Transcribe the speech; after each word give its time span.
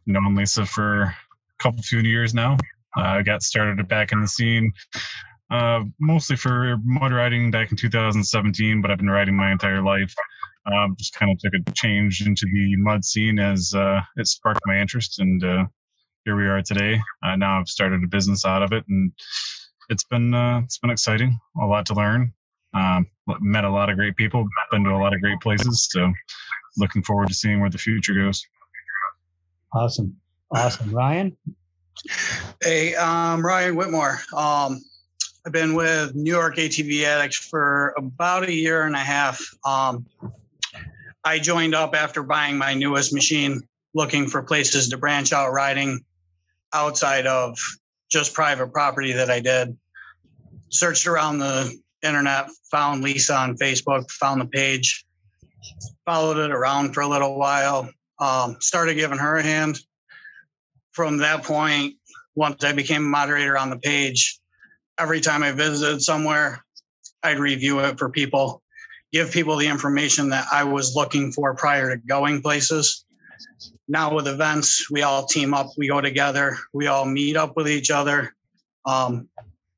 known 0.05 0.35
Lisa 0.35 0.65
for 0.65 1.01
a 1.01 1.15
couple 1.59 1.81
few 1.81 1.99
years 1.99 2.33
now. 2.33 2.57
I 2.95 3.19
uh, 3.19 3.21
got 3.23 3.41
started 3.41 3.87
back 3.87 4.11
in 4.11 4.21
the 4.21 4.27
scene, 4.27 4.71
uh, 5.49 5.83
mostly 5.99 6.35
for 6.35 6.77
motor 6.83 7.15
riding 7.15 7.49
back 7.49 7.71
in 7.71 7.77
2017, 7.77 8.81
but 8.81 8.91
I've 8.91 8.99
been 8.99 9.09
riding 9.09 9.35
my 9.35 9.51
entire 9.51 9.81
life. 9.81 10.13
Um, 10.71 10.95
just 10.97 11.13
kind 11.13 11.31
of 11.31 11.39
took 11.39 11.53
a 11.53 11.71
change 11.71 12.25
into 12.25 12.45
the 12.45 12.75
mud 12.77 13.03
scene 13.03 13.39
as 13.39 13.73
uh, 13.73 14.01
it 14.15 14.27
sparked 14.27 14.61
my 14.65 14.79
interest, 14.79 15.19
and 15.19 15.43
uh, 15.43 15.65
here 16.25 16.37
we 16.37 16.47
are 16.47 16.61
today. 16.61 17.01
Uh, 17.21 17.35
now 17.35 17.59
I've 17.59 17.67
started 17.67 18.03
a 18.03 18.07
business 18.07 18.45
out 18.45 18.63
of 18.63 18.71
it, 18.71 18.85
and 18.87 19.11
it's 19.89 20.05
been 20.05 20.33
uh, 20.33 20.61
it's 20.63 20.77
been 20.77 20.89
exciting. 20.89 21.37
A 21.61 21.65
lot 21.65 21.85
to 21.87 21.93
learn. 21.93 22.33
Um, 22.73 23.07
met 23.41 23.65
a 23.65 23.69
lot 23.69 23.89
of 23.89 23.97
great 23.97 24.15
people. 24.15 24.47
Been 24.71 24.83
to 24.85 24.91
a 24.91 24.97
lot 24.97 25.13
of 25.13 25.21
great 25.21 25.39
places. 25.41 25.87
So 25.91 26.11
looking 26.77 27.03
forward 27.03 27.27
to 27.27 27.33
seeing 27.33 27.59
where 27.59 27.69
the 27.69 27.77
future 27.77 28.13
goes. 28.13 28.45
Awesome, 29.73 30.15
awesome, 30.51 30.91
Ryan. 30.91 31.35
Hey, 32.63 32.95
um, 32.95 33.45
Ryan 33.45 33.75
Whitmore. 33.75 34.19
Um, 34.35 34.81
I've 35.45 35.51
been 35.51 35.75
with 35.75 36.15
New 36.15 36.31
York 36.31 36.55
ATV 36.55 37.03
Addicts 37.03 37.37
for 37.37 37.93
about 37.97 38.47
a 38.47 38.53
year 38.53 38.83
and 38.83 38.95
a 38.95 38.99
half. 38.99 39.43
Um, 39.65 40.05
I 41.25 41.39
joined 41.39 41.75
up 41.75 41.95
after 41.95 42.23
buying 42.23 42.57
my 42.57 42.73
newest 42.73 43.13
machine, 43.13 43.61
looking 43.93 44.27
for 44.27 44.41
places 44.41 44.89
to 44.89 44.97
branch 44.97 45.33
out 45.33 45.51
riding 45.51 46.03
outside 46.73 47.27
of 47.27 47.57
just 48.09 48.33
private 48.33 48.71
property 48.73 49.13
that 49.13 49.29
I 49.29 49.39
did. 49.39 49.77
Searched 50.69 51.07
around 51.07 51.39
the 51.39 51.75
internet, 52.03 52.49
found 52.69 53.03
Lisa 53.03 53.35
on 53.35 53.57
Facebook, 53.57 54.09
found 54.11 54.41
the 54.41 54.45
page, 54.45 55.05
followed 56.05 56.37
it 56.37 56.51
around 56.51 56.93
for 56.93 57.01
a 57.01 57.07
little 57.07 57.37
while, 57.37 57.89
um, 58.19 58.57
started 58.59 58.95
giving 58.95 59.17
her 59.17 59.37
a 59.37 59.43
hand. 59.43 59.79
From 60.91 61.17
that 61.17 61.43
point, 61.43 61.95
once 62.35 62.63
I 62.63 62.73
became 62.73 63.03
a 63.05 63.09
moderator 63.09 63.57
on 63.57 63.69
the 63.69 63.79
page, 63.79 64.39
every 64.99 65.21
time 65.21 65.43
I 65.43 65.51
visited 65.51 66.01
somewhere, 66.01 66.63
I'd 67.23 67.39
review 67.39 67.79
it 67.79 67.97
for 67.97 68.09
people, 68.09 68.61
give 69.11 69.31
people 69.31 69.55
the 69.55 69.67
information 69.67 70.29
that 70.29 70.45
I 70.51 70.63
was 70.65 70.95
looking 70.95 71.31
for 71.31 71.55
prior 71.55 71.95
to 71.95 71.97
going 71.97 72.41
places 72.41 73.05
now 73.87 74.13
with 74.13 74.27
events, 74.27 74.89
we 74.89 75.01
all 75.01 75.25
team 75.25 75.53
up, 75.53 75.67
we 75.77 75.87
go 75.87 76.01
together, 76.01 76.57
we 76.73 76.87
all 76.87 77.05
meet 77.05 77.35
up 77.35 77.55
with 77.55 77.67
each 77.67 77.91
other. 77.91 78.33
Um, 78.85 79.27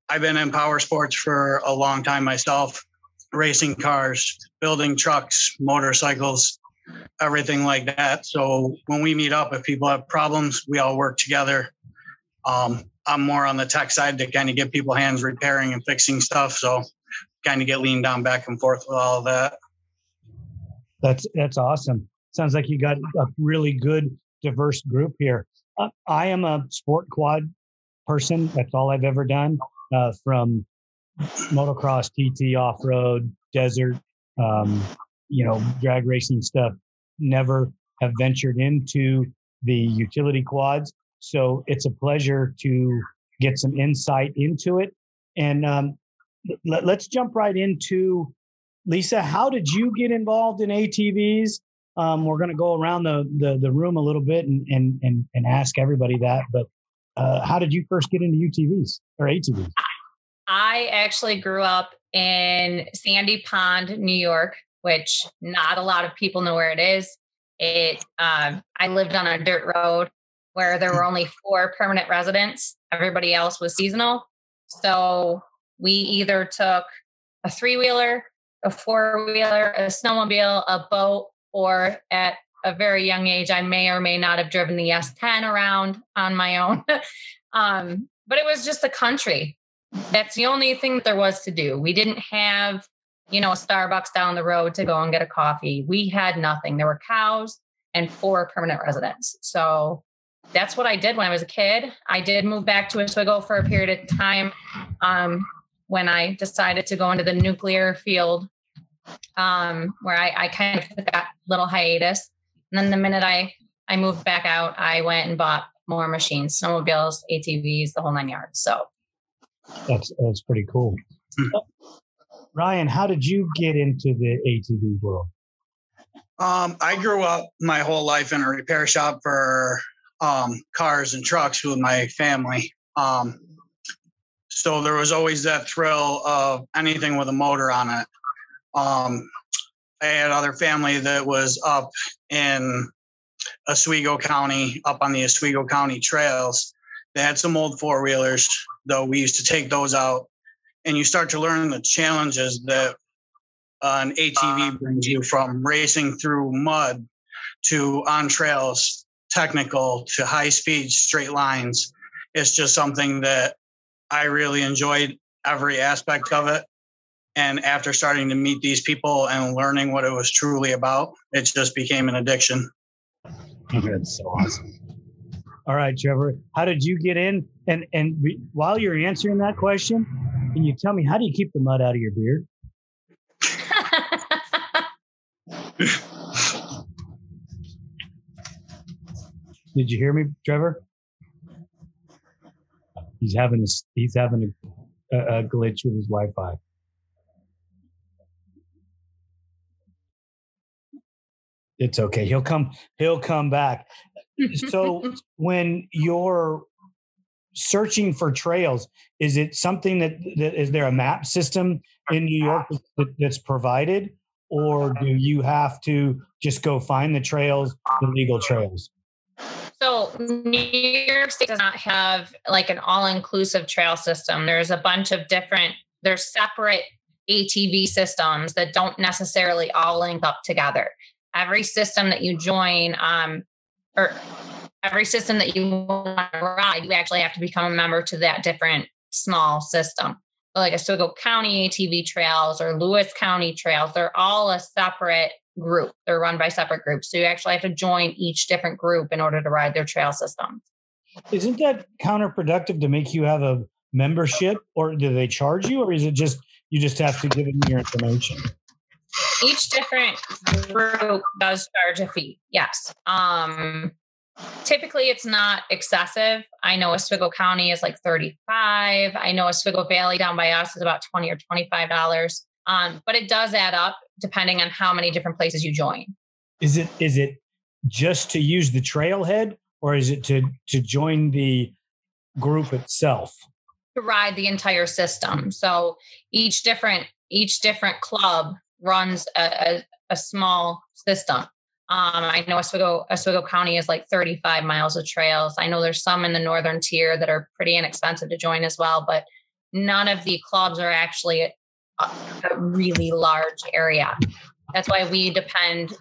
I've 0.09 0.21
been 0.21 0.38
in 0.38 0.51
power 0.51 0.79
sports 0.79 1.15
for 1.15 1.62
a 1.65 1.73
long 1.73 2.03
time 2.03 2.23
myself, 2.23 2.83
racing 3.33 3.75
cars, 3.75 4.38
building 4.62 4.95
trucks, 4.95 5.56
motorcycles, 5.59 6.59
everything 7.19 7.63
like 7.63 7.95
that. 7.95 8.25
So 8.25 8.75
when 8.85 9.01
we 9.01 9.15
meet 9.15 9.33
up, 9.33 9.53
if 9.53 9.63
people 9.63 9.88
have 9.88 10.07
problems, 10.07 10.63
we 10.67 10.79
all 10.79 10.97
work 10.97 11.17
together. 11.17 11.73
Um, 12.45 12.83
I'm 13.07 13.21
more 13.21 13.45
on 13.45 13.57
the 13.57 13.65
tech 13.65 13.91
side 13.91 14.17
to 14.19 14.29
kind 14.29 14.50
of 14.50 14.56
get 14.56 14.71
people 14.71 14.94
hands 14.94 15.23
repairing 15.23 15.73
and 15.73 15.83
fixing 15.85 16.21
stuff. 16.21 16.53
So 16.53 16.83
kind 17.44 17.62
of 17.62 17.67
get 17.67 17.79
leaned 17.79 18.03
down 18.03 18.23
back 18.23 18.47
and 18.47 18.59
forth 18.59 18.85
with 18.88 18.97
all 18.97 19.19
of 19.19 19.25
that. 19.25 19.57
That's 21.01 21.25
that's 21.35 21.57
awesome 21.57 22.07
sounds 22.35 22.53
like 22.53 22.69
you 22.69 22.77
got 22.77 22.97
a 22.97 23.25
really 23.37 23.73
good 23.73 24.15
diverse 24.43 24.81
group 24.81 25.13
here. 25.19 25.45
Uh, 25.77 25.89
I 26.07 26.27
am 26.27 26.45
a 26.45 26.65
sport 26.69 27.09
quad 27.09 27.51
person. 28.07 28.47
That's 28.55 28.73
all 28.73 28.91
I've 28.91 29.03
ever 29.03 29.25
done 29.25 29.57
uh, 29.93 30.13
from 30.23 30.65
motocross, 31.19 32.09
TT, 32.11 32.55
off 32.55 32.79
road, 32.83 33.33
desert, 33.53 33.95
um, 34.37 34.81
you 35.29 35.45
know, 35.45 35.61
drag 35.81 36.05
racing 36.05 36.41
stuff, 36.41 36.73
never 37.19 37.71
have 38.01 38.11
ventured 38.19 38.57
into 38.57 39.25
the 39.63 39.75
utility 39.75 40.43
quads. 40.43 40.93
So 41.19 41.63
it's 41.67 41.85
a 41.85 41.91
pleasure 41.91 42.53
to 42.59 43.01
get 43.41 43.57
some 43.57 43.77
insight 43.77 44.33
into 44.35 44.79
it. 44.79 44.93
And 45.38 45.65
um, 45.65 45.97
let, 46.65 46.88
us 46.88 47.07
jump 47.07 47.35
right 47.35 47.55
into 47.55 48.33
Lisa. 48.85 49.21
How 49.21 49.49
did 49.49 49.67
you 49.67 49.91
get 49.97 50.11
involved 50.11 50.61
in 50.61 50.69
ATVs? 50.69 51.59
Um, 51.97 52.25
we're 52.25 52.38
going 52.38 52.50
to 52.50 52.56
go 52.56 52.80
around 52.80 53.03
the, 53.03 53.24
the, 53.38 53.57
the 53.62 53.71
room 53.71 53.95
a 53.95 54.01
little 54.01 54.21
bit 54.21 54.45
and 54.45 54.65
and 54.69 55.00
and, 55.01 55.25
and 55.33 55.45
ask 55.45 55.77
everybody 55.77 56.18
that. 56.19 56.44
But 56.51 56.68
uh, 57.18 57.45
how 57.45 57.59
did 57.59 57.71
you 57.71 57.86
first 57.88 58.09
get 58.09 58.21
into 58.21 58.38
UTVs 58.38 59.00
or 59.18 59.27
ATVs? 59.27 59.71
I 60.47 60.88
actually 60.92 61.39
grew 61.39 61.63
up 61.63 61.92
in 62.13 62.88
Sandy 62.94 63.44
Pond, 63.45 63.97
New 63.97 64.15
York, 64.15 64.56
which 64.81 65.25
not 65.42 65.77
a 65.77 65.81
lot 65.81 66.06
of 66.06 66.13
people 66.15 66.42
know 66.42 66.56
where 66.56 66.71
it 66.71 66.80
is. 66.80 67.18
It 67.59 68.03
um, 68.19 68.62
I 68.77 68.88
lived 68.88 69.15
on 69.15 69.27
a 69.27 69.44
dirt 69.44 69.74
road 69.74 70.09
where 70.53 70.77
there 70.77 70.94
were 70.94 71.03
only 71.03 71.27
four 71.44 71.74
permanent 71.77 72.09
residents. 72.09 72.77
Everybody 72.91 73.33
else 73.33 73.59
was 73.59 73.75
seasonal. 73.75 74.25
So 74.68 75.41
we 75.80 75.91
either 75.91 76.45
took 76.45 76.86
a 77.44 77.50
three 77.50 77.77
wheeler, 77.77 78.24
a 78.63 78.69
four 78.69 79.25
wheeler, 79.25 79.74
a 79.77 79.88
snowmobile, 79.88 80.63
a 80.68 80.86
boat, 80.89 81.27
or 81.55 82.01
at 82.11 82.33
a 82.65 82.75
very 82.75 83.07
young 83.07 83.27
age, 83.27 83.49
I 83.49 83.61
may 83.61 83.87
or 83.87 84.01
may 84.01 84.17
not 84.17 84.39
have 84.39 84.49
driven 84.49 84.75
the 84.75 84.89
S10 84.89 85.49
around 85.49 86.01
on 86.17 86.35
my 86.35 86.57
own. 86.57 86.83
um, 87.53 88.09
but 88.27 88.37
it 88.37 88.43
was 88.43 88.65
just 88.65 88.81
the 88.81 88.89
country. 88.89 89.57
That's 90.11 90.35
the 90.35 90.47
only 90.47 90.73
thing 90.73 90.95
that 90.95 91.05
there 91.05 91.15
was 91.15 91.43
to 91.43 91.51
do. 91.51 91.79
We 91.79 91.93
didn't 91.93 92.19
have, 92.19 92.85
you 93.29 93.39
know, 93.39 93.51
a 93.51 93.55
Starbucks 93.55 94.11
down 94.13 94.35
the 94.35 94.43
road 94.43 94.73
to 94.73 94.83
go 94.83 95.01
and 95.01 95.13
get 95.13 95.21
a 95.21 95.25
coffee. 95.25 95.85
We 95.87 96.09
had 96.09 96.37
nothing. 96.37 96.75
There 96.75 96.87
were 96.87 96.99
cows 97.07 97.57
and 97.93 98.11
four 98.11 98.51
permanent 98.53 98.81
residents. 98.85 99.37
So 99.39 100.03
that's 100.51 100.75
what 100.75 100.85
I 100.85 100.97
did 100.97 101.15
when 101.15 101.25
I 101.25 101.29
was 101.29 101.41
a 101.41 101.45
kid. 101.45 101.93
I 102.09 102.19
did 102.19 102.43
move 102.43 102.65
back 102.65 102.89
to 102.89 103.01
Oswego 103.01 103.39
for 103.39 103.55
a 103.55 103.63
period 103.63 103.97
of 103.97 104.17
time 104.17 104.51
um, 104.99 105.45
when 105.87 106.09
I 106.09 106.33
decided 106.33 106.85
to 106.87 106.97
go 106.97 107.11
into 107.11 107.23
the 107.23 107.33
nuclear 107.33 107.93
field, 107.93 108.49
um, 109.37 109.93
where 110.01 110.17
I, 110.17 110.45
I 110.45 110.47
kind 110.49 110.79
of 110.79 110.87
took 110.87 111.05
that 111.11 111.29
little 111.47 111.67
hiatus. 111.67 112.29
And 112.71 112.79
then 112.79 112.91
the 112.91 112.97
minute 112.97 113.23
I 113.23 113.53
I 113.87 113.97
moved 113.97 114.23
back 114.23 114.45
out, 114.45 114.73
I 114.77 115.01
went 115.01 115.29
and 115.29 115.37
bought 115.37 115.65
more 115.87 116.07
machines, 116.07 116.59
snowmobiles, 116.59 117.17
ATVs, 117.31 117.93
the 117.93 118.01
whole 118.01 118.11
nine 118.11 118.29
yards. 118.29 118.61
So 118.61 118.81
that's 119.87 120.11
that's 120.19 120.41
pretty 120.41 120.65
cool. 120.71 120.95
Hmm. 121.37 121.49
Ryan, 122.53 122.87
how 122.87 123.05
did 123.05 123.25
you 123.25 123.49
get 123.55 123.75
into 123.75 124.13
the 124.13 124.39
ATV 124.47 125.01
world? 125.01 125.27
Um, 126.39 126.77
I 126.81 126.97
grew 126.97 127.21
up 127.23 127.49
my 127.61 127.79
whole 127.79 128.05
life 128.05 128.33
in 128.33 128.41
a 128.41 128.49
repair 128.49 128.87
shop 128.87 129.19
for 129.23 129.79
um, 130.21 130.61
cars 130.75 131.13
and 131.13 131.23
trucks 131.23 131.63
with 131.63 131.77
my 131.79 132.07
family. 132.07 132.73
Um, 132.95 133.39
so 134.49 134.81
there 134.81 134.93
was 134.93 135.11
always 135.11 135.43
that 135.43 135.67
thrill 135.67 136.25
of 136.25 136.65
anything 136.75 137.17
with 137.17 137.27
a 137.29 137.33
motor 137.33 137.71
on 137.71 137.89
it. 137.89 138.07
Um, 138.75 139.30
I 140.01 140.07
had 140.07 140.31
other 140.31 140.54
family 140.54 141.00
that 141.00 141.25
was 141.25 141.62
up 141.66 141.89
in 142.30 142.89
Oswego 143.68 144.18
County, 144.18 144.81
up 144.86 145.00
on 145.01 145.13
the 145.13 145.24
Oswego 145.24 145.66
County 145.66 146.00
trails. 146.00 146.74
They 147.13 147.22
had 147.22 147.39
some 147.39 147.56
old 147.56 147.80
four 147.80 148.04
wheelers, 148.04 148.50
though 148.86 149.06
we 149.06 149.19
used 149.19 149.38
to 149.38 149.44
take 149.44 149.69
those 149.69 149.94
out. 149.94 150.27
And 150.83 150.98
you 150.98 151.04
start 151.04 151.30
to 151.31 151.39
learn 151.39 151.69
the 151.69 151.80
challenges 151.80 152.63
that 152.66 152.95
an 153.81 154.12
ATV 154.12 154.80
brings 154.80 155.07
you 155.07 155.22
from 155.24 155.66
racing 155.66 156.18
through 156.18 156.51
mud 156.51 157.07
to 157.66 158.04
on 158.07 158.27
trails 158.27 159.06
technical 159.30 160.06
to 160.16 160.25
high 160.25 160.50
speed 160.50 160.92
straight 160.92 161.31
lines. 161.31 161.94
It's 162.33 162.56
just 162.56 162.74
something 162.74 163.22
that 163.22 163.56
I 164.12 164.25
really 164.25 164.62
enjoyed 164.62 165.18
every 165.45 165.80
aspect 165.80 166.31
of 166.31 166.48
it. 166.48 166.63
And 167.35 167.63
after 167.65 167.91
starting 167.91 168.29
to 168.29 168.35
meet 168.35 168.61
these 168.61 168.81
people 168.81 169.27
and 169.27 169.55
learning 169.55 169.91
what 169.91 170.05
it 170.05 170.11
was 170.11 170.31
truly 170.31 170.71
about, 170.71 171.13
it 171.33 171.43
just 171.43 171.75
became 171.75 172.07
an 172.07 172.15
addiction. 172.15 172.69
That's 173.73 174.17
so 174.17 174.23
awesome. 174.23 174.71
All 175.67 175.75
right, 175.75 175.97
Trevor, 175.97 176.35
how 176.55 176.65
did 176.65 176.83
you 176.83 176.99
get 176.99 177.17
in? 177.17 177.47
And 177.67 177.85
and 177.93 178.15
re- 178.21 178.39
while 178.53 178.77
you're 178.77 178.97
answering 178.97 179.39
that 179.39 179.57
question, 179.57 180.05
can 180.53 180.63
you 180.63 180.75
tell 180.79 180.93
me 180.93 181.03
how 181.03 181.17
do 181.17 181.25
you 181.25 181.33
keep 181.33 181.51
the 181.53 181.59
mud 181.59 181.81
out 181.81 181.95
of 181.95 181.97
your 181.97 182.11
beard? 182.11 182.47
Did 189.75 189.91
you 189.91 189.97
hear 189.97 190.13
me, 190.13 190.25
Trevor? 190.45 190.81
He's 193.19 193.35
having 193.35 193.61
a, 193.61 193.67
he's 193.95 194.15
having 194.15 194.53
a, 195.11 195.17
a, 195.17 195.39
a 195.39 195.43
glitch 195.43 195.83
with 195.83 195.95
his 195.95 196.07
Wi-Fi. 196.07 196.53
It's 201.80 202.00
okay. 202.00 202.25
He'll 202.25 202.42
come. 202.42 202.72
He'll 202.98 203.19
come 203.19 203.50
back. 203.50 203.88
So 204.68 205.13
when 205.38 205.88
you're 205.92 206.63
searching 207.54 208.13
for 208.13 208.31
trails, 208.31 208.88
is 209.19 209.38
it 209.38 209.56
something 209.56 210.00
that, 210.00 210.18
that 210.38 210.60
is 210.60 210.72
there 210.72 210.86
a 210.86 210.92
map 210.92 211.25
system 211.25 211.81
in 212.12 212.25
New 212.25 212.44
York 212.44 212.68
that, 212.98 213.13
that's 213.19 213.38
provided, 213.38 214.12
or 214.50 214.94
do 215.01 215.07
you 215.07 215.42
have 215.42 215.81
to 215.81 216.22
just 216.42 216.62
go 216.62 216.80
find 216.80 217.16
the 217.16 217.22
trails, 217.22 217.75
the 218.01 218.07
legal 218.07 218.39
trails? 218.39 218.89
So 219.81 220.12
New 220.19 220.60
York 220.60 221.31
State 221.31 221.50
does 221.50 221.60
not 221.60 221.75
have 221.75 222.33
like 222.48 222.69
an 222.69 222.80
all-inclusive 222.80 223.68
trail 223.68 223.98
system. 223.98 224.45
There's 224.45 224.72
a 224.72 224.77
bunch 224.77 225.12
of 225.12 225.27
different, 225.27 225.74
there's 226.04 226.31
separate 226.31 226.83
ATV 227.30 227.88
systems 227.88 228.54
that 228.54 228.74
don't 228.74 228.98
necessarily 229.00 229.72
all 229.72 230.00
link 230.00 230.24
up 230.24 230.39
together. 230.44 230.89
Every 231.35 231.63
system 231.63 232.09
that 232.09 232.21
you 232.21 232.37
join, 232.37 232.95
um, 232.99 233.43
or 233.95 234.13
every 234.83 235.05
system 235.05 235.37
that 235.39 235.55
you 235.55 235.69
want 235.69 236.31
to 236.33 236.39
ride, 236.39 236.85
you 236.85 236.93
actually 236.93 237.19
have 237.19 237.33
to 237.33 237.39
become 237.39 237.71
a 237.71 237.75
member 237.75 238.01
to 238.03 238.17
that 238.17 238.43
different 238.43 238.87
small 239.09 239.61
system. 239.61 240.17
Like 240.53 240.73
Oswego 240.73 241.13
County 241.21 241.67
ATV 241.67 242.05
trails 242.05 242.61
or 242.61 242.79
Lewis 242.79 243.11
County 243.17 243.53
trails, 243.53 243.91
they're 243.93 244.15
all 244.17 244.51
a 244.51 244.59
separate 244.59 245.31
group. 245.60 245.91
They're 246.05 246.19
run 246.19 246.38
by 246.38 246.50
separate 246.50 246.83
groups. 246.83 247.12
So 247.12 247.17
you 247.17 247.25
actually 247.25 247.53
have 247.53 247.62
to 247.63 247.74
join 247.74 248.12
each 248.12 248.48
different 248.48 248.77
group 248.77 249.12
in 249.12 249.19
order 249.19 249.41
to 249.41 249.50
ride 249.50 249.74
their 249.74 249.86
trail 249.86 250.12
system. 250.12 250.62
Isn't 251.31 251.57
that 251.60 251.88
counterproductive 252.01 252.81
to 252.81 252.88
make 252.88 253.13
you 253.13 253.24
have 253.24 253.41
a 253.41 253.63
membership 253.93 254.57
or 254.75 254.95
do 254.95 255.13
they 255.13 255.27
charge 255.27 255.67
you 255.67 255.81
or 255.81 255.93
is 255.93 256.03
it 256.03 256.13
just 256.13 256.39
you 256.69 256.79
just 256.79 256.98
have 257.00 257.19
to 257.21 257.29
give 257.29 257.45
them 257.45 257.60
your 257.69 257.79
information? 257.79 258.38
Each 259.43 259.69
different 259.69 260.22
group 260.72 261.24
does 261.39 261.69
charge 261.86 262.00
a 262.00 262.12
fee. 262.12 262.39
Yes. 262.51 262.93
Um 263.05 263.91
typically 264.63 265.10
it's 265.10 265.25
not 265.25 265.63
excessive. 265.69 266.43
I 266.63 266.75
know 266.75 266.91
Oswego 266.91 267.29
County 267.29 267.72
is 267.72 267.81
like 267.81 267.98
35. 268.00 269.15
I 269.15 269.31
know 269.31 269.48
Oswego 269.48 269.86
Valley 269.86 270.17
down 270.17 270.36
by 270.36 270.51
us 270.51 270.75
is 270.75 270.81
about 270.81 271.01
20 271.12 271.31
or 271.31 271.38
$25. 271.51 272.41
Um, 272.67 273.01
but 273.05 273.15
it 273.15 273.29
does 273.29 273.53
add 273.53 273.74
up 273.74 273.98
depending 274.19 274.62
on 274.62 274.69
how 274.69 274.93
many 274.93 275.12
different 275.12 275.38
places 275.38 275.63
you 275.63 275.72
join. 275.72 276.05
Is 276.62 276.77
it 276.77 276.88
is 277.00 277.17
it 277.17 277.38
just 277.88 278.31
to 278.31 278.39
use 278.39 278.72
the 278.72 278.81
trailhead 278.81 279.57
or 279.81 279.95
is 279.95 280.10
it 280.10 280.24
to 280.25 280.50
to 280.69 280.81
join 280.81 281.31
the 281.31 281.72
group 282.39 282.74
itself? 282.74 283.36
To 283.95 284.01
ride 284.01 284.36
the 284.36 284.48
entire 284.48 284.88
system. 284.88 285.51
So 285.51 285.98
each 286.31 286.63
different 286.63 287.05
each 287.29 287.60
different 287.60 288.01
club 288.01 288.55
runs 288.82 289.25
a, 289.38 289.41
a, 289.41 289.84
a 290.12 290.15
small 290.15 290.82
system. 290.94 291.46
Um, 291.88 292.24
I 292.24 292.44
know 292.48 292.58
Oswego, 292.58 293.05
Oswego 293.12 293.46
County 293.46 293.77
is 293.77 293.88
like 293.88 294.08
35 294.10 294.63
miles 294.63 294.96
of 294.96 295.05
trails. 295.05 295.53
I 295.60 295.67
know 295.67 295.82
there's 295.82 296.01
some 296.01 296.25
in 296.25 296.34
the 296.34 296.39
northern 296.39 296.79
tier 296.82 297.17
that 297.17 297.29
are 297.29 297.48
pretty 297.55 297.77
inexpensive 297.77 298.29
to 298.29 298.38
join 298.38 298.63
as 298.63 298.77
well, 298.77 299.05
but 299.08 299.25
none 299.72 300.08
of 300.08 300.24
the 300.24 300.41
clubs 300.50 300.79
are 300.79 300.89
actually 300.89 301.53
a 302.00 302.58
really 302.58 303.12
large 303.12 303.62
area. 303.74 304.17
That's 304.74 304.89
why 304.89 305.08
we 305.10 305.29
depend 305.29 305.96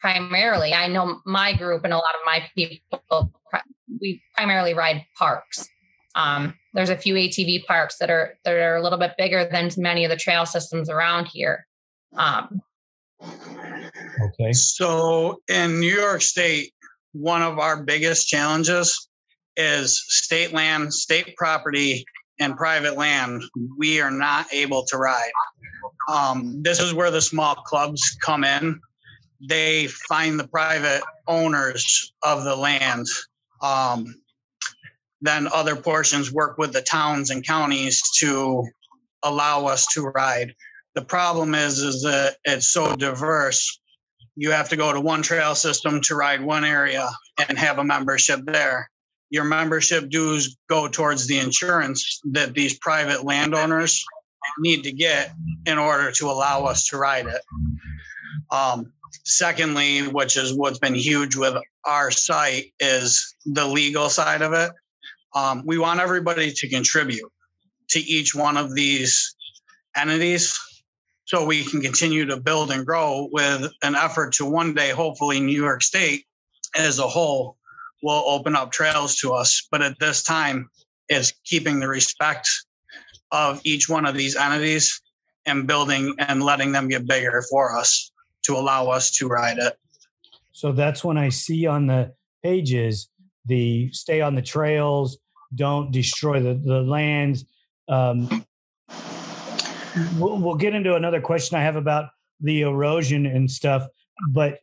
primarily. 0.00 0.74
I 0.74 0.88
know 0.88 1.20
my 1.24 1.54
group 1.54 1.84
and 1.84 1.92
a 1.92 1.96
lot 1.96 2.14
of 2.14 2.26
my 2.26 2.42
people, 2.54 3.32
we 4.00 4.22
primarily 4.36 4.74
ride 4.74 5.04
parks. 5.16 5.66
Um, 6.14 6.54
there's 6.74 6.90
a 6.90 6.96
few 6.96 7.14
ATV 7.14 7.64
parks 7.64 7.96
that 7.98 8.10
are 8.10 8.34
that 8.44 8.54
are 8.54 8.76
a 8.76 8.82
little 8.82 8.98
bit 8.98 9.12
bigger 9.16 9.48
than 9.50 9.70
many 9.78 10.04
of 10.04 10.10
the 10.10 10.16
trail 10.16 10.44
systems 10.44 10.90
around 10.90 11.26
here. 11.26 11.66
Um, 12.16 12.60
okay. 13.20 14.52
So 14.52 15.40
in 15.48 15.80
New 15.80 15.94
York 15.94 16.22
State, 16.22 16.72
one 17.12 17.42
of 17.42 17.58
our 17.58 17.82
biggest 17.82 18.28
challenges 18.28 19.08
is 19.56 20.02
state 20.08 20.52
land, 20.52 20.92
state 20.92 21.36
property 21.36 22.04
and 22.40 22.56
private 22.56 22.96
land, 22.96 23.42
we 23.78 24.00
are 24.00 24.10
not 24.10 24.52
able 24.52 24.84
to 24.86 24.96
ride. 24.96 25.30
Um, 26.08 26.62
this 26.62 26.80
is 26.80 26.94
where 26.94 27.10
the 27.10 27.20
small 27.20 27.54
clubs 27.54 28.16
come 28.20 28.44
in. 28.44 28.80
They 29.48 29.86
find 29.86 30.38
the 30.38 30.48
private 30.48 31.02
owners 31.26 32.12
of 32.22 32.44
the 32.44 32.56
land. 32.56 33.06
Um, 33.62 34.22
then 35.20 35.46
other 35.52 35.76
portions 35.76 36.32
work 36.32 36.58
with 36.58 36.72
the 36.72 36.82
towns 36.82 37.30
and 37.30 37.46
counties 37.46 38.02
to 38.18 38.66
allow 39.22 39.66
us 39.66 39.86
to 39.94 40.02
ride. 40.02 40.54
The 40.94 41.02
problem 41.02 41.54
is, 41.54 41.78
is 41.78 42.02
that 42.02 42.36
it's 42.44 42.68
so 42.68 42.94
diverse. 42.94 43.80
You 44.36 44.50
have 44.50 44.68
to 44.70 44.76
go 44.76 44.92
to 44.92 45.00
one 45.00 45.22
trail 45.22 45.54
system 45.54 46.00
to 46.02 46.14
ride 46.14 46.42
one 46.42 46.64
area 46.64 47.08
and 47.48 47.58
have 47.58 47.78
a 47.78 47.84
membership 47.84 48.40
there. 48.44 48.90
Your 49.30 49.44
membership 49.44 50.10
dues 50.10 50.56
go 50.68 50.88
towards 50.88 51.26
the 51.26 51.38
insurance 51.38 52.20
that 52.32 52.52
these 52.52 52.78
private 52.78 53.24
landowners 53.24 54.04
need 54.58 54.82
to 54.84 54.92
get 54.92 55.32
in 55.64 55.78
order 55.78 56.12
to 56.12 56.26
allow 56.26 56.64
us 56.64 56.88
to 56.88 56.98
ride 56.98 57.26
it. 57.26 57.40
Um, 58.50 58.92
secondly, 59.24 60.02
which 60.02 60.36
is 60.36 60.52
what's 60.52 60.78
been 60.78 60.94
huge 60.94 61.36
with 61.36 61.54
our 61.86 62.10
site, 62.10 62.72
is 62.80 63.34
the 63.46 63.66
legal 63.66 64.10
side 64.10 64.42
of 64.42 64.52
it. 64.52 64.72
Um, 65.34 65.62
we 65.64 65.78
want 65.78 66.00
everybody 66.00 66.52
to 66.52 66.68
contribute 66.68 67.32
to 67.90 68.00
each 68.00 68.34
one 68.34 68.58
of 68.58 68.74
these 68.74 69.34
entities 69.96 70.58
so 71.32 71.46
we 71.46 71.64
can 71.64 71.80
continue 71.80 72.26
to 72.26 72.36
build 72.36 72.70
and 72.70 72.84
grow 72.84 73.26
with 73.32 73.72
an 73.82 73.94
effort 73.94 74.34
to 74.34 74.44
one 74.44 74.74
day, 74.74 74.90
hopefully, 74.90 75.40
New 75.40 75.58
York 75.58 75.82
State 75.82 76.26
as 76.76 76.98
a 76.98 77.08
whole 77.08 77.56
will 78.02 78.22
open 78.26 78.54
up 78.54 78.70
trails 78.70 79.16
to 79.16 79.32
us. 79.32 79.66
But 79.70 79.80
at 79.80 79.98
this 79.98 80.22
time, 80.22 80.68
it's 81.08 81.32
keeping 81.46 81.80
the 81.80 81.88
respect 81.88 82.50
of 83.30 83.62
each 83.64 83.88
one 83.88 84.04
of 84.04 84.14
these 84.14 84.36
entities 84.36 85.00
and 85.46 85.66
building 85.66 86.14
and 86.18 86.42
letting 86.42 86.72
them 86.72 86.88
get 86.88 87.06
bigger 87.06 87.42
for 87.48 87.78
us 87.78 88.12
to 88.42 88.54
allow 88.54 88.88
us 88.88 89.10
to 89.12 89.26
ride 89.26 89.56
it. 89.56 89.78
So 90.52 90.70
that's 90.70 91.02
when 91.02 91.16
I 91.16 91.30
see 91.30 91.66
on 91.66 91.86
the 91.86 92.12
pages 92.42 93.08
the 93.46 93.90
stay 93.92 94.20
on 94.20 94.34
the 94.34 94.42
trails, 94.42 95.16
don't 95.54 95.90
destroy 95.92 96.42
the, 96.42 96.60
the 96.62 96.82
lands. 96.82 97.46
Um, 97.88 98.44
we'll, 100.18 100.38
we'll 100.38 100.56
get 100.56 100.74
into 100.74 100.94
another 100.94 101.20
question 101.20 101.56
I 101.56 101.62
have 101.62 101.76
about 101.76 102.10
the 102.40 102.62
erosion 102.62 103.26
and 103.26 103.50
stuff. 103.50 103.86
But 104.30 104.58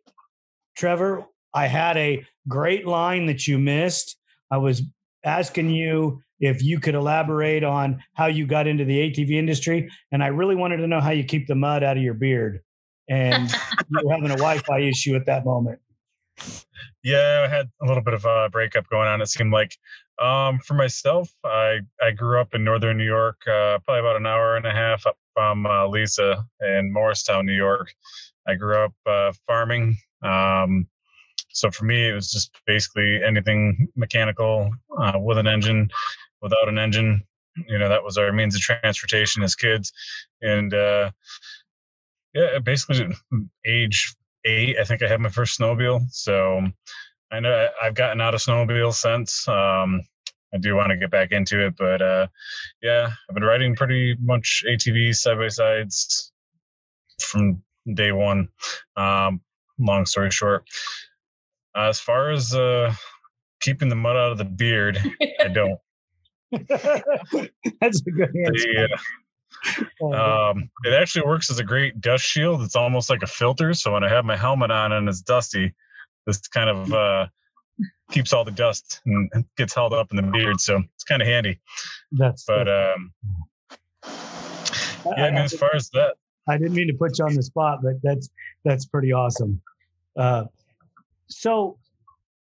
Trevor, 0.76 1.26
I 1.54 1.68
had 1.68 1.98
a 1.98 2.26
great 2.48 2.86
line 2.86 3.26
that 3.28 3.48
you 3.48 3.58
missed. 3.58 4.18
I 4.52 4.58
was 4.58 4.82
asking 5.24 5.70
you 5.70 6.22
if 6.40 6.64
you 6.64 6.80
could 6.80 6.96
elaborate 6.96 7.64
on 7.64 8.02
how 8.14 8.28
you 8.28 8.48
got 8.48 8.68
into 8.68 8.86
the 8.86 8.98
ATV 8.98 9.32
industry, 9.32 9.90
and 10.12 10.24
I 10.24 10.28
really 10.28 10.56
wanted 10.56 10.78
to 10.78 10.88
know 10.88 11.02
how 11.02 11.12
you 11.12 11.24
keep 11.24 11.48
the 11.48 11.56
mud 11.56 11.84
out 11.84 11.98
of 11.98 12.04
your 12.04 12.14
beard. 12.14 12.62
And 13.10 13.52
you 13.90 14.00
were 14.04 14.14
having 14.14 14.32
a 14.32 14.38
Wi-Fi 14.38 14.80
issue 14.80 15.16
at 15.16 15.26
that 15.26 15.44
moment. 15.44 15.80
Yeah, 17.04 17.46
I 17.46 17.54
had 17.54 17.70
a 17.82 17.86
little 17.86 18.04
bit 18.04 18.14
of 18.14 18.26
a 18.26 18.50
breakup 18.50 18.88
going 18.90 19.08
on. 19.08 19.22
It 19.22 19.28
seemed 19.28 19.52
like 19.52 19.76
um, 20.22 20.60
for 20.60 20.74
myself, 20.74 21.30
I 21.44 21.80
I 22.02 22.12
grew 22.12 22.40
up 22.40 22.54
in 22.54 22.64
northern 22.64 22.98
New 22.98 23.06
York, 23.06 23.42
uh, 23.48 23.80
probably 23.80 24.00
about 24.00 24.18
an 24.18 24.26
hour 24.26 24.56
and 24.56 24.66
a 24.66 24.72
half 24.72 25.06
up 25.06 25.18
from 25.40 25.66
uh, 25.66 25.88
Lisa 25.88 26.44
in 26.60 26.92
Morristown, 26.92 27.46
New 27.46 27.54
York. 27.54 27.94
I 28.46 28.56
grew 28.56 28.84
up 28.84 28.94
uh, 29.06 29.32
farming. 29.48 29.98
Um, 30.22 30.86
so 31.48 31.72
for 31.72 31.86
me, 31.86 32.10
it 32.10 32.14
was 32.14 32.30
just 32.30 32.52
basically 32.68 33.24
anything 33.24 33.88
mechanical 33.96 34.70
uh, 35.02 35.14
with 35.16 35.38
an 35.38 35.48
engine, 35.48 35.90
without 36.42 36.68
an 36.68 36.78
engine. 36.78 37.22
You 37.70 37.80
know, 37.80 37.88
that 37.88 38.04
was 38.04 38.18
our 38.18 38.34
means 38.34 38.54
of 38.54 38.60
transportation 38.60 39.42
as 39.42 39.56
kids. 39.56 39.94
And 40.42 40.74
uh, 40.74 41.12
yeah, 42.34 42.60
basically, 42.60 43.08
age 43.66 44.14
eight, 44.44 44.76
I 44.78 44.84
think 44.84 45.02
I 45.02 45.08
had 45.08 45.22
my 45.22 45.30
first 45.30 45.58
snowmobile. 45.58 46.02
So 46.12 46.68
I 47.32 47.40
know 47.40 47.70
I've 47.82 47.96
gotten 47.96 48.20
out 48.20 48.36
of 48.36 48.42
snowmobile 48.42 48.94
since. 48.94 49.48
Um, 49.48 50.02
I 50.54 50.58
do 50.58 50.76
want 50.76 50.90
to 50.90 50.98
get 50.98 51.12
back 51.12 51.32
into 51.32 51.66
it, 51.66 51.76
but 51.78 52.02
uh, 52.02 52.28
yeah, 52.82 53.10
I've 53.30 53.34
been 53.36 53.44
riding 53.44 53.76
pretty 53.76 54.16
much 54.20 54.64
ATVs 54.68 55.18
side 55.18 55.38
by 55.38 55.48
sides 55.48 56.32
from 57.22 57.62
day 57.94 58.12
one. 58.12 58.50
Um, 58.96 59.42
long 59.78 60.06
story 60.06 60.32
short, 60.32 60.66
as 61.76 62.00
far 62.00 62.32
as 62.32 62.54
uh, 62.54 62.94
keeping 63.62 63.90
the 63.90 63.96
mud 63.96 64.16
out 64.16 64.32
of 64.32 64.38
the 64.38 64.46
beard, 64.46 65.00
I 65.40 65.48
don't. 65.48 65.80
That's 66.52 68.02
a 68.08 68.12
good 68.12 68.36
answer. 68.36 68.88
The, 68.88 68.98
uh, 70.02 70.52
um, 70.52 70.70
it 70.84 70.94
actually 70.94 71.26
works 71.26 71.52
as 71.52 71.60
a 71.60 71.64
great 71.64 72.02
dust 72.02 72.24
shield. 72.24 72.62
It's 72.62 72.76
almost 72.76 73.10
like 73.10 73.24
a 73.24 73.28
filter. 73.28 73.74
So 73.74 73.94
when 73.94 74.04
I 74.04 74.10
have 74.10 74.26
my 74.26 74.38
helmet 74.38 74.72
on 74.72 74.92
and 74.92 75.08
it's 75.08 75.22
dusty, 75.22 75.74
this 76.26 76.40
kind 76.48 76.70
of 76.70 76.94
uh, 76.94 77.28
keeps 78.12 78.34
all 78.34 78.44
the 78.44 78.52
dust 78.52 79.02
and 79.06 79.30
gets 79.58 79.74
held 79.74 79.94
up 79.94 80.12
in 80.12 80.18
the 80.18 80.24
beard. 80.24 80.60
So 80.60 80.82
it's 80.96 81.04
kind 81.04 81.22
of 81.22 81.28
handy. 81.28 81.60
That's 82.12 82.44
but 82.46 82.68
um, 82.68 83.14
yeah, 84.04 85.26
I 85.26 85.32
mean, 85.32 85.36
as 85.36 85.54
far 85.54 85.76
as 85.76 85.90
that, 85.92 86.16
I 86.48 86.58
didn't 86.58 86.74
mean 86.74 86.88
to 86.88 86.94
put 86.94 87.20
you 87.20 87.26
on 87.26 87.36
the 87.36 87.44
spot, 87.44 87.80
but 87.84 87.94
that's 88.02 88.30
that's 88.66 88.86
pretty 88.86 89.14
awesome. 89.14 89.62
Uh, 90.18 90.46
so 91.28 91.78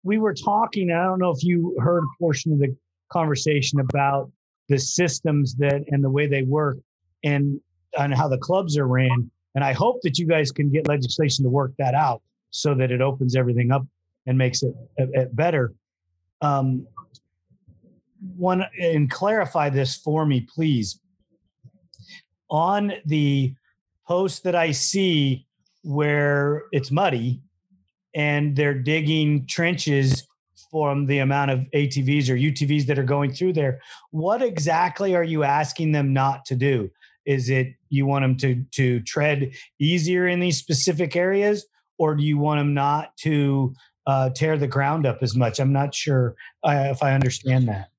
we 0.02 0.18
were 0.18 0.34
talking. 0.34 0.90
I 0.90 1.04
don't 1.04 1.18
know 1.18 1.30
if 1.30 1.44
you 1.44 1.76
heard 1.80 2.02
a 2.04 2.18
portion 2.18 2.52
of 2.52 2.58
the 2.58 2.74
conversation 3.12 3.80
about 3.80 4.30
the 4.68 4.78
systems 4.78 5.54
that 5.56 5.84
and 5.88 6.02
the 6.02 6.10
way 6.10 6.26
they 6.26 6.42
work 6.42 6.78
and 7.24 7.60
and 7.98 8.14
how 8.14 8.28
the 8.28 8.38
clubs 8.38 8.78
are 8.78 8.86
ran. 8.86 9.30
And 9.54 9.62
I 9.62 9.74
hope 9.74 10.00
that 10.02 10.18
you 10.18 10.26
guys 10.26 10.50
can 10.50 10.70
get 10.70 10.88
legislation 10.88 11.44
to 11.44 11.50
work 11.50 11.72
that 11.78 11.94
out 11.94 12.22
so 12.50 12.74
that 12.74 12.90
it 12.90 13.02
opens 13.02 13.36
everything 13.36 13.70
up 13.70 13.86
and 14.26 14.38
makes 14.38 14.62
it, 14.62 14.74
it 14.96 15.34
better. 15.34 15.74
Um, 16.40 16.86
one 18.36 18.64
and 18.80 19.10
clarify 19.10 19.68
this 19.68 19.96
for 19.96 20.24
me, 20.24 20.40
please. 20.40 21.00
On 22.50 22.92
the 23.06 23.54
post 24.06 24.44
that 24.44 24.54
I 24.54 24.72
see 24.72 25.46
where 25.82 26.64
it's 26.72 26.90
muddy 26.90 27.40
and 28.14 28.54
they're 28.54 28.74
digging 28.78 29.46
trenches 29.46 30.26
from 30.70 31.06
the 31.06 31.18
amount 31.18 31.50
of 31.50 31.60
ATVs 31.74 32.28
or 32.28 32.34
UTVs 32.34 32.86
that 32.86 32.98
are 32.98 33.04
going 33.04 33.32
through 33.32 33.54
there, 33.54 33.80
what 34.10 34.42
exactly 34.42 35.14
are 35.14 35.24
you 35.24 35.44
asking 35.44 35.92
them 35.92 36.12
not 36.12 36.44
to 36.46 36.56
do? 36.56 36.90
Is 37.24 37.50
it 37.50 37.74
you 37.88 38.06
want 38.06 38.24
them 38.24 38.36
to 38.38 38.64
to 38.72 39.00
tread 39.00 39.52
easier 39.78 40.26
in 40.26 40.40
these 40.40 40.58
specific 40.58 41.14
areas, 41.14 41.66
or 41.98 42.14
do 42.16 42.24
you 42.24 42.38
want 42.38 42.58
them 42.58 42.74
not 42.74 43.16
to 43.18 43.74
uh, 44.06 44.30
tear 44.30 44.58
the 44.58 44.66
ground 44.66 45.06
up 45.06 45.18
as 45.22 45.36
much? 45.36 45.60
I'm 45.60 45.72
not 45.72 45.94
sure 45.94 46.34
uh, 46.64 46.88
if 46.90 47.02
I 47.02 47.12
understand 47.14 47.68
that. 47.68 47.90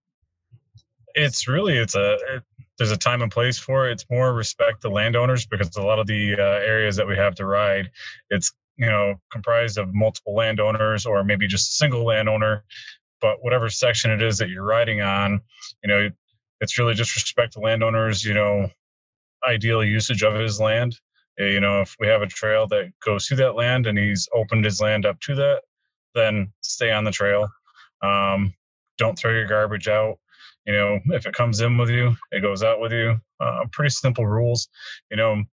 It's 1.15 1.47
really 1.47 1.77
it's 1.77 1.95
a 1.95 2.13
it, 2.13 2.43
there's 2.77 2.91
a 2.91 2.97
time 2.97 3.21
and 3.21 3.31
place 3.31 3.57
for 3.57 3.87
it. 3.87 3.93
It's 3.93 4.05
more 4.09 4.33
respect 4.33 4.81
the 4.81 4.89
landowners 4.89 5.45
because 5.45 5.75
a 5.77 5.81
lot 5.81 5.99
of 5.99 6.07
the 6.07 6.33
uh, 6.33 6.41
areas 6.41 6.95
that 6.95 7.07
we 7.07 7.15
have 7.15 7.35
to 7.35 7.45
ride, 7.45 7.91
it's 8.29 8.51
you 8.77 8.87
know 8.87 9.15
comprised 9.31 9.77
of 9.77 9.93
multiple 9.93 10.35
landowners 10.35 11.05
or 11.05 11.23
maybe 11.23 11.47
just 11.47 11.69
a 11.69 11.75
single 11.75 12.03
landowner. 12.03 12.63
But 13.21 13.37
whatever 13.41 13.69
section 13.69 14.11
it 14.11 14.21
is 14.21 14.37
that 14.39 14.49
you're 14.49 14.65
riding 14.65 15.01
on, 15.01 15.39
you 15.83 15.87
know, 15.87 16.09
it's 16.59 16.77
really 16.77 16.93
just 16.93 17.15
respect 17.15 17.53
the 17.53 17.61
landowners. 17.61 18.25
You 18.25 18.33
know, 18.33 18.69
ideal 19.47 19.83
usage 19.83 20.23
of 20.23 20.33
his 20.35 20.59
land. 20.59 20.99
Eh, 21.39 21.49
you 21.49 21.59
know, 21.59 21.81
if 21.81 21.95
we 21.99 22.07
have 22.07 22.21
a 22.21 22.27
trail 22.27 22.67
that 22.67 22.91
goes 23.05 23.27
through 23.27 23.37
that 23.37 23.55
land 23.55 23.87
and 23.87 23.97
he's 23.97 24.27
opened 24.33 24.65
his 24.65 24.81
land 24.81 25.05
up 25.05 25.19
to 25.21 25.35
that, 25.35 25.61
then 26.13 26.51
stay 26.61 26.91
on 26.91 27.03
the 27.03 27.11
trail. 27.11 27.47
Um, 28.01 28.53
don't 28.97 29.17
throw 29.17 29.31
your 29.31 29.47
garbage 29.47 29.87
out. 29.87 30.19
You 30.65 30.73
know, 30.73 30.99
if 31.07 31.25
it 31.25 31.33
comes 31.33 31.59
in 31.59 31.77
with 31.77 31.89
you, 31.89 32.15
it 32.31 32.41
goes 32.41 32.63
out 32.63 32.79
with 32.79 32.93
you. 32.93 33.19
Uh, 33.39 33.65
pretty 33.71 33.89
simple 33.89 34.25
rules. 34.25 34.69
You 35.11 35.17
know, 35.17 35.43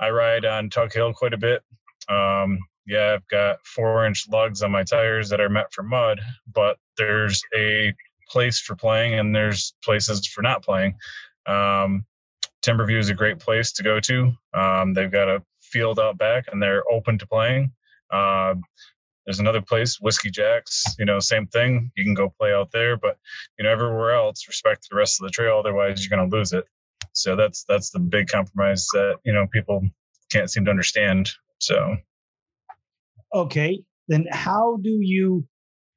I 0.00 0.10
ride 0.10 0.44
on 0.44 0.70
Tug 0.70 0.92
Hill 0.92 1.12
quite 1.12 1.34
a 1.34 1.38
bit. 1.38 1.62
Um, 2.08 2.58
yeah, 2.86 3.14
I've 3.14 3.28
got 3.28 3.64
four 3.64 4.06
inch 4.06 4.26
lugs 4.30 4.62
on 4.62 4.70
my 4.70 4.82
tires 4.82 5.28
that 5.30 5.40
are 5.40 5.48
meant 5.48 5.72
for 5.72 5.82
mud, 5.82 6.20
but 6.52 6.78
there's 6.98 7.42
a 7.56 7.94
place 8.28 8.60
for 8.60 8.76
playing 8.76 9.14
and 9.14 9.34
there's 9.34 9.74
places 9.82 10.26
for 10.26 10.42
not 10.42 10.62
playing. 10.62 10.94
Um, 11.46 12.04
Timberview 12.64 12.98
is 12.98 13.10
a 13.10 13.14
great 13.14 13.38
place 13.38 13.72
to 13.72 13.82
go 13.82 14.00
to. 14.00 14.32
Um, 14.54 14.94
they've 14.94 15.10
got 15.10 15.28
a 15.28 15.42
field 15.60 15.98
out 15.98 16.18
back 16.18 16.46
and 16.50 16.62
they're 16.62 16.82
open 16.90 17.18
to 17.18 17.26
playing. 17.26 17.72
Uh, 18.10 18.54
there's 19.26 19.40
another 19.40 19.62
place, 19.62 20.00
Whiskey 20.00 20.30
Jacks, 20.30 20.84
you 20.98 21.04
know, 21.04 21.18
same 21.18 21.46
thing. 21.46 21.90
You 21.96 22.04
can 22.04 22.14
go 22.14 22.32
play 22.38 22.52
out 22.52 22.70
there, 22.72 22.96
but 22.96 23.18
you 23.58 23.64
know, 23.64 23.70
everywhere 23.70 24.12
else, 24.12 24.46
respect 24.46 24.86
the 24.90 24.96
rest 24.96 25.20
of 25.20 25.26
the 25.26 25.30
trail. 25.30 25.58
Otherwise, 25.58 26.04
you're 26.04 26.16
going 26.16 26.30
to 26.30 26.36
lose 26.36 26.52
it. 26.52 26.64
So 27.12 27.36
that's 27.36 27.64
that's 27.68 27.90
the 27.90 28.00
big 28.00 28.28
compromise 28.28 28.86
that 28.92 29.18
you 29.24 29.32
know 29.32 29.46
people 29.52 29.82
can't 30.30 30.50
seem 30.50 30.64
to 30.66 30.70
understand. 30.70 31.30
So, 31.58 31.96
okay, 33.32 33.82
then 34.08 34.26
how 34.30 34.78
do 34.82 34.98
you 35.00 35.46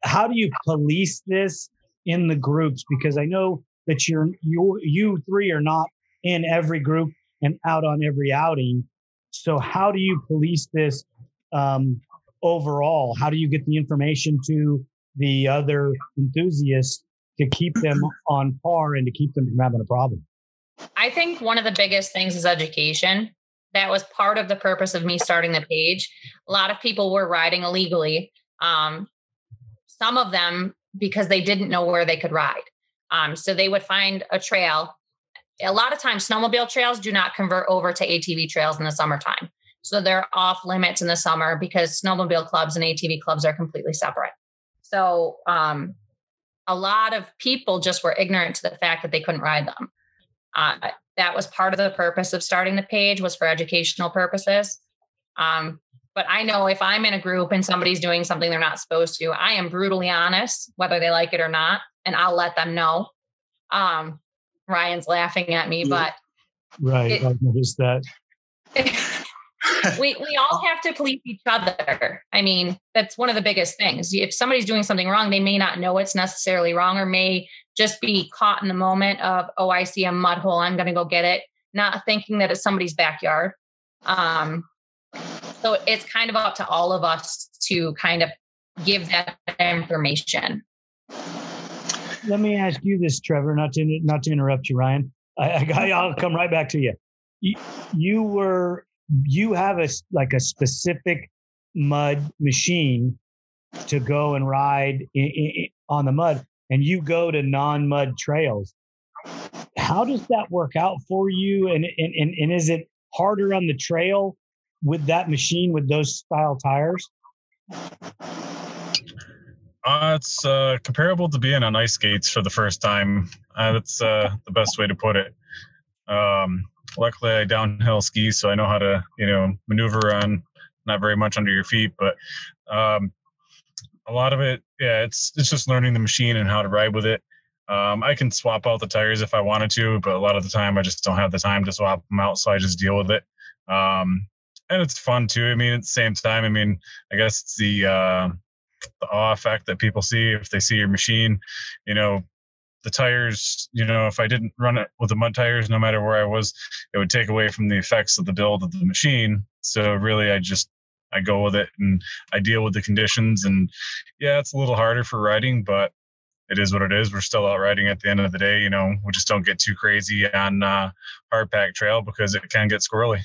how 0.03 0.27
do 0.27 0.33
you 0.37 0.49
police 0.63 1.21
this 1.27 1.69
in 2.05 2.27
the 2.27 2.35
groups? 2.35 2.85
Because 2.89 3.17
I 3.17 3.25
know 3.25 3.63
that 3.87 4.07
you're 4.07 4.29
you 4.41 4.79
you 4.83 5.17
three 5.27 5.51
are 5.51 5.61
not 5.61 5.87
in 6.23 6.45
every 6.45 6.79
group. 6.79 7.11
and 7.41 7.59
out 7.65 7.83
on 7.83 8.03
every 8.03 8.31
outing. 8.31 8.83
So, 9.31 9.59
how 9.59 9.91
do 9.91 9.99
you 9.99 10.21
police 10.27 10.67
this 10.73 11.03
um, 11.53 12.01
overall? 12.43 13.15
How 13.15 13.29
do 13.29 13.37
you 13.37 13.47
get 13.49 13.65
the 13.65 13.77
information 13.77 14.39
to 14.47 14.85
the 15.15 15.47
other 15.47 15.93
enthusiasts 16.17 17.03
to 17.39 17.47
keep 17.49 17.73
them 17.81 17.99
on 18.27 18.59
par 18.63 18.95
and 18.95 19.05
to 19.05 19.11
keep 19.11 19.33
them 19.33 19.47
from 19.47 19.57
having 19.57 19.81
a 19.81 19.85
problem? 19.85 20.25
I 20.95 21.09
think 21.09 21.41
one 21.41 21.57
of 21.57 21.63
the 21.63 21.73
biggest 21.75 22.13
things 22.13 22.35
is 22.35 22.45
education. 22.45 23.31
That 23.73 23.89
was 23.89 24.03
part 24.15 24.37
of 24.37 24.47
the 24.47 24.55
purpose 24.55 24.93
of 24.93 25.03
me 25.03 25.17
starting 25.17 25.51
the 25.51 25.65
page. 25.69 26.09
A 26.47 26.51
lot 26.51 26.71
of 26.71 26.79
people 26.79 27.11
were 27.11 27.27
riding 27.27 27.63
illegally. 27.63 28.31
Um, 28.61 29.07
some 29.87 30.17
of 30.17 30.31
them 30.31 30.73
because 30.97 31.27
they 31.27 31.41
didn't 31.41 31.69
know 31.69 31.85
where 31.85 32.05
they 32.05 32.17
could 32.17 32.31
ride. 32.31 32.61
Um, 33.11 33.35
so 33.35 33.53
they 33.53 33.69
would 33.69 33.83
find 33.83 34.23
a 34.31 34.39
trail. 34.39 34.95
A 35.61 35.71
lot 35.71 35.93
of 35.93 35.99
times, 35.99 36.27
snowmobile 36.27 36.69
trails 36.69 36.99
do 36.99 37.11
not 37.11 37.35
convert 37.35 37.65
over 37.67 37.93
to 37.93 38.07
ATV 38.07 38.49
trails 38.49 38.77
in 38.79 38.85
the 38.85 38.91
summertime. 38.91 39.49
So 39.87 40.01
they're 40.01 40.27
off 40.33 40.65
limits 40.65 41.01
in 41.01 41.07
the 41.07 41.15
summer 41.15 41.57
because 41.57 41.99
snowmobile 42.01 42.47
clubs 42.47 42.75
and 42.75 42.83
ATV 42.83 43.21
clubs 43.21 43.45
are 43.45 43.53
completely 43.53 43.93
separate. 43.93 44.31
So 44.81 45.37
um, 45.47 45.95
a 46.67 46.75
lot 46.75 47.13
of 47.13 47.25
people 47.39 47.79
just 47.79 48.03
were 48.03 48.15
ignorant 48.17 48.55
to 48.57 48.69
the 48.69 48.77
fact 48.77 49.01
that 49.01 49.11
they 49.11 49.21
couldn't 49.21 49.41
ride 49.41 49.67
them. 49.67 49.91
Uh, 50.55 50.89
that 51.17 51.35
was 51.35 51.47
part 51.47 51.73
of 51.73 51.77
the 51.77 51.91
purpose 51.91 52.33
of 52.33 52.43
starting 52.43 52.75
the 52.75 52.83
page 52.83 53.21
was 53.21 53.35
for 53.35 53.47
educational 53.47 54.09
purposes. 54.09 54.79
Um, 55.37 55.79
but 56.15 56.25
I 56.27 56.43
know 56.43 56.67
if 56.67 56.81
I'm 56.81 57.05
in 57.05 57.13
a 57.13 57.21
group 57.21 57.51
and 57.51 57.65
somebody's 57.65 57.99
doing 57.99 58.23
something 58.23 58.49
they're 58.49 58.59
not 58.59 58.79
supposed 58.79 59.19
to, 59.19 59.27
I 59.27 59.51
am 59.51 59.69
brutally 59.69 60.09
honest, 60.09 60.71
whether 60.75 60.99
they 60.99 61.11
like 61.11 61.33
it 61.33 61.39
or 61.39 61.47
not, 61.47 61.81
and 62.05 62.15
I'll 62.15 62.35
let 62.35 62.55
them 62.55 62.73
know. 62.73 63.07
Um, 63.71 64.19
Ryan's 64.67 65.07
laughing 65.07 65.53
at 65.53 65.69
me, 65.69 65.85
but 65.85 66.13
right, 66.81 67.11
it, 67.11 67.23
I've 67.23 67.41
noticed 67.41 67.77
that. 67.77 68.03
we 69.99 70.15
we 70.19 70.37
all 70.37 70.61
have 70.65 70.81
to 70.81 70.93
police 70.93 71.21
each 71.25 71.41
other. 71.45 72.23
I 72.33 72.41
mean, 72.41 72.77
that's 72.93 73.17
one 73.17 73.29
of 73.29 73.35
the 73.35 73.41
biggest 73.41 73.77
things. 73.77 74.13
If 74.13 74.33
somebody's 74.33 74.65
doing 74.65 74.83
something 74.83 75.07
wrong, 75.07 75.29
they 75.29 75.39
may 75.39 75.57
not 75.57 75.79
know 75.79 75.97
it's 75.97 76.15
necessarily 76.15 76.73
wrong, 76.73 76.97
or 76.97 77.05
may 77.05 77.47
just 77.75 78.01
be 78.01 78.29
caught 78.33 78.61
in 78.61 78.67
the 78.67 78.73
moment 78.73 79.21
of, 79.21 79.45
oh, 79.57 79.69
I 79.69 79.83
see 79.83 80.03
a 80.05 80.11
mud 80.11 80.39
hole, 80.39 80.59
I'm 80.59 80.75
going 80.75 80.87
to 80.87 80.93
go 80.93 81.05
get 81.05 81.25
it, 81.25 81.43
not 81.73 82.03
thinking 82.05 82.39
that 82.39 82.49
it's 82.49 82.63
somebody's 82.63 82.95
backyard. 82.95 83.51
Um, 84.05 84.63
so 85.61 85.77
it's 85.85 86.03
kind 86.05 86.29
of 86.29 86.35
up 86.35 86.55
to 86.55 86.67
all 86.67 86.91
of 86.91 87.03
us 87.03 87.49
to 87.67 87.93
kind 87.93 88.23
of 88.23 88.29
give 88.83 89.09
that 89.09 89.37
information. 89.59 90.63
Let 92.27 92.39
me 92.39 92.55
ask 92.55 92.79
you 92.83 92.97
this, 92.97 93.19
Trevor, 93.19 93.55
not 93.55 93.73
to 93.73 93.99
not 94.03 94.23
to 94.23 94.31
interrupt 94.31 94.69
you, 94.69 94.75
Ryan. 94.75 95.13
I, 95.37 95.71
I, 95.73 95.91
I'll 95.91 96.15
come 96.15 96.35
right 96.35 96.49
back 96.49 96.69
to 96.69 96.79
you. 96.79 96.93
you. 97.41 97.57
You 97.95 98.23
were 98.23 98.86
you 99.23 99.53
have 99.53 99.79
a 99.79 99.87
like 100.11 100.33
a 100.33 100.39
specific 100.39 101.29
mud 101.75 102.31
machine 102.39 103.17
to 103.87 103.99
go 103.99 104.35
and 104.35 104.47
ride 104.47 105.07
in, 105.13 105.25
in, 105.25 105.67
on 105.89 106.05
the 106.05 106.11
mud, 106.11 106.45
and 106.69 106.83
you 106.83 107.01
go 107.01 107.31
to 107.31 107.41
non-mud 107.43 108.17
trails. 108.17 108.73
How 109.77 110.03
does 110.03 110.25
that 110.27 110.49
work 110.49 110.75
out 110.75 110.97
for 111.07 111.29
you? 111.29 111.69
And 111.69 111.85
and 111.85 112.13
and, 112.15 112.33
and 112.37 112.51
is 112.51 112.69
it 112.69 112.89
harder 113.13 113.53
on 113.53 113.67
the 113.67 113.75
trail 113.75 114.35
with 114.83 115.05
that 115.07 115.29
machine 115.29 115.71
with 115.71 115.89
those 115.89 116.17
style 116.17 116.57
tires? 116.57 117.09
Uh, 119.87 120.17
it's 120.17 120.43
uh, 120.43 120.77
comparable 120.83 121.29
to 121.29 121.39
being 121.39 121.63
on 121.63 121.73
ice 121.75 121.93
skates 121.93 122.29
for 122.29 122.41
the 122.41 122.49
first 122.49 122.81
time. 122.81 123.29
Uh, 123.55 123.71
that's 123.71 124.01
uh, 124.01 124.29
the 124.45 124.51
best 124.51 124.77
way 124.77 124.85
to 124.85 124.95
put 124.95 125.15
it. 125.15 125.33
Um, 126.07 126.65
luckily, 126.97 127.31
I 127.31 127.43
downhill 127.45 128.01
ski, 128.01 128.31
so 128.31 128.49
I 128.49 128.55
know 128.55 128.67
how 128.67 128.79
to 128.79 129.03
you 129.17 129.27
know 129.27 129.53
maneuver 129.67 130.13
on 130.13 130.43
not 130.85 131.01
very 131.01 131.15
much 131.15 131.37
under 131.37 131.51
your 131.51 131.63
feet, 131.63 131.91
but 131.99 132.15
um, 132.73 133.11
a 134.07 134.13
lot 134.13 134.33
of 134.33 134.39
it, 134.39 134.63
yeah, 134.79 135.03
it's 135.03 135.31
it's 135.35 135.49
just 135.49 135.67
learning 135.67 135.93
the 135.93 135.99
machine 135.99 136.37
and 136.37 136.49
how 136.49 136.61
to 136.61 136.69
ride 136.69 136.95
with 136.95 137.05
it. 137.05 137.21
Um, 137.69 138.01
I 138.01 138.15
can 138.15 138.31
swap 138.31 138.65
out 138.65 138.79
the 138.79 138.87
tires 138.87 139.21
if 139.21 139.33
I 139.33 139.41
wanted 139.41 139.69
to, 139.71 139.99
but 139.99 140.15
a 140.15 140.19
lot 140.19 140.37
of 140.37 140.43
the 140.43 140.49
time 140.49 140.77
I 140.77 140.81
just 140.81 141.03
don't 141.03 141.17
have 141.17 141.31
the 141.31 141.39
time 141.39 141.65
to 141.65 141.71
swap 141.71 142.01
them 142.09 142.19
out, 142.19 142.37
so 142.37 142.51
I 142.51 142.57
just 142.57 142.79
deal 142.79 142.97
with 142.97 143.11
it. 143.11 143.23
Um, 143.67 144.25
and 144.69 144.81
it's 144.81 144.97
fun 144.97 145.27
too. 145.27 145.47
I 145.47 145.55
mean, 145.55 145.73
at 145.73 145.81
the 145.81 145.87
same 145.87 146.13
time, 146.13 146.45
I 146.45 146.49
mean, 146.49 146.79
I 147.11 147.17
guess 147.17 147.41
it's 147.41 147.55
the 147.57 147.85
uh, 147.85 148.29
the 149.01 149.07
awe 149.11 149.33
effect 149.33 149.65
that 149.65 149.79
people 149.79 150.01
see 150.01 150.31
if 150.31 150.49
they 150.49 150.59
see 150.59 150.77
your 150.77 150.87
machine. 150.87 151.39
You 151.85 151.95
know, 151.95 152.23
the 152.87 152.91
tires. 152.91 153.67
You 153.73 153.85
know, 153.85 154.07
if 154.07 154.17
I 154.17 154.27
didn't 154.27 154.53
run 154.57 154.77
it 154.77 154.87
with 154.97 155.09
the 155.09 155.15
mud 155.15 155.35
tires, 155.35 155.69
no 155.69 155.77
matter 155.77 156.01
where 156.01 156.15
I 156.15 156.23
was, 156.23 156.53
it 156.93 156.97
would 156.97 157.09
take 157.09 157.27
away 157.27 157.49
from 157.49 157.67
the 157.67 157.77
effects 157.77 158.17
of 158.17 158.25
the 158.25 158.31
build 158.31 158.63
of 158.63 158.71
the 158.71 158.85
machine. 158.85 159.43
So 159.59 159.93
really, 159.93 160.31
I 160.31 160.39
just 160.39 160.69
I 161.11 161.19
go 161.19 161.43
with 161.43 161.55
it 161.55 161.67
and 161.79 162.01
I 162.31 162.39
deal 162.39 162.63
with 162.63 162.73
the 162.73 162.81
conditions. 162.81 163.43
And 163.43 163.69
yeah, 164.21 164.39
it's 164.39 164.53
a 164.53 164.57
little 164.57 164.75
harder 164.75 165.03
for 165.03 165.19
riding, 165.19 165.63
but 165.63 165.91
it 166.49 166.59
is 166.59 166.71
what 166.71 166.81
it 166.81 166.93
is. 166.93 167.11
We're 167.11 167.19
still 167.19 167.45
out 167.45 167.59
riding 167.59 167.89
at 167.89 167.99
the 167.99 168.09
end 168.09 168.21
of 168.21 168.31
the 168.31 168.37
day. 168.37 168.61
You 168.61 168.69
know, 168.69 168.95
we 169.05 169.11
just 169.11 169.27
don't 169.27 169.45
get 169.45 169.59
too 169.59 169.75
crazy 169.75 170.31
on 170.31 170.63
uh, 170.63 170.91
hard 171.29 171.51
pack 171.51 171.73
trail 171.75 172.01
because 172.01 172.35
it 172.35 172.49
can 172.49 172.69
get 172.69 172.79
squirrely. 172.79 173.19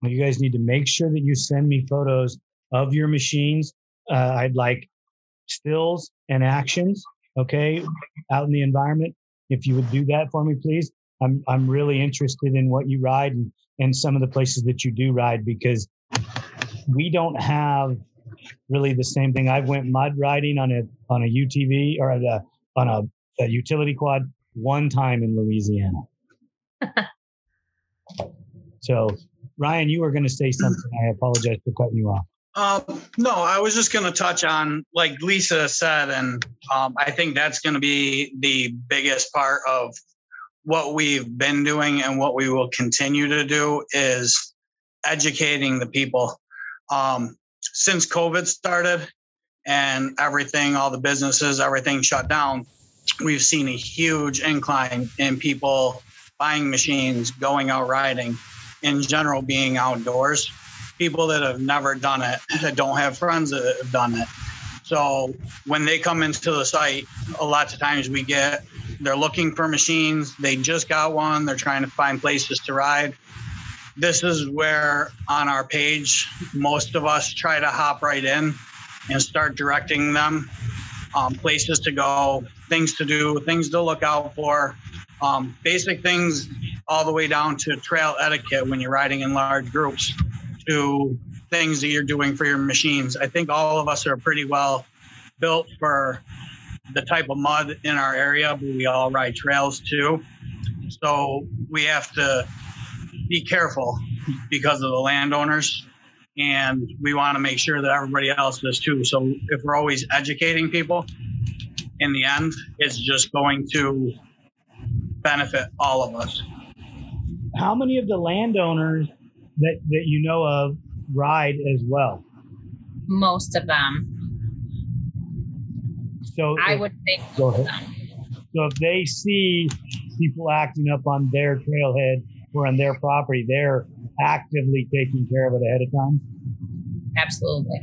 Well, 0.00 0.12
you 0.12 0.22
guys 0.22 0.38
need 0.38 0.52
to 0.52 0.60
make 0.60 0.86
sure 0.86 1.10
that 1.10 1.20
you 1.20 1.34
send 1.34 1.66
me 1.66 1.84
photos 1.90 2.38
of 2.72 2.94
your 2.94 3.08
machines. 3.08 3.72
Uh, 4.08 4.34
I'd 4.36 4.54
like 4.54 4.88
stills 5.46 6.12
and 6.28 6.44
actions, 6.44 7.02
okay, 7.38 7.84
out 8.32 8.44
in 8.44 8.52
the 8.52 8.62
environment. 8.62 9.14
If 9.48 9.66
you 9.66 9.74
would 9.76 9.90
do 9.90 10.04
that 10.06 10.30
for 10.30 10.44
me, 10.44 10.54
please. 10.60 10.90
I'm 11.22 11.42
I'm 11.48 11.68
really 11.68 12.00
interested 12.00 12.54
in 12.54 12.70
what 12.70 12.88
you 12.88 13.00
ride 13.00 13.32
and, 13.32 13.52
and 13.78 13.94
some 13.94 14.14
of 14.14 14.20
the 14.20 14.28
places 14.28 14.62
that 14.64 14.84
you 14.84 14.90
do 14.90 15.12
ride 15.12 15.44
because 15.44 15.88
we 16.88 17.10
don't 17.10 17.40
have 17.40 17.96
really 18.68 18.92
the 18.94 19.04
same 19.04 19.32
thing. 19.32 19.48
I 19.48 19.60
went 19.60 19.86
mud 19.86 20.14
riding 20.16 20.58
on 20.58 20.70
a 20.72 20.82
on 21.12 21.22
a 21.22 21.26
UTV 21.26 21.98
or 22.00 22.10
a, 22.10 22.42
on 22.76 22.88
a, 22.88 23.02
a 23.42 23.48
utility 23.48 23.94
quad 23.94 24.22
one 24.54 24.88
time 24.88 25.22
in 25.22 25.36
Louisiana. 25.36 26.00
so 28.80 29.08
Ryan, 29.58 29.88
you 29.88 30.00
were 30.00 30.10
going 30.10 30.22
to 30.22 30.28
say 30.28 30.50
something. 30.50 30.90
I 31.04 31.10
apologize 31.10 31.58
for 31.64 31.72
cutting 31.72 31.98
you 31.98 32.08
off. 32.08 32.24
Um, 32.56 32.82
no, 33.16 33.30
I 33.30 33.60
was 33.60 33.74
just 33.74 33.92
going 33.92 34.04
to 34.04 34.10
touch 34.10 34.42
on, 34.42 34.84
like 34.92 35.12
Lisa 35.20 35.68
said, 35.68 36.10
and 36.10 36.44
um, 36.74 36.94
I 36.98 37.10
think 37.10 37.34
that's 37.34 37.60
going 37.60 37.74
to 37.74 37.80
be 37.80 38.34
the 38.38 38.74
biggest 38.88 39.32
part 39.32 39.60
of 39.68 39.94
what 40.64 40.94
we've 40.94 41.38
been 41.38 41.64
doing 41.64 42.02
and 42.02 42.18
what 42.18 42.34
we 42.34 42.48
will 42.48 42.68
continue 42.68 43.28
to 43.28 43.44
do 43.44 43.84
is 43.92 44.52
educating 45.06 45.78
the 45.78 45.86
people. 45.86 46.40
Um, 46.90 47.36
since 47.60 48.06
COVID 48.06 48.46
started 48.46 49.06
and 49.66 50.16
everything, 50.18 50.74
all 50.74 50.90
the 50.90 50.98
businesses, 50.98 51.60
everything 51.60 52.02
shut 52.02 52.28
down, 52.28 52.66
we've 53.24 53.42
seen 53.42 53.68
a 53.68 53.76
huge 53.76 54.40
incline 54.40 55.08
in 55.18 55.38
people 55.38 56.02
buying 56.38 56.68
machines, 56.68 57.30
going 57.30 57.70
out 57.70 57.86
riding 57.86 58.36
in 58.82 59.02
general 59.02 59.42
being 59.42 59.76
outdoors. 59.76 60.50
People 61.00 61.28
that 61.28 61.42
have 61.42 61.62
never 61.62 61.94
done 61.94 62.20
it, 62.20 62.40
that 62.60 62.76
don't 62.76 62.98
have 62.98 63.16
friends 63.16 63.50
that 63.50 63.78
have 63.82 63.90
done 63.90 64.14
it. 64.14 64.28
So 64.84 65.34
when 65.66 65.86
they 65.86 65.98
come 65.98 66.22
into 66.22 66.50
the 66.50 66.64
site, 66.64 67.06
a 67.38 67.44
lot 67.44 67.72
of 67.72 67.78
times 67.78 68.10
we 68.10 68.22
get 68.22 68.64
they're 69.00 69.16
looking 69.16 69.54
for 69.54 69.66
machines. 69.66 70.36
They 70.36 70.56
just 70.56 70.90
got 70.90 71.14
one. 71.14 71.46
They're 71.46 71.56
trying 71.56 71.84
to 71.84 71.90
find 71.90 72.20
places 72.20 72.58
to 72.66 72.74
ride. 72.74 73.14
This 73.96 74.22
is 74.22 74.46
where 74.46 75.10
on 75.26 75.48
our 75.48 75.64
page, 75.64 76.28
most 76.52 76.94
of 76.94 77.06
us 77.06 77.32
try 77.32 77.58
to 77.58 77.68
hop 77.68 78.02
right 78.02 78.22
in 78.22 78.54
and 79.08 79.22
start 79.22 79.56
directing 79.56 80.12
them 80.12 80.50
um, 81.14 81.34
places 81.34 81.80
to 81.80 81.92
go, 81.92 82.44
things 82.68 82.96
to 82.96 83.06
do, 83.06 83.40
things 83.40 83.70
to 83.70 83.80
look 83.80 84.02
out 84.02 84.34
for, 84.34 84.76
um, 85.22 85.56
basic 85.62 86.02
things 86.02 86.48
all 86.86 87.04
the 87.04 87.12
way 87.12 87.26
down 87.26 87.56
to 87.56 87.76
trail 87.76 88.16
etiquette 88.20 88.68
when 88.68 88.80
you're 88.80 88.90
riding 88.90 89.20
in 89.20 89.32
large 89.32 89.72
groups 89.72 90.12
to 90.70 91.18
things 91.50 91.80
that 91.80 91.88
you're 91.88 92.04
doing 92.04 92.36
for 92.36 92.44
your 92.44 92.58
machines. 92.58 93.16
I 93.16 93.26
think 93.26 93.50
all 93.50 93.78
of 93.78 93.88
us 93.88 94.06
are 94.06 94.16
pretty 94.16 94.44
well 94.44 94.86
built 95.38 95.68
for 95.78 96.22
the 96.92 97.02
type 97.02 97.28
of 97.28 97.38
mud 97.38 97.78
in 97.84 97.96
our 97.96 98.14
area, 98.14 98.50
but 98.52 98.62
we 98.62 98.86
all 98.86 99.10
ride 99.10 99.34
trails 99.34 99.80
too. 99.80 100.22
So 101.02 101.46
we 101.68 101.84
have 101.84 102.10
to 102.12 102.46
be 103.28 103.44
careful 103.44 103.98
because 104.48 104.82
of 104.82 104.90
the 104.90 104.98
landowners 104.98 105.86
and 106.38 106.88
we 107.02 107.14
want 107.14 107.36
to 107.36 107.40
make 107.40 107.58
sure 107.58 107.80
that 107.80 107.90
everybody 107.90 108.30
else 108.30 108.60
does 108.60 108.80
too. 108.80 109.04
So 109.04 109.32
if 109.48 109.62
we're 109.62 109.76
always 109.76 110.06
educating 110.10 110.70
people, 110.70 111.06
in 112.00 112.12
the 112.12 112.24
end, 112.24 112.52
it's 112.78 112.96
just 112.96 113.30
going 113.30 113.66
to 113.72 114.14
benefit 115.22 115.66
all 115.78 116.02
of 116.02 116.14
us. 116.14 116.42
How 117.56 117.74
many 117.74 117.98
of 117.98 118.06
the 118.06 118.16
landowners 118.16 119.08
that, 119.60 119.80
that 119.88 120.02
you 120.06 120.22
know 120.22 120.44
of 120.44 120.76
ride 121.14 121.56
as 121.74 121.82
well? 121.86 122.24
Most 123.06 123.56
of 123.56 123.66
them. 123.66 124.16
So 126.34 126.56
I 126.64 126.74
if, 126.74 126.80
would 126.80 126.92
think 127.04 127.22
go 127.36 127.48
ahead. 127.48 127.68
So 128.54 128.64
if 128.64 128.74
they 128.74 129.04
see 129.04 129.68
people 130.18 130.50
acting 130.50 130.90
up 130.90 131.06
on 131.06 131.30
their 131.32 131.56
trailhead 131.56 132.22
we're 132.52 132.66
on 132.66 132.76
their 132.76 132.94
property, 132.98 133.44
they're 133.46 133.86
actively 134.20 134.88
taking 134.92 135.26
care 135.30 135.46
of 135.46 135.54
it 135.54 135.64
ahead 135.66 135.80
of 135.82 135.92
time. 135.92 136.20
Absolutely. 137.16 137.80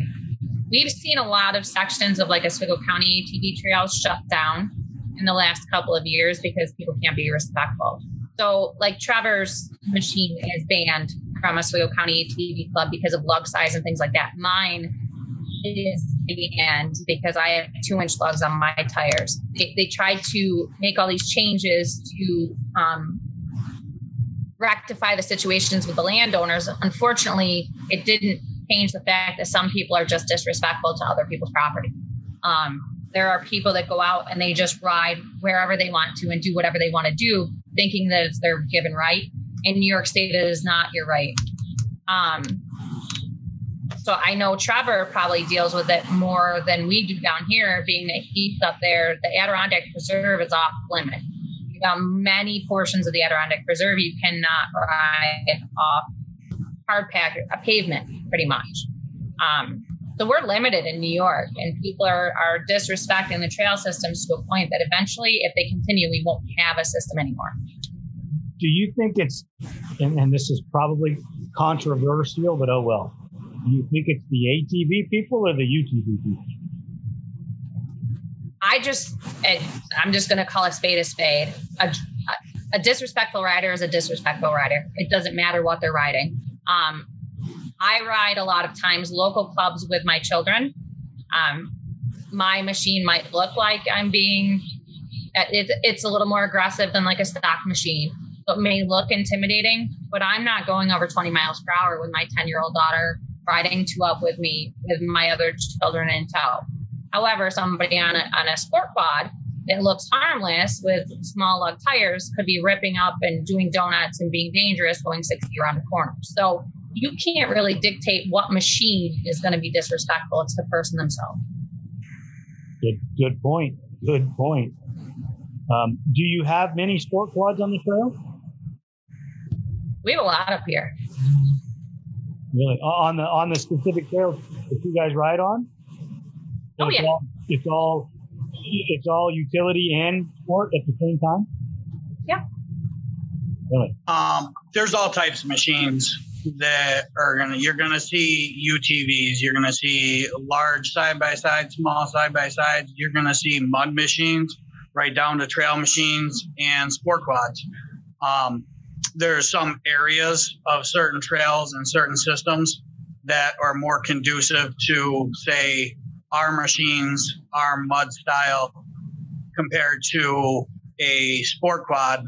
We've 0.69 0.91
seen 0.91 1.17
a 1.17 1.27
lot 1.27 1.55
of 1.55 1.65
sections 1.65 2.19
of 2.19 2.27
like 2.27 2.43
Oswego 2.43 2.77
County 2.87 3.23
ATV 3.23 3.61
trails 3.61 3.95
shut 3.95 4.19
down 4.29 4.71
in 5.17 5.25
the 5.25 5.33
last 5.33 5.69
couple 5.71 5.95
of 5.95 6.05
years 6.05 6.39
because 6.41 6.73
people 6.73 6.95
can't 7.01 7.15
be 7.15 7.31
respectful. 7.31 8.01
So, 8.37 8.75
like 8.79 8.99
Trevor's 8.99 9.71
machine 9.87 10.37
is 10.55 10.63
banned 10.65 11.11
from 11.39 11.57
Oswego 11.57 11.89
County 11.95 12.27
ATV 12.27 12.71
Club 12.73 12.89
because 12.91 13.13
of 13.13 13.23
lug 13.23 13.47
size 13.47 13.75
and 13.75 13.83
things 13.83 13.99
like 13.99 14.13
that. 14.13 14.31
Mine 14.37 14.93
is 15.63 16.03
banned 16.27 16.95
because 17.05 17.35
I 17.37 17.49
have 17.49 17.67
two 17.85 17.99
inch 18.01 18.19
lugs 18.19 18.41
on 18.41 18.59
my 18.59 18.73
tires. 18.93 19.39
They, 19.57 19.73
they 19.75 19.87
tried 19.87 20.21
to 20.31 20.69
make 20.79 20.99
all 20.99 21.07
these 21.07 21.29
changes 21.29 22.01
to 22.17 22.55
um, 22.79 23.19
rectify 24.59 25.15
the 25.15 25.21
situations 25.21 25.87
with 25.87 25.95
the 25.95 26.03
landowners. 26.03 26.67
Unfortunately, 26.81 27.69
it 27.89 28.05
didn't 28.05 28.41
change 28.69 28.91
the 28.91 29.01
fact 29.01 29.37
that 29.37 29.47
some 29.47 29.69
people 29.69 29.95
are 29.95 30.05
just 30.05 30.27
disrespectful 30.27 30.95
to 30.95 31.05
other 31.05 31.25
people's 31.25 31.51
property. 31.51 31.91
Um, 32.43 32.81
there 33.13 33.29
are 33.29 33.43
people 33.43 33.73
that 33.73 33.87
go 33.87 34.01
out 34.01 34.29
and 34.29 34.41
they 34.41 34.53
just 34.53 34.81
ride 34.81 35.17
wherever 35.39 35.77
they 35.77 35.89
want 35.89 36.17
to 36.17 36.29
and 36.29 36.41
do 36.41 36.53
whatever 36.53 36.77
they 36.77 36.89
want 36.91 37.07
to 37.07 37.13
do, 37.13 37.49
thinking 37.75 38.09
that 38.09 38.25
it's 38.25 38.39
their 38.41 38.59
given 38.59 38.93
right. 38.93 39.23
In 39.63 39.79
New 39.79 39.91
York 39.91 40.07
State, 40.07 40.33
it 40.33 40.47
is 40.47 40.63
not 40.63 40.87
your 40.93 41.05
right. 41.05 41.33
Um, 42.07 42.43
so 43.97 44.13
I 44.13 44.35
know 44.35 44.55
Trevor 44.55 45.09
probably 45.11 45.43
deals 45.45 45.73
with 45.73 45.89
it 45.89 46.09
more 46.11 46.61
than 46.65 46.87
we 46.87 47.05
do 47.05 47.19
down 47.19 47.45
here, 47.49 47.83
being 47.85 48.07
that 48.07 48.21
he's 48.21 48.61
up 48.61 48.77
there. 48.81 49.17
The 49.21 49.37
Adirondack 49.37 49.83
Preserve 49.91 50.41
is 50.41 50.53
off 50.53 50.71
limit. 50.89 51.19
Um, 51.85 52.23
many 52.23 52.65
portions 52.67 53.05
of 53.05 53.13
the 53.13 53.21
Adirondack 53.21 53.65
Preserve 53.65 53.99
you 53.99 54.13
cannot 54.23 54.67
ride 54.73 55.59
off 55.77 56.05
hard 56.87 57.09
pack 57.09 57.37
a 57.51 57.57
pavement, 57.57 58.29
pretty 58.29 58.45
much. 58.45 58.85
Um, 59.45 59.83
so 60.17 60.27
we're 60.27 60.41
limited 60.41 60.85
in 60.85 60.99
New 60.99 61.13
York, 61.13 61.49
and 61.57 61.79
people 61.81 62.05
are 62.05 62.31
are 62.31 62.59
disrespecting 62.69 63.39
the 63.39 63.49
trail 63.49 63.77
systems 63.77 64.25
to 64.27 64.35
a 64.35 64.43
point 64.43 64.69
that 64.71 64.81
eventually, 64.89 65.39
if 65.41 65.53
they 65.55 65.69
continue, 65.69 66.09
we 66.09 66.23
won't 66.25 66.43
have 66.57 66.77
a 66.77 66.85
system 66.85 67.19
anymore. 67.19 67.51
Do 68.59 68.67
you 68.67 68.91
think 68.97 69.13
it's, 69.17 69.45
and, 69.99 70.19
and 70.19 70.33
this 70.33 70.49
is 70.49 70.61
probably 70.71 71.17
controversial, 71.55 72.57
but 72.57 72.69
oh 72.69 72.81
well. 72.81 73.13
Do 73.65 73.71
you 73.71 73.87
think 73.91 74.05
it's 74.07 74.23
the 74.29 74.37
ATV 74.37 75.09
people 75.09 75.47
or 75.47 75.53
the 75.53 75.63
UTV 75.63 76.23
people? 76.23 76.43
I 78.61 78.79
just, 78.79 79.15
I'm 80.03 80.11
just 80.11 80.29
going 80.29 80.39
to 80.39 80.45
call 80.45 80.65
a 80.65 80.71
spade 80.71 80.97
a 80.97 81.03
spade. 81.03 81.53
A, 81.79 81.93
a 82.73 82.79
disrespectful 82.79 83.43
rider 83.43 83.71
is 83.71 83.81
a 83.81 83.87
disrespectful 83.87 84.51
rider. 84.51 84.85
It 84.95 85.09
doesn't 85.09 85.35
matter 85.35 85.63
what 85.63 85.79
they're 85.81 85.93
riding. 85.93 86.39
Um, 86.67 87.07
I 87.79 88.01
ride 88.05 88.37
a 88.37 88.43
lot 88.43 88.65
of 88.65 88.79
times 88.79 89.11
local 89.11 89.49
clubs 89.49 89.85
with 89.89 90.03
my 90.05 90.19
children. 90.19 90.73
Um, 91.35 91.71
my 92.31 92.61
machine 92.61 93.05
might 93.05 93.31
look 93.33 93.55
like 93.55 93.81
I'm 93.93 94.11
being, 94.11 94.61
it, 95.33 95.71
it's 95.83 96.03
a 96.03 96.09
little 96.09 96.27
more 96.27 96.43
aggressive 96.43 96.93
than 96.93 97.05
like 97.05 97.19
a 97.19 97.25
stock 97.25 97.59
machine. 97.65 98.11
It 98.47 98.59
may 98.59 98.83
look 98.87 99.11
intimidating, 99.11 99.89
but 100.09 100.21
I'm 100.23 100.45
not 100.45 100.65
going 100.65 100.89
over 100.89 101.05
20 101.05 101.29
miles 101.31 101.61
per 101.61 101.73
hour 101.73 101.99
with 101.99 102.11
my 102.13 102.25
10 102.37 102.47
year 102.47 102.61
old 102.61 102.73
daughter 102.73 103.19
riding 103.45 103.85
two 103.85 104.03
up 104.03 104.21
with 104.21 104.39
me 104.39 104.73
with 104.85 105.01
my 105.01 105.29
other 105.29 105.53
children 105.81 106.09
in 106.09 106.27
tow. 106.27 106.59
However, 107.11 107.49
somebody 107.49 107.99
on 107.99 108.15
a, 108.15 108.29
on 108.37 108.47
a 108.47 108.55
sport 108.55 108.87
quad 108.93 109.31
that 109.67 109.83
looks 109.83 110.07
harmless 110.13 110.81
with 110.81 111.07
small 111.25 111.59
lug 111.59 111.77
tires 111.85 112.31
could 112.37 112.45
be 112.45 112.61
ripping 112.63 112.95
up 112.95 113.15
and 113.21 113.45
doing 113.45 113.69
donuts 113.69 114.21
and 114.21 114.31
being 114.31 114.53
dangerous 114.53 115.01
going 115.01 115.23
60 115.23 115.49
around 115.61 115.77
a 115.77 115.81
corner. 115.81 116.13
So 116.21 116.63
you 116.93 117.11
can't 117.23 117.49
really 117.49 117.73
dictate 117.73 118.27
what 118.29 118.51
machine 118.51 119.23
is 119.25 119.41
going 119.41 119.53
to 119.53 119.59
be 119.59 119.71
disrespectful. 119.71 120.39
It's 120.41 120.55
the 120.55 120.63
person 120.71 120.97
themselves. 120.97 121.39
Good, 122.81 123.01
good 123.17 123.41
point. 123.41 123.75
Good 124.05 124.29
point. 124.37 124.73
Um, 125.69 125.97
do 126.13 126.21
you 126.21 126.45
have 126.45 126.77
many 126.77 126.97
sport 126.97 127.31
quads 127.31 127.59
on 127.59 127.71
the 127.71 127.79
trail? 127.79 128.15
We 130.07 130.13
have 130.13 130.21
a 130.21 130.25
lot 130.25 130.49
up 130.53 130.61
here. 130.65 130.95
Really, 132.53 132.79
on 132.81 133.17
the 133.17 133.23
on 133.23 133.49
the 133.49 133.59
specific 133.59 134.09
trails 134.09 134.39
that 134.69 134.79
you 134.81 134.95
guys 134.95 135.13
ride 135.13 135.41
on? 135.41 135.67
Oh 136.79 136.87
it's 136.87 136.97
yeah. 136.97 137.05
All, 137.07 137.21
it's 137.49 137.67
all 137.67 138.09
it's 138.53 139.05
all 139.05 139.29
utility 139.29 140.01
and 140.01 140.29
sport 140.43 140.71
at 140.73 140.87
the 140.87 140.93
same 140.97 141.19
time. 141.19 141.45
Yeah. 142.25 142.45
Really? 143.69 143.97
Um, 144.07 144.53
there's 144.73 144.93
all 144.93 145.09
types 145.09 145.43
of 145.43 145.49
machines 145.49 146.15
that 146.59 147.07
are 147.17 147.37
gonna 147.37 147.57
you're 147.57 147.73
gonna 147.73 147.99
see 147.99 148.55
UTVs, 148.73 149.41
you're 149.41 149.53
gonna 149.53 149.73
see 149.73 150.29
large 150.39 150.91
side 150.91 151.19
by 151.19 151.35
side, 151.35 151.73
small 151.73 152.07
side 152.07 152.31
by 152.31 152.47
sides, 152.47 152.93
you're 152.95 153.11
gonna 153.11 153.35
see 153.35 153.59
mud 153.59 153.93
machines, 153.93 154.55
right 154.93 155.13
down 155.13 155.39
to 155.39 155.47
trail 155.47 155.75
machines 155.75 156.47
and 156.57 156.93
sport 156.93 157.23
quads. 157.25 157.65
Um, 158.25 158.63
there 159.17 159.35
are 159.35 159.41
some 159.41 159.81
areas 159.85 160.57
of 160.67 160.85
certain 160.85 161.19
trails 161.19 161.73
and 161.73 161.87
certain 161.87 162.15
systems 162.15 162.83
that 163.25 163.53
are 163.61 163.73
more 163.73 163.99
conducive 163.99 164.75
to 164.87 165.31
say 165.33 165.97
our 166.31 166.51
machines, 166.51 167.39
our 167.51 167.77
mud 167.77 168.13
style, 168.13 168.85
compared 169.55 170.01
to 170.11 170.65
a 170.99 171.41
sport 171.43 171.85
quad 171.87 172.23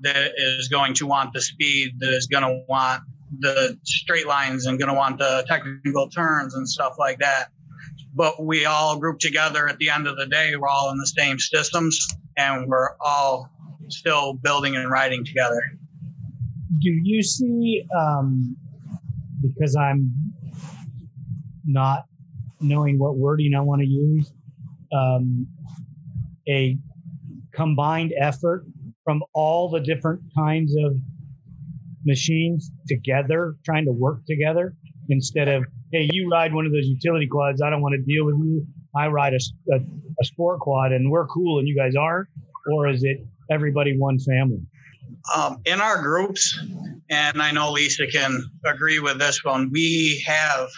that 0.00 0.32
is 0.34 0.68
going 0.68 0.94
to 0.94 1.06
want 1.06 1.34
the 1.34 1.42
speed, 1.42 1.90
that 1.98 2.14
is 2.14 2.26
going 2.26 2.42
to 2.42 2.64
want 2.66 3.02
the 3.38 3.78
straight 3.84 4.26
lines 4.26 4.64
and 4.64 4.78
going 4.78 4.88
to 4.88 4.94
want 4.94 5.18
the 5.18 5.44
technical 5.46 6.08
turns 6.08 6.54
and 6.54 6.66
stuff 6.66 6.94
like 6.98 7.18
that. 7.18 7.50
But 8.14 8.42
we 8.42 8.64
all 8.64 8.98
group 8.98 9.18
together 9.18 9.68
at 9.68 9.76
the 9.76 9.90
end 9.90 10.06
of 10.06 10.16
the 10.16 10.26
day. 10.26 10.56
We're 10.56 10.68
all 10.68 10.90
in 10.90 10.96
the 10.96 11.06
same 11.06 11.38
systems 11.38 12.08
and 12.34 12.66
we're 12.66 12.96
all 12.98 13.50
still 13.88 14.32
building 14.32 14.74
and 14.74 14.90
riding 14.90 15.24
together. 15.24 15.60
Do 16.78 16.90
you 17.02 17.22
see, 17.22 17.84
um, 17.98 18.56
because 19.42 19.74
I'm 19.74 20.12
not 21.64 22.04
knowing 22.60 22.98
what 22.98 23.16
wording 23.16 23.54
I 23.54 23.60
want 23.60 23.80
to 23.82 23.88
use, 23.88 24.32
um, 24.92 25.46
a 26.48 26.76
combined 27.54 28.12
effort 28.20 28.64
from 29.04 29.22
all 29.34 29.68
the 29.68 29.80
different 29.80 30.20
kinds 30.36 30.74
of 30.84 30.96
machines 32.04 32.70
together, 32.86 33.56
trying 33.64 33.84
to 33.86 33.92
work 33.92 34.20
together 34.26 34.74
instead 35.08 35.48
of, 35.48 35.64
hey, 35.92 36.08
you 36.12 36.28
ride 36.30 36.54
one 36.54 36.66
of 36.66 36.72
those 36.72 36.86
utility 36.86 37.26
quads. 37.26 37.60
I 37.62 37.70
don't 37.70 37.82
want 37.82 37.94
to 37.94 38.02
deal 38.02 38.24
with 38.24 38.36
you. 38.36 38.64
I 38.96 39.08
ride 39.08 39.34
a, 39.34 39.74
a, 39.74 39.78
a 40.20 40.24
sport 40.24 40.60
quad 40.60 40.92
and 40.92 41.10
we're 41.10 41.26
cool 41.26 41.58
and 41.58 41.66
you 41.66 41.76
guys 41.76 41.94
aren't? 41.96 42.28
Or 42.72 42.88
is 42.88 43.02
it 43.04 43.18
everybody 43.50 43.96
one 43.98 44.18
family? 44.18 44.60
Um, 45.34 45.60
in 45.64 45.80
our 45.80 46.02
groups, 46.02 46.58
and 47.10 47.42
I 47.42 47.50
know 47.50 47.72
Lisa 47.72 48.06
can 48.06 48.50
agree 48.64 48.98
with 49.00 49.18
this 49.18 49.44
one, 49.44 49.70
we 49.70 50.22
have 50.26 50.68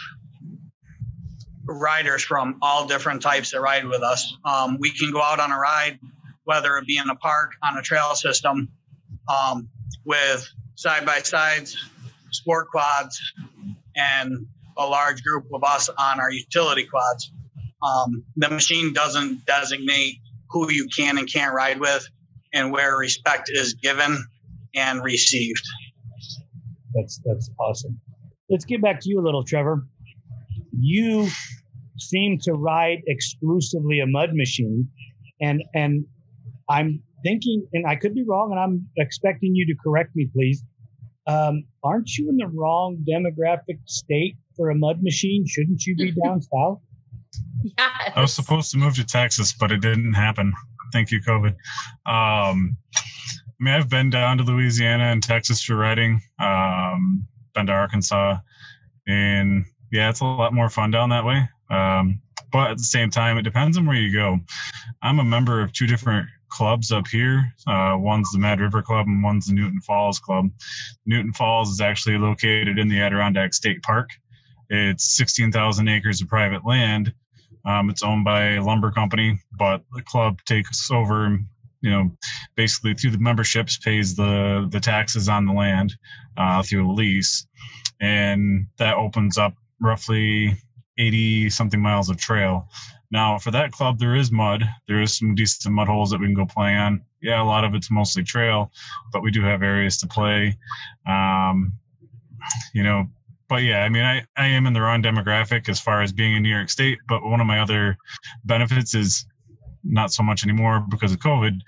riders 1.65 2.23
from 2.23 2.59
all 2.61 2.87
different 2.87 3.23
types 3.23 3.53
that 3.53 3.61
ride 3.61 3.87
with 3.87 4.03
us. 4.03 4.37
Um, 4.45 4.79
we 4.81 4.91
can 4.91 5.13
go 5.13 5.23
out 5.23 5.41
on 5.41 5.53
a 5.53 5.59
ride, 5.59 5.99
whether 6.45 6.77
it 6.79 6.87
be 6.87 6.99
in 6.99 7.09
a 7.09 7.17
park, 7.17 7.53
on 7.63 7.79
a 7.79 7.83
trail 7.83 8.15
system, 8.15 8.69
um, 9.33 9.69
with 10.05 10.49
side 10.75 11.07
by 11.07 11.21
sides, 11.21 11.77
sport 12.31 12.69
quads, 12.71 13.21
and 13.95 14.47
a 14.77 14.87
large 14.87 15.23
group 15.23 15.47
of 15.53 15.63
us 15.65 15.89
on 15.89 16.21
our 16.21 16.33
utility 16.33 16.85
quads. 16.85 17.31
Um, 17.83 18.25
the 18.37 18.49
machine 18.49 18.93
doesn't 18.93 19.45
designate 19.45 20.19
who 20.51 20.71
you 20.71 20.89
can 20.95 21.19
and 21.19 21.31
can't 21.31 21.55
ride 21.55 21.79
with 21.81 22.09
and 22.53 22.73
where 22.73 22.97
respect 22.97 23.51
is 23.53 23.75
given 23.75 24.25
and 24.75 25.03
received. 25.03 25.63
That's 26.95 27.21
that's 27.25 27.51
awesome. 27.59 28.01
Let's 28.51 28.65
get 28.65 28.83
back 28.83 29.01
to 29.01 29.09
you 29.09 29.21
a 29.21 29.25
little, 29.25 29.45
Trevor. 29.45 29.87
You 30.79 31.29
seem 31.99 32.39
to 32.43 32.53
ride 32.53 32.99
exclusively 33.07 34.01
a 34.01 34.07
mud 34.07 34.31
machine, 34.35 34.89
and 35.41 35.63
and 35.75 36.05
I'm 36.69 37.03
thinking, 37.23 37.67
and 37.73 37.87
I 37.87 37.97
could 37.97 38.15
be 38.15 38.25
wrong, 38.27 38.51
and 38.51 38.61
I'm 38.61 38.89
expecting 38.97 39.55
you 39.55 39.67
to 39.67 39.75
correct 39.83 40.15
me, 40.15 40.29
please. 40.33 40.63
Um, 41.27 41.65
aren't 41.85 42.11
you 42.19 42.29
in 42.29 42.37
the 42.37 42.49
wrong 42.49 43.05
demographic 43.09 43.79
state 43.87 44.37
for 44.57 44.71
a 44.71 44.75
mud 44.75 45.03
machine? 45.03 45.45
Shouldn't 45.47 45.85
you 45.87 45.95
be 45.97 46.13
down 46.25 46.43
south? 46.55 46.81
Yes. 47.63 48.13
I 48.17 48.21
was 48.21 48.35
supposed 48.35 48.73
to 48.73 48.79
move 48.79 48.97
to 48.97 49.05
Texas, 49.05 49.53
but 49.53 49.71
it 49.71 49.81
didn't 49.81 50.15
happen. 50.15 50.53
Thank 50.93 51.11
you, 51.11 51.21
COVID. 51.21 51.55
Um, 52.07 52.77
I 52.97 53.65
mean, 53.65 53.75
I've 53.75 53.89
been 53.89 54.11
down 54.11 54.39
to 54.39 54.45
Louisiana 54.45 55.05
and 55.05 55.23
Texas 55.23 55.63
for 55.63 55.77
writing. 55.77 56.21
Um, 56.39 57.27
been 57.55 57.67
to 57.67 57.73
Arkansas, 57.73 58.39
and 59.07 59.65
yeah, 59.91 60.11
it's 60.11 60.21
a 60.21 60.25
lot 60.25 60.55
more 60.55 60.69
fun 60.69 60.91
down 60.91 61.11
that 61.11 61.25
way. 61.25 61.49
Um, 61.71 62.21
but 62.51 62.73
at 62.73 62.77
the 62.77 62.85
same 62.85 63.11
time, 63.11 63.39
it 63.39 63.43
depends 63.43 63.79
on 63.79 63.87
where 63.87 63.97
you 63.97 64.13
go. 64.13 64.39
I'm 65.01 65.19
a 65.19 65.25
member 65.25 65.63
of 65.63 65.73
two 65.73 65.87
different 65.87 66.29
clubs 66.53 66.93
up 66.93 67.09
here. 67.09 67.53
Uh, 67.67 67.97
one's 67.99 68.31
the 68.31 68.39
Mad 68.39 68.61
River 68.61 68.83
Club 68.83 69.07
and 69.07 69.23
one's 69.23 69.47
the 69.47 69.55
Newton 69.55 69.81
Falls 69.81 70.19
Club. 70.19 70.51
Newton 71.07 71.33
Falls 71.33 71.71
is 71.71 71.81
actually 71.81 72.19
located 72.19 72.79
in 72.79 72.89
the 72.89 73.01
Adirondack 73.01 73.55
State 73.55 73.83
Park. 73.83 74.11
It's 74.69 75.17
16,000 75.17 75.89
acres 75.89 76.21
of 76.21 76.29
private 76.29 76.65
land. 76.65 77.13
Um, 77.65 77.91
it's 77.91 78.03
owned 78.03 78.25
by 78.25 78.55
a 78.55 78.63
lumber 78.63 78.91
company, 78.91 79.39
but 79.59 79.83
the 79.95 80.03
club 80.03 80.39
takes 80.47 80.91
over, 80.91 81.39
you 81.81 81.91
know, 81.91 82.11
basically 82.57 82.95
through 82.95 83.13
the 83.13 83.19
memberships 83.19 83.77
pays 83.79 84.17
the 84.17 84.69
the 84.71 84.81
taxes 84.81 85.29
on 85.29 85.47
the 85.47 85.53
land 85.53 85.95
uh, 86.37 86.63
through 86.63 86.91
a 86.91 86.93
lease, 86.93 87.47
and 88.01 88.67
that 88.79 88.97
opens 88.97 89.39
up 89.39 89.55
roughly 89.81 90.57
80 90.99 91.51
something 91.51 91.81
miles 91.81 92.11
of 92.11 92.17
trail. 92.17 92.69
Now, 93.11 93.39
for 93.39 93.51
that 93.51 93.73
club, 93.73 93.99
there 93.99 94.15
is 94.15 94.33
mud. 94.33 94.65
There 94.89 95.03
is 95.03 95.19
some 95.19 95.35
decent 95.35 95.75
mud 95.75 95.87
holes 95.87 96.11
that 96.11 96.21
we 96.21 96.27
can 96.27 96.35
go 96.35 96.47
play 96.47 96.75
on. 96.75 97.03
Yeah, 97.21 97.43
a 97.43 97.45
lot 97.45 97.65
of 97.65 97.75
it's 97.75 97.91
mostly 97.91 98.25
trail, 98.25 98.73
but 99.13 99.23
we 99.23 99.31
do 99.31 99.43
have 99.43 99.63
areas 99.63 99.99
to 99.99 100.07
play. 100.07 100.57
Um, 101.07 101.75
you 102.73 102.83
know, 102.83 103.07
but 103.53 103.65
yeah, 103.65 103.85
I 103.85 103.91
mean, 103.91 104.03
I, 104.03 104.25
I 104.35 104.47
am 104.47 104.65
in 104.65 104.73
the 104.73 104.81
wrong 104.81 105.03
demographic 105.03 105.69
as 105.69 105.79
far 105.79 106.01
as 106.01 106.11
being 106.11 106.35
in 106.35 106.43
New 106.43 106.49
York 106.49 106.71
State. 106.71 106.97
But 107.07 107.23
one 107.23 107.39
of 107.39 107.47
my 107.47 107.61
other 107.61 107.99
benefits 108.47 108.95
is 108.95 109.27
not 109.85 110.11
so 110.11 110.23
much 110.23 110.43
anymore 110.43 110.83
because 110.89 111.13
of 111.13 111.19
COVID, 111.19 111.61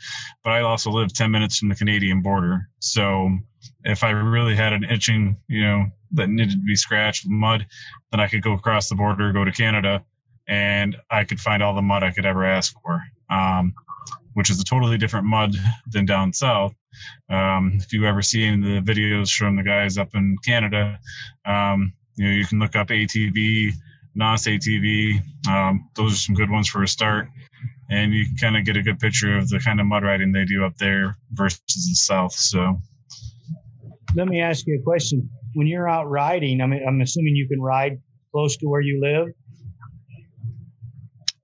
but 0.43 0.55
I 0.55 0.63
also 0.63 0.91
live 0.91 1.13
10 1.13 1.31
minutes 1.31 1.59
from 1.59 1.69
the 1.69 1.75
Canadian 1.75 2.23
border. 2.23 2.71
So 2.79 3.37
if 3.85 4.03
I 4.03 4.13
really 4.13 4.57
had 4.57 4.73
an 4.73 4.85
itching, 4.85 5.37
you 5.47 5.63
know, 5.63 5.85
that 6.13 6.31
needed 6.31 6.53
to 6.53 6.65
be 6.65 6.75
scratched 6.75 7.27
with 7.27 7.33
mud, 7.33 7.67
then 8.13 8.19
I 8.19 8.29
could 8.29 8.41
go 8.41 8.55
across 8.55 8.89
the 8.89 8.95
border, 8.95 9.31
go 9.35 9.45
to 9.45 9.53
Canada, 9.53 10.03
and 10.49 10.97
I 11.11 11.25
could 11.25 11.39
find 11.39 11.63
all 11.63 11.75
the 11.75 11.83
mud 11.83 12.03
I 12.03 12.13
could 12.13 12.25
ever 12.25 12.47
ask 12.47 12.75
for, 12.83 13.03
um, 13.29 13.75
which 14.33 14.49
is 14.49 14.59
a 14.59 14.65
totally 14.65 14.97
different 14.97 15.27
mud 15.27 15.55
than 15.93 16.07
down 16.07 16.33
south. 16.33 16.73
Um, 17.29 17.73
if 17.75 17.93
you 17.93 18.07
ever 18.07 18.23
seen 18.23 18.61
the 18.61 18.81
videos 18.81 19.35
from 19.35 19.57
the 19.57 19.63
guys 19.63 19.99
up 19.99 20.15
in 20.15 20.37
Canada, 20.45 20.99
um, 21.47 21.93
you 22.17 22.27
know 22.27 22.35
you 22.35 22.47
can 22.47 22.59
look 22.59 22.77
up 22.77 22.89
ATV, 22.89 23.73
NOS 24.15 24.47
ATV. 24.47 25.21
Um, 25.49 25.89
those 25.97 26.13
are 26.13 26.17
some 26.17 26.35
good 26.35 26.51
ones 26.51 26.69
for 26.69 26.83
a 26.83 26.89
start, 26.89 27.29
and 27.91 28.13
you 28.13 28.27
can 28.27 28.37
kind 28.37 28.57
of 28.57 28.65
get 28.65 28.77
a 28.77 28.83
good 28.83 28.99
picture 28.99 29.37
of 29.37 29.49
the 29.49 29.61
kind 29.61 29.81
of 29.81 29.87
mud 29.87 30.03
riding 30.05 30.33
they 30.33 30.45
do 30.45 30.65
up 30.65 30.77
there 30.79 31.17
versus 31.33 31.61
the 31.67 31.95
south. 31.95 32.33
So, 32.33 32.79
let 34.15 34.29
me 34.29 34.41
ask 34.41 34.67
you 34.67 34.79
a 34.81 34.83
question. 34.83 35.29
When 35.55 35.67
you're 35.67 35.89
out 35.89 36.09
riding, 36.09 36.61
I 36.61 36.67
mean, 36.67 36.85
I'm 36.87 37.01
assuming 37.01 37.37
you 37.37 37.49
can 37.49 37.61
ride 37.61 38.01
close 38.33 38.57
to 38.57 38.67
where 38.67 38.81
you 38.81 39.01
live. 39.01 39.29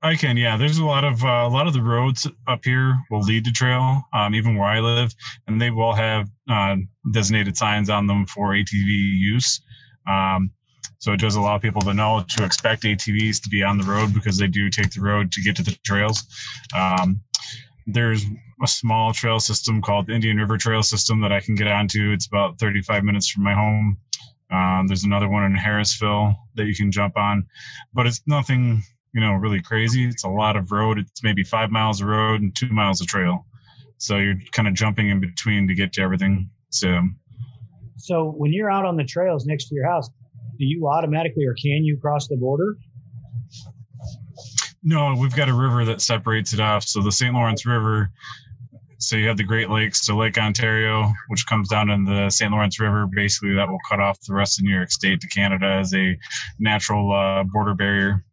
I 0.02 0.16
can, 0.16 0.38
yeah. 0.38 0.56
There's 0.56 0.78
a 0.78 0.84
lot 0.84 1.04
of 1.04 1.22
uh, 1.22 1.44
a 1.46 1.48
lot 1.48 1.66
of 1.66 1.74
the 1.74 1.82
roads 1.82 2.26
up 2.48 2.64
here 2.64 2.98
will 3.10 3.20
lead 3.20 3.44
to 3.44 3.52
trail, 3.52 4.02
um, 4.14 4.34
even 4.34 4.56
where 4.56 4.68
I 4.68 4.80
live, 4.80 5.14
and 5.46 5.60
they 5.60 5.70
will 5.70 5.92
have 5.92 6.28
uh, 6.48 6.76
designated 7.12 7.56
signs 7.56 7.90
on 7.90 8.06
them 8.06 8.24
for 8.26 8.54
ATV 8.54 8.88
use. 8.88 9.60
Um, 10.08 10.50
so 10.98 11.12
it 11.12 11.20
does 11.20 11.36
allow 11.36 11.58
people 11.58 11.82
to 11.82 11.92
know 11.92 12.24
to 12.36 12.44
expect 12.44 12.84
ATVs 12.84 13.42
to 13.42 13.48
be 13.50 13.62
on 13.62 13.76
the 13.76 13.84
road 13.84 14.14
because 14.14 14.38
they 14.38 14.46
do 14.46 14.70
take 14.70 14.90
the 14.90 15.02
road 15.02 15.32
to 15.32 15.42
get 15.42 15.56
to 15.56 15.62
the 15.62 15.76
trails. 15.84 16.22
Um, 16.76 17.20
there's 17.86 18.24
a 18.62 18.66
small 18.66 19.12
trail 19.12 19.40
system 19.40 19.82
called 19.82 20.06
the 20.06 20.14
Indian 20.14 20.36
River 20.38 20.56
Trail 20.56 20.82
System 20.82 21.20
that 21.22 21.32
I 21.32 21.40
can 21.40 21.54
get 21.54 21.66
onto. 21.66 22.12
It's 22.12 22.26
about 22.26 22.58
35 22.58 23.04
minutes 23.04 23.30
from 23.30 23.44
my 23.44 23.54
home. 23.54 23.98
Um, 24.50 24.86
there's 24.86 25.04
another 25.04 25.28
one 25.28 25.44
in 25.44 25.54
Harrisville 25.54 26.34
that 26.54 26.66
you 26.66 26.74
can 26.74 26.90
jump 26.90 27.16
on, 27.16 27.46
but 27.94 28.06
it's 28.06 28.20
nothing 28.26 28.82
you 29.12 29.20
know, 29.20 29.32
really 29.32 29.60
crazy. 29.60 30.06
It's 30.06 30.24
a 30.24 30.28
lot 30.28 30.56
of 30.56 30.70
road. 30.70 30.98
It's 30.98 31.22
maybe 31.22 31.42
five 31.42 31.70
miles 31.70 32.00
of 32.00 32.08
road 32.08 32.42
and 32.42 32.54
two 32.54 32.68
miles 32.68 33.00
of 33.00 33.06
trail. 33.06 33.46
So 33.98 34.16
you're 34.16 34.36
kind 34.52 34.68
of 34.68 34.74
jumping 34.74 35.10
in 35.10 35.20
between 35.20 35.68
to 35.68 35.74
get 35.74 35.92
to 35.94 36.02
everything. 36.02 36.50
So, 36.70 37.00
so 37.96 38.30
when 38.36 38.52
you're 38.52 38.70
out 38.70 38.84
on 38.84 38.96
the 38.96 39.04
trails 39.04 39.46
next 39.46 39.68
to 39.68 39.74
your 39.74 39.86
house, 39.86 40.08
do 40.58 40.64
you 40.64 40.88
automatically 40.88 41.44
or 41.46 41.54
can 41.54 41.84
you 41.84 41.98
cross 41.98 42.28
the 42.28 42.36
border? 42.36 42.76
No, 44.82 45.14
we've 45.14 45.34
got 45.34 45.48
a 45.48 45.54
river 45.54 45.84
that 45.84 46.00
separates 46.00 46.54
it 46.54 46.60
off. 46.60 46.84
So 46.84 47.02
the 47.02 47.12
St. 47.12 47.34
Lawrence 47.34 47.66
River. 47.66 48.10
So 48.98 49.16
you 49.16 49.28
have 49.28 49.38
the 49.38 49.44
Great 49.44 49.70
Lakes 49.70 50.04
to 50.06 50.14
Lake 50.14 50.36
Ontario, 50.36 51.10
which 51.28 51.46
comes 51.46 51.68
down 51.68 51.88
in 51.90 52.04
the 52.04 52.28
St. 52.28 52.52
Lawrence 52.52 52.78
River. 52.78 53.06
Basically, 53.06 53.54
that 53.54 53.68
will 53.68 53.78
cut 53.88 54.00
off 54.00 54.20
the 54.20 54.34
rest 54.34 54.58
of 54.58 54.64
New 54.64 54.74
York 54.74 54.90
State 54.90 55.20
to 55.20 55.28
Canada 55.28 55.78
as 55.80 55.94
a 55.94 56.18
natural 56.58 57.12
uh, 57.12 57.42
border 57.44 57.74
barrier. 57.74 58.24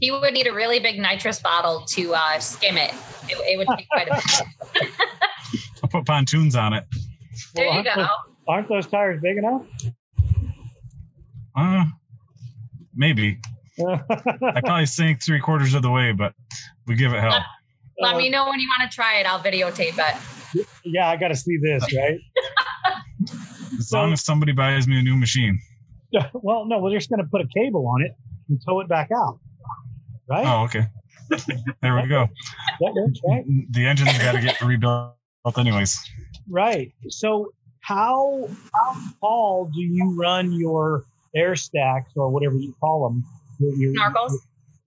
He 0.00 0.10
would 0.10 0.34
need 0.34 0.46
a 0.46 0.52
really 0.52 0.80
big 0.80 0.98
nitrous 0.98 1.40
bottle 1.40 1.80
to 1.88 2.14
uh, 2.14 2.38
skim 2.38 2.76
it. 2.76 2.92
it. 3.28 3.38
It 3.38 3.58
would 3.58 3.68
take 3.76 3.88
quite 3.88 4.08
a 4.08 4.14
bit. 4.14 4.90
I'll 5.82 5.88
put 5.90 6.04
pontoons 6.04 6.56
on 6.56 6.74
it. 6.74 6.84
There 7.54 7.66
well, 7.68 7.78
you 7.78 7.84
go. 7.84 7.94
Those, 7.96 8.08
aren't 8.48 8.68
those 8.68 8.86
tires 8.86 9.20
big 9.22 9.38
enough? 9.38 9.62
Uh, 11.56 11.84
maybe. 12.94 13.38
I 13.80 14.60
probably 14.60 14.86
sink 14.86 15.22
three 15.22 15.40
quarters 15.40 15.74
of 15.74 15.82
the 15.82 15.90
way, 15.90 16.12
but 16.12 16.34
we 16.86 16.96
give 16.96 17.12
it 17.12 17.20
hell. 17.20 17.30
Let, 17.30 17.42
let 18.00 18.14
uh, 18.14 18.18
me 18.18 18.28
know 18.28 18.48
when 18.48 18.60
you 18.60 18.68
want 18.78 18.90
to 18.90 18.94
try 18.94 19.18
it. 19.18 19.26
I'll 19.26 19.40
videotape 19.40 19.98
it. 19.98 20.66
Yeah, 20.84 21.08
I 21.08 21.16
got 21.16 21.28
to 21.28 21.36
see 21.36 21.56
this, 21.56 21.82
right? 21.94 22.18
as 23.78 23.88
so, 23.88 23.98
long 23.98 24.12
as 24.12 24.24
somebody 24.24 24.52
buys 24.52 24.86
me 24.86 24.98
a 24.98 25.02
new 25.02 25.16
machine. 25.16 25.58
Well, 26.32 26.66
no, 26.66 26.78
we're 26.78 26.94
just 26.94 27.10
going 27.10 27.20
to 27.20 27.28
put 27.28 27.40
a 27.40 27.48
cable 27.56 27.88
on 27.88 28.02
it 28.02 28.12
and 28.54 28.62
tow 28.66 28.80
it 28.80 28.88
back 28.88 29.10
out. 29.12 29.40
Right? 30.28 30.46
Oh, 30.46 30.64
okay. 30.64 30.86
There 31.82 31.96
we 31.96 32.06
go. 32.06 32.28
right. 32.80 33.44
The 33.70 33.86
engine's 33.86 34.18
got 34.18 34.32
to 34.32 34.40
get 34.40 34.60
rebuilt 34.60 35.14
anyways. 35.56 35.98
Right. 36.48 36.92
So 37.08 37.52
how 37.80 38.48
how 38.74 38.96
tall 39.20 39.70
do 39.74 39.80
you 39.80 40.14
run 40.16 40.52
your 40.52 41.04
air 41.34 41.56
stacks 41.56 42.12
or 42.16 42.30
whatever 42.30 42.56
you 42.56 42.74
call 42.80 43.08
them? 43.08 43.24
Your, 43.58 43.74
your, 43.74 43.92
snorkels. 43.94 44.32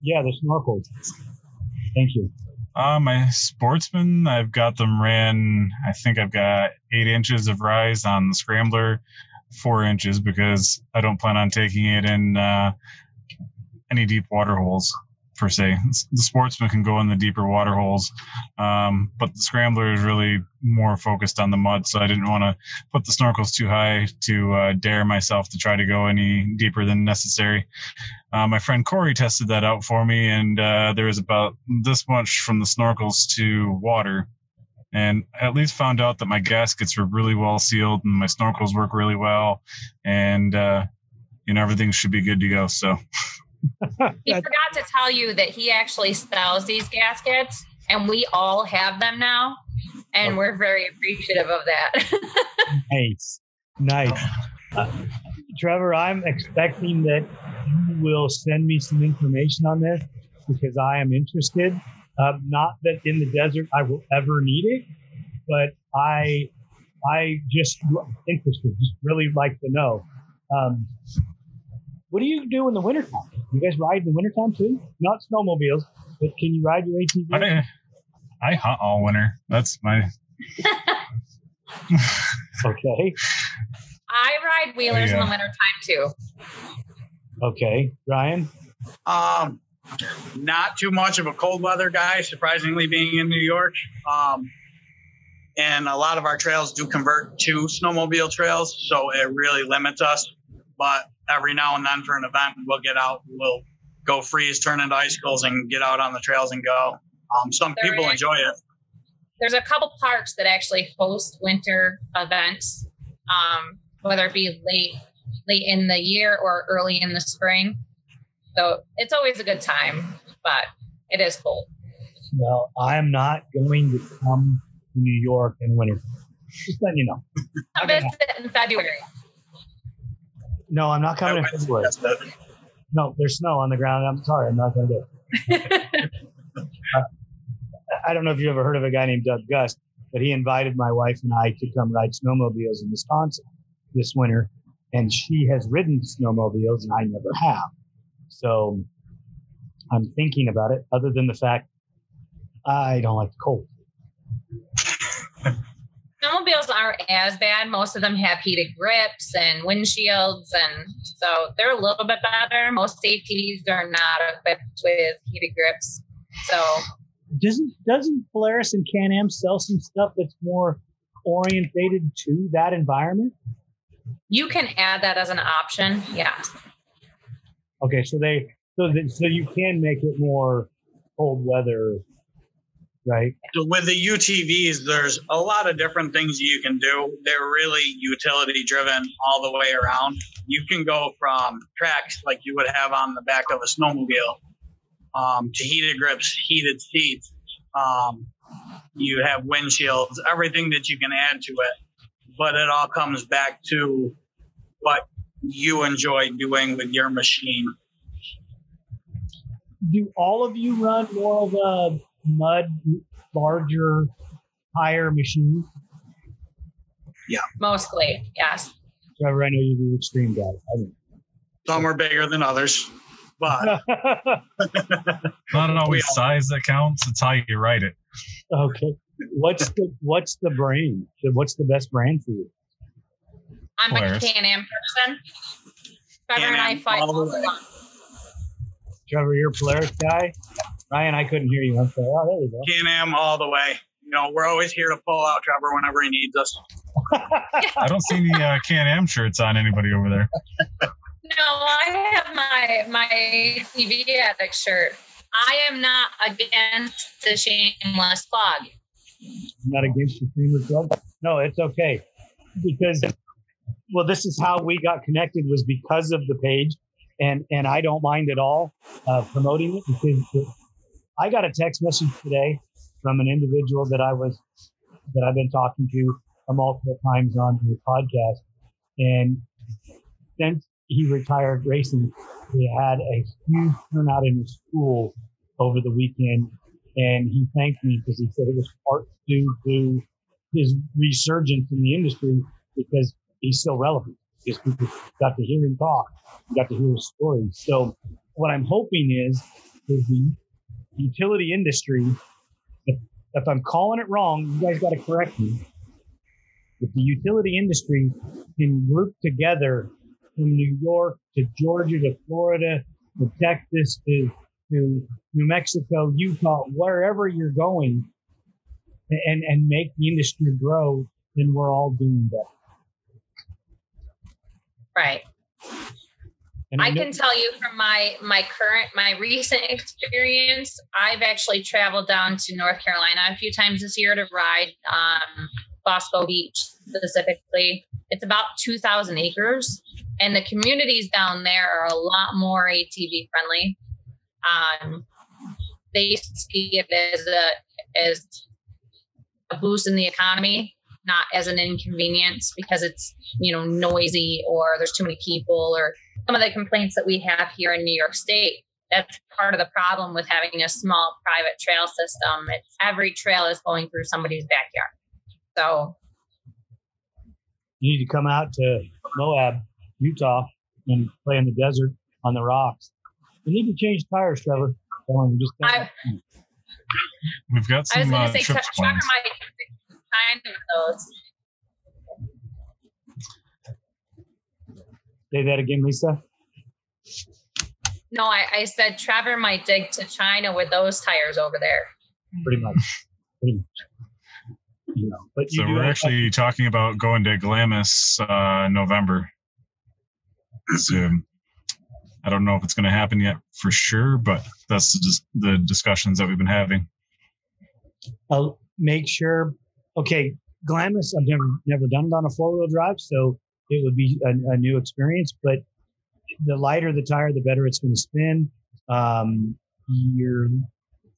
yeah, 0.00 0.22
the 0.22 0.32
snorkels. 0.44 0.88
Thank 1.94 2.14
you. 2.14 2.30
Uh, 2.76 3.00
my 3.00 3.28
sportsman, 3.30 4.26
I've 4.26 4.52
got 4.52 4.76
them 4.76 5.02
ran. 5.02 5.70
I 5.86 5.92
think 5.92 6.18
I've 6.18 6.30
got 6.30 6.70
eight 6.92 7.08
inches 7.08 7.48
of 7.48 7.60
rise 7.60 8.04
on 8.04 8.28
the 8.28 8.34
scrambler, 8.34 9.00
four 9.62 9.82
inches 9.82 10.20
because 10.20 10.80
I 10.94 11.00
don't 11.00 11.20
plan 11.20 11.36
on 11.36 11.50
taking 11.50 11.86
it 11.86 12.04
in 12.04 12.36
uh, 12.36 12.72
any 13.90 14.06
deep 14.06 14.24
water 14.30 14.56
holes 14.56 14.92
per 15.38 15.48
se. 15.48 15.76
The 16.12 16.22
sportsman 16.22 16.68
can 16.68 16.82
go 16.82 17.00
in 17.00 17.08
the 17.08 17.16
deeper 17.16 17.46
water 17.46 17.74
holes, 17.74 18.12
um, 18.58 19.10
but 19.18 19.32
the 19.32 19.40
scrambler 19.40 19.92
is 19.92 20.02
really 20.02 20.38
more 20.62 20.96
focused 20.96 21.38
on 21.38 21.50
the 21.50 21.56
mud. 21.56 21.86
So 21.86 22.00
I 22.00 22.06
didn't 22.06 22.28
want 22.28 22.42
to 22.42 22.56
put 22.92 23.04
the 23.04 23.12
snorkels 23.12 23.54
too 23.54 23.68
high 23.68 24.08
to 24.22 24.52
uh, 24.52 24.72
dare 24.72 25.04
myself 25.04 25.48
to 25.50 25.58
try 25.58 25.76
to 25.76 25.86
go 25.86 26.06
any 26.06 26.54
deeper 26.56 26.84
than 26.84 27.04
necessary. 27.04 27.66
Uh, 28.32 28.46
my 28.46 28.58
friend 28.58 28.84
Corey 28.84 29.14
tested 29.14 29.48
that 29.48 29.64
out 29.64 29.84
for 29.84 30.04
me, 30.04 30.28
and 30.28 30.58
uh, 30.58 30.92
there 30.94 31.06
was 31.06 31.18
about 31.18 31.56
this 31.82 32.06
much 32.08 32.42
from 32.44 32.58
the 32.58 32.66
snorkels 32.66 33.28
to 33.36 33.78
water. 33.80 34.28
And 34.92 35.24
I 35.40 35.46
at 35.46 35.54
least 35.54 35.74
found 35.74 36.00
out 36.00 36.18
that 36.18 36.26
my 36.26 36.40
gaskets 36.40 36.96
were 36.96 37.04
really 37.04 37.34
well 37.34 37.58
sealed 37.58 38.00
and 38.04 38.14
my 38.14 38.26
snorkels 38.26 38.74
work 38.74 38.92
really 38.92 39.16
well, 39.16 39.62
and 40.04 40.54
uh, 40.54 40.86
you 41.46 41.54
know 41.54 41.62
everything 41.62 41.92
should 41.92 42.10
be 42.10 42.22
good 42.22 42.40
to 42.40 42.48
go. 42.48 42.66
So. 42.66 42.96
he 44.24 44.34
forgot 44.34 44.72
to 44.74 44.82
tell 44.90 45.10
you 45.10 45.34
that 45.34 45.48
he 45.48 45.70
actually 45.70 46.12
sells 46.12 46.64
these 46.66 46.88
gaskets 46.88 47.64
and 47.88 48.08
we 48.08 48.26
all 48.32 48.64
have 48.64 49.00
them 49.00 49.18
now 49.18 49.56
and 50.14 50.36
we're 50.36 50.56
very 50.56 50.88
appreciative 50.88 51.48
of 51.48 51.60
that. 51.64 52.04
Nice. 52.92 53.40
Nice. 53.80 54.22
Uh, 54.76 54.90
trevor 55.58 55.94
i'm 55.94 56.22
expecting 56.26 57.02
that 57.02 57.26
you 57.88 58.02
will 58.02 58.28
send 58.28 58.66
me 58.66 58.78
some 58.78 59.02
information 59.02 59.64
on 59.64 59.80
this 59.80 60.02
because 60.46 60.76
i 60.76 60.98
am 60.98 61.12
interested. 61.12 61.72
Um, 62.18 62.42
not 62.46 62.74
that 62.82 63.00
in 63.06 63.18
the 63.20 63.26
desert 63.32 63.66
i 63.72 63.82
will 63.82 64.02
ever 64.12 64.42
need 64.42 64.64
it 64.66 64.84
but 65.48 65.70
i 65.98 66.48
i 67.10 67.36
just 67.50 67.78
interested 68.28 68.76
just 68.78 68.92
really 69.02 69.28
like 69.34 69.58
to 69.60 69.68
know. 69.70 70.04
Um, 70.54 70.86
what 72.10 72.20
do 72.20 72.26
you 72.26 72.48
do 72.48 72.68
in 72.68 72.74
the 72.74 72.80
wintertime? 72.80 73.30
You 73.52 73.60
guys 73.60 73.78
ride 73.78 73.98
in 73.98 74.04
the 74.06 74.12
wintertime 74.12 74.54
too? 74.54 74.80
Not 75.00 75.20
snowmobiles, 75.20 75.82
but 76.20 76.30
can 76.38 76.54
you 76.54 76.62
ride 76.62 76.84
your 76.86 77.00
ATV? 77.00 77.26
I, 77.32 78.50
I 78.50 78.54
hunt 78.54 78.78
all 78.82 79.04
winter. 79.04 79.40
That's 79.48 79.78
my. 79.82 80.02
okay. 82.64 83.14
I 84.10 84.36
ride 84.44 84.76
wheelers 84.76 85.10
in 85.10 85.18
the 85.18 85.26
wintertime 85.26 85.54
too. 85.82 86.08
Okay. 87.42 87.92
Ryan? 88.06 88.48
Um, 89.06 89.60
not 90.36 90.76
too 90.76 90.90
much 90.90 91.18
of 91.18 91.26
a 91.26 91.32
cold 91.32 91.62
weather 91.62 91.90
guy, 91.90 92.22
surprisingly, 92.22 92.86
being 92.86 93.18
in 93.18 93.28
New 93.28 93.40
York. 93.40 93.74
Um, 94.10 94.50
and 95.56 95.88
a 95.88 95.96
lot 95.96 96.18
of 96.18 96.24
our 96.24 96.36
trails 96.36 96.72
do 96.72 96.86
convert 96.86 97.38
to 97.40 97.66
snowmobile 97.66 98.30
trails, 98.30 98.76
so 98.88 99.10
it 99.10 99.28
really 99.32 99.64
limits 99.64 100.00
us. 100.00 100.32
But 100.78 101.04
every 101.28 101.54
now 101.54 101.76
and 101.76 101.84
then 101.84 102.02
for 102.02 102.16
an 102.16 102.24
event, 102.24 102.56
we'll 102.66 102.80
get 102.80 102.96
out, 102.96 103.22
we'll 103.28 103.62
go 104.04 104.20
freeze, 104.22 104.60
turn 104.60 104.80
into 104.80 104.94
icicles, 104.94 105.42
and 105.44 105.68
get 105.70 105.82
out 105.82 106.00
on 106.00 106.12
the 106.12 106.20
trails 106.20 106.52
and 106.52 106.64
go. 106.64 106.96
Um, 107.42 107.52
some 107.52 107.74
There 107.82 107.90
people 107.92 108.06
is- 108.06 108.12
enjoy 108.12 108.34
it. 108.36 108.54
there's 109.40 109.52
a 109.52 109.60
couple 109.62 109.92
parks 110.00 110.34
that 110.36 110.46
actually 110.46 110.88
host 110.98 111.38
winter 111.42 112.00
events, 112.16 112.86
um, 113.30 113.78
whether 114.02 114.26
it 114.26 114.32
be 114.32 114.60
late 114.64 114.94
late 115.46 115.62
in 115.66 115.88
the 115.88 115.98
year 115.98 116.38
or 116.42 116.64
early 116.68 117.00
in 117.00 117.12
the 117.12 117.20
spring. 117.20 117.78
So 118.56 118.82
it's 118.96 119.12
always 119.12 119.40
a 119.40 119.44
good 119.44 119.60
time, 119.60 120.14
but 120.42 120.64
it 121.10 121.20
is 121.20 121.36
cold. 121.36 121.66
Well, 122.38 122.70
I 122.78 122.96
am 122.96 123.10
not 123.10 123.44
going 123.54 123.90
to 123.92 123.98
come 124.22 124.60
to 124.94 124.98
New 125.00 125.12
York 125.22 125.56
in 125.60 125.76
winter. 125.76 126.02
Just 126.66 126.82
letting 126.82 126.98
you 126.98 127.04
know. 127.06 127.22
I'll 127.76 127.86
visit 127.86 128.20
in 128.38 128.48
February. 128.50 128.88
No, 130.70 130.90
I'm 130.90 131.02
not 131.02 131.16
coming 131.18 131.38
in 131.38 131.42
went- 131.42 131.60
February. 131.60 132.32
No, 132.92 133.14
there's 133.18 133.36
snow 133.38 133.58
on 133.58 133.68
the 133.70 133.76
ground. 133.76 134.06
I'm 134.06 134.24
sorry, 134.24 134.48
I'm 134.48 134.56
not 134.56 134.74
going 134.74 134.88
to 134.88 134.94
do 134.94 135.04
it. 135.54 136.10
Uh, 136.96 137.02
I 138.08 138.12
don't 138.14 138.24
know 138.24 138.32
if 138.32 138.40
you've 138.40 138.50
ever 138.50 138.64
heard 138.64 138.76
of 138.76 138.82
a 138.82 138.90
guy 138.90 139.06
named 139.06 139.24
Doug 139.24 139.40
Gust, 139.48 139.78
but 140.12 140.20
he 140.20 140.32
invited 140.32 140.76
my 140.76 140.90
wife 140.90 141.20
and 141.22 141.32
I 141.32 141.50
to 141.50 141.70
come 141.76 141.92
ride 141.92 142.10
snowmobiles 142.10 142.82
in 142.82 142.90
Wisconsin 142.90 143.44
this 143.94 144.12
winter. 144.16 144.50
And 144.92 145.12
she 145.12 145.46
has 145.52 145.68
ridden 145.70 146.00
snowmobiles 146.00 146.82
and 146.82 146.92
I 146.98 147.04
never 147.04 147.30
have. 147.40 147.70
So 148.28 148.82
I'm 149.92 150.10
thinking 150.16 150.48
about 150.48 150.72
it, 150.72 150.84
other 150.92 151.10
than 151.14 151.26
the 151.28 151.34
fact 151.34 151.68
I 152.66 153.00
don't 153.02 153.16
like 153.16 153.30
the 153.30 153.38
cold. 153.42 153.68
Snowmobiles 156.22 156.68
aren't 156.74 157.02
as 157.08 157.36
bad. 157.38 157.68
Most 157.68 157.94
of 157.94 158.02
them 158.02 158.16
have 158.16 158.38
heated 158.40 158.68
grips 158.76 159.34
and 159.36 159.62
windshields, 159.62 160.48
and 160.52 160.86
so 161.18 161.48
they're 161.56 161.70
a 161.70 161.80
little 161.80 162.04
bit 162.06 162.18
better. 162.22 162.72
Most 162.72 162.98
ATVs 163.04 163.68
are 163.70 163.88
not 163.88 164.20
equipped 164.36 164.80
with 164.82 165.16
heated 165.26 165.54
grips. 165.54 166.02
So 166.46 166.62
Doesn't 167.40 167.72
doesn't 167.86 168.24
Polaris 168.32 168.74
and 168.74 168.86
Can 168.92 169.12
Am 169.12 169.30
sell 169.30 169.58
some 169.60 169.78
stuff 169.80 170.12
that's 170.16 170.34
more 170.42 170.80
orientated 171.24 172.10
to 172.24 172.48
that 172.52 172.72
environment? 172.72 173.32
you 174.30 174.48
can 174.48 174.68
add 174.76 175.02
that 175.02 175.16
as 175.16 175.30
an 175.30 175.38
option. 175.38 176.02
Yes. 176.14 176.50
Okay, 177.82 178.02
so 178.02 178.18
they 178.18 178.46
so 178.76 178.88
that, 178.92 179.10
so 179.10 179.26
you 179.26 179.46
can 179.46 179.80
make 179.80 180.02
it 180.02 180.14
more 180.18 180.68
cold 181.16 181.44
weather, 181.44 181.98
right? 183.08 183.34
So 183.54 183.64
with 183.64 183.86
the 183.86 184.06
UTVs, 184.06 184.84
there's 184.84 185.18
a 185.30 185.40
lot 185.40 185.68
of 185.68 185.78
different 185.78 186.12
things 186.12 186.38
you 186.40 186.60
can 186.62 186.78
do. 186.78 187.16
They're 187.24 187.46
really 187.46 187.82
utility 187.98 188.64
driven 188.64 189.04
all 189.26 189.42
the 189.42 189.52
way 189.58 189.72
around. 189.72 190.16
You 190.46 190.64
can 190.68 190.84
go 190.84 191.12
from 191.18 191.60
tracks 191.76 192.20
like 192.24 192.40
you 192.44 192.54
would 192.56 192.68
have 192.68 192.92
on 192.92 193.14
the 193.14 193.22
back 193.22 193.44
of 193.50 193.60
a 193.64 193.66
snowmobile 193.66 194.36
um, 195.14 195.50
to 195.54 195.64
heated 195.64 195.98
grips, 195.98 196.36
heated 196.46 196.80
seats. 196.80 197.32
Um, 197.74 198.26
you 198.94 199.22
have 199.24 199.42
windshields, 199.42 200.16
everything 200.30 200.70
that 200.70 200.88
you 200.88 200.98
can 200.98 201.10
add 201.12 201.40
to 201.42 201.52
it. 201.52 202.06
But 202.36 202.54
it 202.54 202.68
all 202.68 202.88
comes 202.88 203.24
back 203.24 203.62
to 203.70 204.14
what 204.80 205.08
you 205.42 205.84
enjoy 205.84 206.30
doing 206.38 206.76
with 206.76 206.90
your 206.90 207.10
machine. 207.10 207.74
Do 209.90 210.12
all 210.16 210.44
of 210.44 210.56
you 210.56 210.84
run 210.84 211.08
more 211.14 211.42
of 211.42 211.54
a 211.54 212.00
mud, 212.28 212.66
larger 213.34 214.06
tire 214.76 215.10
machine? 215.10 215.64
Yeah. 217.28 217.40
Mostly, 217.60 218.32
yes. 218.36 218.72
Trevor, 219.20 219.44
I 219.44 219.48
know 219.48 219.58
you're 219.60 219.90
the 219.90 219.96
extreme 219.96 220.34
guy. 220.34 220.42
I 220.42 220.86
Some 221.66 221.84
are 221.84 221.94
bigger 221.94 222.28
than 222.28 222.42
others, 222.42 222.88
but 223.40 223.80
don't. 225.52 225.76
Always 225.78 226.04
size 226.14 226.46
that 226.48 226.62
counts. 226.64 227.06
It's 227.08 227.20
how 227.20 227.32
you 227.32 227.58
write 227.58 227.82
it. 227.82 227.94
okay. 228.52 228.94
What's 229.32 229.68
the 229.70 229.92
what's 230.00 230.36
the 230.40 230.50
brand? 230.50 231.06
What's 231.32 231.54
the 231.56 231.64
best 231.64 231.90
brand 231.90 232.24
for 232.24 232.30
you? 232.30 232.50
I'm 233.78 233.90
a 233.92 233.94
Polaris. 233.96 234.32
Can-Am 234.32 234.60
person. 234.60 235.18
Trevor 236.30 236.52
and 236.52 236.60
I 236.60 236.76
fight 236.76 237.00
all 237.00 237.12
the 237.12 237.32
all 237.32 237.42
way. 237.42 237.46
Trevor, 239.08 239.34
you're 239.34 239.50
a 239.50 239.52
Polaris 239.52 239.90
guy. 239.92 240.32
Ryan, 240.90 241.14
I 241.14 241.24
couldn't 241.24 241.48
hear 241.48 241.62
you. 241.62 241.78
I'm 241.78 241.88
sorry. 241.88 242.06
Oh, 242.08 242.26
there 242.26 242.40
we 242.40 242.48
go. 242.48 242.60
Can-Am 242.66 243.14
all 243.14 243.36
the 243.38 243.48
way. 243.48 243.78
You 244.02 244.10
know, 244.10 244.30
we're 244.32 244.46
always 244.46 244.72
here 244.72 244.88
to 244.88 244.96
pull 245.06 245.24
out 245.26 245.42
Trevor 245.42 245.74
whenever 245.74 246.00
he 246.02 246.08
needs 246.08 246.34
us. 246.36 246.58
I 247.76 247.86
don't 247.88 248.02
see 248.04 248.16
any 248.16 248.42
uh, 248.42 248.58
Can-Am 248.66 249.06
shirts 249.06 249.38
on 249.38 249.56
anybody 249.58 249.92
over 249.92 250.08
there. 250.08 250.30
No, 250.82 251.44
I 251.44 252.12
have 252.14 252.34
my 252.34 252.86
my 252.90 253.06
TV 253.76 254.04
addict 254.18 254.54
shirt. 254.54 254.92
I 255.34 255.58
am 255.70 255.82
not 255.82 256.08
against 256.26 257.22
the 257.22 257.36
shameless 257.36 258.26
plug. 258.26 258.68
I'm 259.22 259.70
not 259.70 259.84
against 259.84 260.20
the 260.20 260.28
shameless 260.34 260.66
club. 260.68 260.98
No, 261.22 261.38
it's 261.38 261.58
okay 261.58 262.00
because 262.64 263.02
well, 263.92 264.06
this 264.06 264.24
is 264.24 264.40
how 264.40 264.62
we 264.62 264.78
got 264.82 265.02
connected 265.02 265.44
was 265.48 265.64
because 265.64 266.12
of 266.12 266.26
the 266.28 266.34
page, 266.42 266.76
and 267.20 267.44
and 267.50 267.66
I 267.66 267.82
don't 267.82 268.02
mind 268.02 268.30
at 268.30 268.38
all 268.38 268.72
uh, 269.06 269.22
promoting 269.32 269.76
it 269.76 269.84
because 269.86 270.24
it- 270.32 270.48
I 271.20 271.30
got 271.30 271.44
a 271.44 271.50
text 271.52 271.82
message 271.82 272.10
today 272.22 272.60
from 273.02 273.20
an 273.20 273.28
individual 273.28 273.84
that 273.86 274.00
I 274.00 274.12
was 274.12 274.38
that 275.14 275.24
I've 275.26 275.34
been 275.34 275.50
talking 275.50 275.88
to 275.90 276.18
multiple 276.50 276.98
times 277.04 277.36
on 277.36 277.58
the 277.62 277.78
podcast, 277.86 278.38
and 278.98 279.38
since 280.40 280.64
he 280.86 281.10
retired 281.10 281.66
racing, 281.66 282.12
he 282.52 282.72
had 282.78 283.00
a 283.00 283.24
huge 283.46 283.72
turnout 283.92 284.26
in 284.26 284.38
his 284.38 284.60
school 284.68 285.12
over 285.58 285.78
the 285.82 285.90
weekend 285.90 286.50
and 286.96 287.28
he 287.30 287.46
thanked 287.56 287.82
me 287.84 288.00
because 288.00 288.18
he 288.18 288.26
said 288.32 288.46
it 288.48 288.56
was 288.56 288.68
part 288.88 289.04
due 289.26 289.56
to 289.66 290.02
his 290.54 290.74
resurgence 290.96 291.66
in 291.70 291.80
the 291.82 291.94
industry 291.94 292.40
because 292.76 293.14
he's 293.40 293.60
still 293.60 293.76
relevant. 293.76 294.16
Because 294.44 294.60
people 294.60 294.88
got 295.20 295.36
to 295.36 295.44
hear 295.44 295.64
him 295.64 295.76
talk, 295.76 296.06
got 296.56 296.68
to 296.68 296.76
hear 296.76 296.92
his 296.94 297.12
stories. 297.14 297.60
So 297.66 297.96
what 298.34 298.50
I'm 298.50 298.64
hoping 298.64 299.10
is, 299.28 299.42
is 299.88 300.06
the 300.08 300.30
utility 300.98 301.52
industry. 301.52 302.06
If, 302.86 302.98
if 303.34 303.48
I'm 303.48 303.62
calling 303.62 304.00
it 304.00 304.08
wrong, 304.08 304.50
you 304.52 304.60
guys 304.60 304.80
got 304.80 304.90
to 304.90 304.98
correct 304.98 305.38
me. 305.38 305.58
If 306.80 306.92
the 306.94 307.02
utility 307.02 307.58
industry 307.58 308.10
can 308.58 308.86
group 308.86 309.14
together 309.22 309.90
from 310.34 310.54
New 310.54 310.78
York 310.80 311.18
to 311.36 311.44
Georgia 311.58 311.98
to 311.98 312.16
Florida 312.26 312.84
to 313.18 313.32
Texas 313.42 314.00
to 314.06 314.30
to 314.70 315.08
New 315.34 315.48
Mexico, 315.48 316.12
Utah, 316.14 316.64
wherever 316.74 317.26
you're 317.26 317.50
going, 317.50 318.04
and 319.10 319.42
and 319.42 319.66
make 319.66 319.92
the 319.96 320.08
industry 320.08 320.52
grow, 320.60 321.06
then 321.34 321.52
we're 321.54 321.72
all 321.72 321.90
doing 321.90 322.28
better. 322.30 322.44
Right. 324.96 325.22
And 326.70 326.82
I 326.82 326.90
know- 326.90 327.02
can 327.02 327.12
tell 327.12 327.36
you 327.38 327.50
from 327.58 327.76
my 327.76 328.16
my 328.22 328.42
current 328.42 328.90
my 328.94 329.16
recent 329.18 329.62
experience, 329.68 330.78
I've 330.94 331.22
actually 331.22 331.62
traveled 331.62 332.08
down 332.08 332.36
to 332.36 332.56
North 332.56 332.82
Carolina 332.84 333.20
a 333.30 333.36
few 333.36 333.50
times 333.52 333.80
this 333.80 333.96
year 333.96 334.14
to 334.14 334.26
ride 334.32 334.72
um, 334.90 335.48
Busco 335.86 336.26
Beach 336.26 336.56
specifically. 336.56 337.86
It's 338.10 338.24
about 338.24 338.44
two 338.58 338.78
thousand 338.78 339.18
acres, 339.18 339.80
and 340.20 340.36
the 340.36 340.42
communities 340.42 341.08
down 341.10 341.42
there 341.44 341.68
are 341.70 341.86
a 341.86 341.94
lot 341.94 342.34
more 342.34 342.68
ATV 342.68 343.28
friendly. 343.30 343.78
Um, 344.48 345.06
they 345.94 346.16
see 346.16 346.70
it 346.78 346.86
as 346.92 347.26
a 347.26 348.06
as 348.06 348.26
a 349.50 349.56
boost 349.56 349.88
in 349.88 349.96
the 349.96 350.06
economy, 350.06 350.76
not 351.06 351.24
as 351.32 351.46
an 351.46 351.58
inconvenience 351.58 352.52
because 352.56 352.82
it's 352.82 353.14
you 353.40 353.54
know 353.54 353.64
noisy 353.64 354.42
or 354.46 354.74
there's 354.76 354.92
too 354.92 355.04
many 355.04 355.18
people 355.24 355.74
or 355.78 355.94
some 356.28 356.34
of 356.34 356.42
the 356.42 356.52
complaints 356.52 356.94
that 356.94 357.06
we 357.06 357.18
have 357.20 357.48
here 357.56 357.72
in 357.72 357.82
New 357.84 357.96
York 357.96 358.14
State. 358.14 358.64
That's 358.90 359.18
part 359.36 359.54
of 359.54 359.60
the 359.60 359.68
problem 359.74 360.14
with 360.14 360.26
having 360.28 360.62
a 360.62 360.68
small 360.68 361.16
private 361.24 361.58
trail 361.60 361.86
system. 361.86 362.46
It's 362.48 362.76
every 362.82 363.12
trail 363.12 363.46
is 363.46 363.60
going 363.64 363.88
through 363.88 364.04
somebody's 364.04 364.44
backyard. 364.44 364.90
So 365.56 365.96
you 367.80 367.92
need 367.92 368.04
to 368.04 368.10
come 368.10 368.26
out 368.26 368.52
to 368.52 368.82
Moab, 369.16 369.60
Utah, 370.00 370.44
and 370.86 371.08
play 371.24 371.36
in 371.36 371.44
the 371.46 371.52
desert 371.52 371.90
on 372.24 372.34
the 372.34 372.42
rocks. 372.42 372.90
You 373.44 373.52
need 373.52 373.70
to 373.72 373.76
change 373.76 374.04
tires, 374.12 374.42
Trevor. 374.42 374.74
Tell 375.06 375.22
him 375.22 375.38
just 375.40 375.52
I, 375.62 375.90
We've 377.52 377.66
got 377.68 377.86
some 377.86 378.00
I 378.00 378.04
was 378.04 378.08
some 378.08 378.10
going 378.10 378.22
uh, 378.22 378.26
to 378.26 378.32
say, 378.32 378.42
Tre- 378.42 378.54
trips 378.54 378.68
Trevor 378.76 378.90
planned. 378.90 379.02
might 379.12 379.98
kind 380.12 380.40
of 380.44 380.94
those. 380.94 381.06
Say 385.32 385.44
that 385.44 385.58
again, 385.58 385.82
Lisa. 385.84 386.20
No, 388.10 388.24
I, 388.24 388.44
I 388.60 388.64
said 388.64 388.96
Trevor 388.98 389.36
might 389.36 389.66
dig 389.66 389.90
to 389.92 390.04
China 390.06 390.54
with 390.54 390.70
those 390.70 391.00
tires 391.00 391.36
over 391.38 391.56
there. 391.60 391.82
Pretty 392.44 392.60
much. 392.62 393.06
Pretty 393.40 393.56
much. 393.58 393.66
You 394.94 395.10
know, 395.10 395.18
but 395.36 395.44
you 395.52 395.58
So 395.62 395.66
do 395.66 395.72
we're 395.74 395.82
have- 395.82 395.90
actually 395.90 396.30
talking 396.30 396.66
about 396.66 396.96
going 396.98 397.22
to 397.24 397.36
Glamis 397.36 398.18
uh, 398.20 398.68
November. 398.70 399.28
So 400.76 401.10
I 402.24 402.30
don't 402.30 402.44
know 402.44 402.56
if 402.56 402.64
it's 402.64 402.74
going 402.74 402.84
to 402.84 402.90
happen 402.90 403.20
yet 403.20 403.36
for 403.60 403.70
sure, 403.70 404.18
but 404.18 404.44
that's 404.68 404.92
the, 404.92 404.98
dis- 405.02 405.22
the 405.34 405.58
discussions 405.66 406.18
that 406.18 406.28
we've 406.28 406.38
been 406.38 406.46
having. 406.46 406.88
I'll 408.30 408.58
make 408.78 409.06
sure. 409.08 409.52
Okay, 409.96 410.34
Glamis. 410.66 411.14
I've 411.18 411.26
never 411.26 411.44
never 411.66 411.86
done 411.90 412.06
it 412.06 412.12
on 412.14 412.24
a 412.24 412.30
four 412.30 412.56
wheel 412.56 412.68
drive, 412.70 412.96
so 412.98 413.38
it 413.70 413.84
would 413.84 413.96
be 413.96 414.18
a, 414.24 414.30
a, 414.52 414.56
new 414.56 414.76
experience. 414.76 415.34
But 415.42 415.58
the 416.44 416.56
lighter 416.56 416.92
the 416.92 417.02
tire, 417.02 417.32
the 417.32 417.40
better 417.40 417.66
it's 417.66 417.78
going 417.78 417.94
to 417.94 418.00
spin. 418.00 418.50
Um, 418.88 419.56
your 419.88 420.48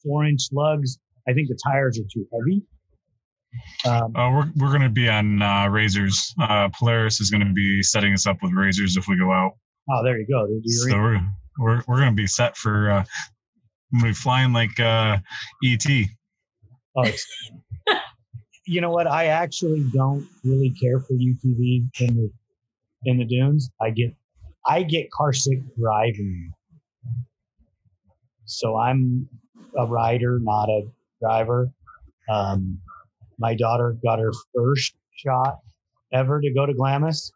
four 0.02 0.24
inch 0.24 0.48
lugs. 0.52 0.98
I 1.28 1.32
think 1.32 1.48
the 1.48 1.58
tires 1.64 1.98
are 1.98 2.08
too 2.12 2.26
heavy. 2.32 2.62
Um, 3.84 4.14
uh, 4.16 4.30
we're 4.30 4.50
we're 4.56 4.68
going 4.68 4.82
to 4.82 4.88
be 4.88 5.08
on 5.08 5.42
uh, 5.42 5.66
RZRs. 5.66 6.34
Uh, 6.40 6.68
Polaris 6.68 7.20
is 7.20 7.30
going 7.30 7.46
to 7.46 7.52
be 7.52 7.82
setting 7.82 8.12
us 8.12 8.26
up 8.26 8.38
with 8.42 8.52
RZRs 8.52 8.96
if 8.96 9.08
we 9.08 9.18
go 9.18 9.32
out. 9.32 9.52
Oh, 9.90 10.04
there 10.04 10.18
you 10.18 10.26
go. 10.26 10.46
So 10.66 10.96
we're 10.96 11.20
we're, 11.58 11.82
we're 11.86 11.96
going 11.96 12.10
to 12.10 12.16
be 12.16 12.26
set 12.26 12.56
for 12.56 12.90
uh, 12.90 13.04
we 14.02 14.12
flying 14.12 14.52
like 14.52 14.78
uh, 14.78 15.18
ET. 15.64 15.84
Oh, 16.96 17.04
you 18.66 18.80
know 18.80 18.90
what? 18.90 19.06
I 19.06 19.26
actually 19.26 19.84
don't 19.92 20.28
really 20.44 20.70
care 20.70 21.00
for 21.00 21.14
UTVs 21.14 22.00
in 22.00 22.16
the 22.16 22.30
in 23.04 23.18
the 23.18 23.24
dunes. 23.24 23.70
I 23.80 23.90
get 23.90 24.14
I 24.66 24.82
get 24.82 25.10
car 25.10 25.32
sick 25.32 25.60
driving. 25.78 26.52
So 28.44 28.76
I'm 28.76 29.28
a 29.78 29.86
rider, 29.86 30.38
not 30.40 30.68
a 30.68 30.82
driver. 31.20 31.70
Um, 32.28 32.78
my 33.38 33.54
daughter 33.54 33.96
got 34.02 34.18
her 34.18 34.32
first 34.54 34.94
shot 35.16 35.58
ever 36.12 36.40
to 36.40 36.52
go 36.52 36.66
to 36.66 36.74
Glamis. 36.74 37.32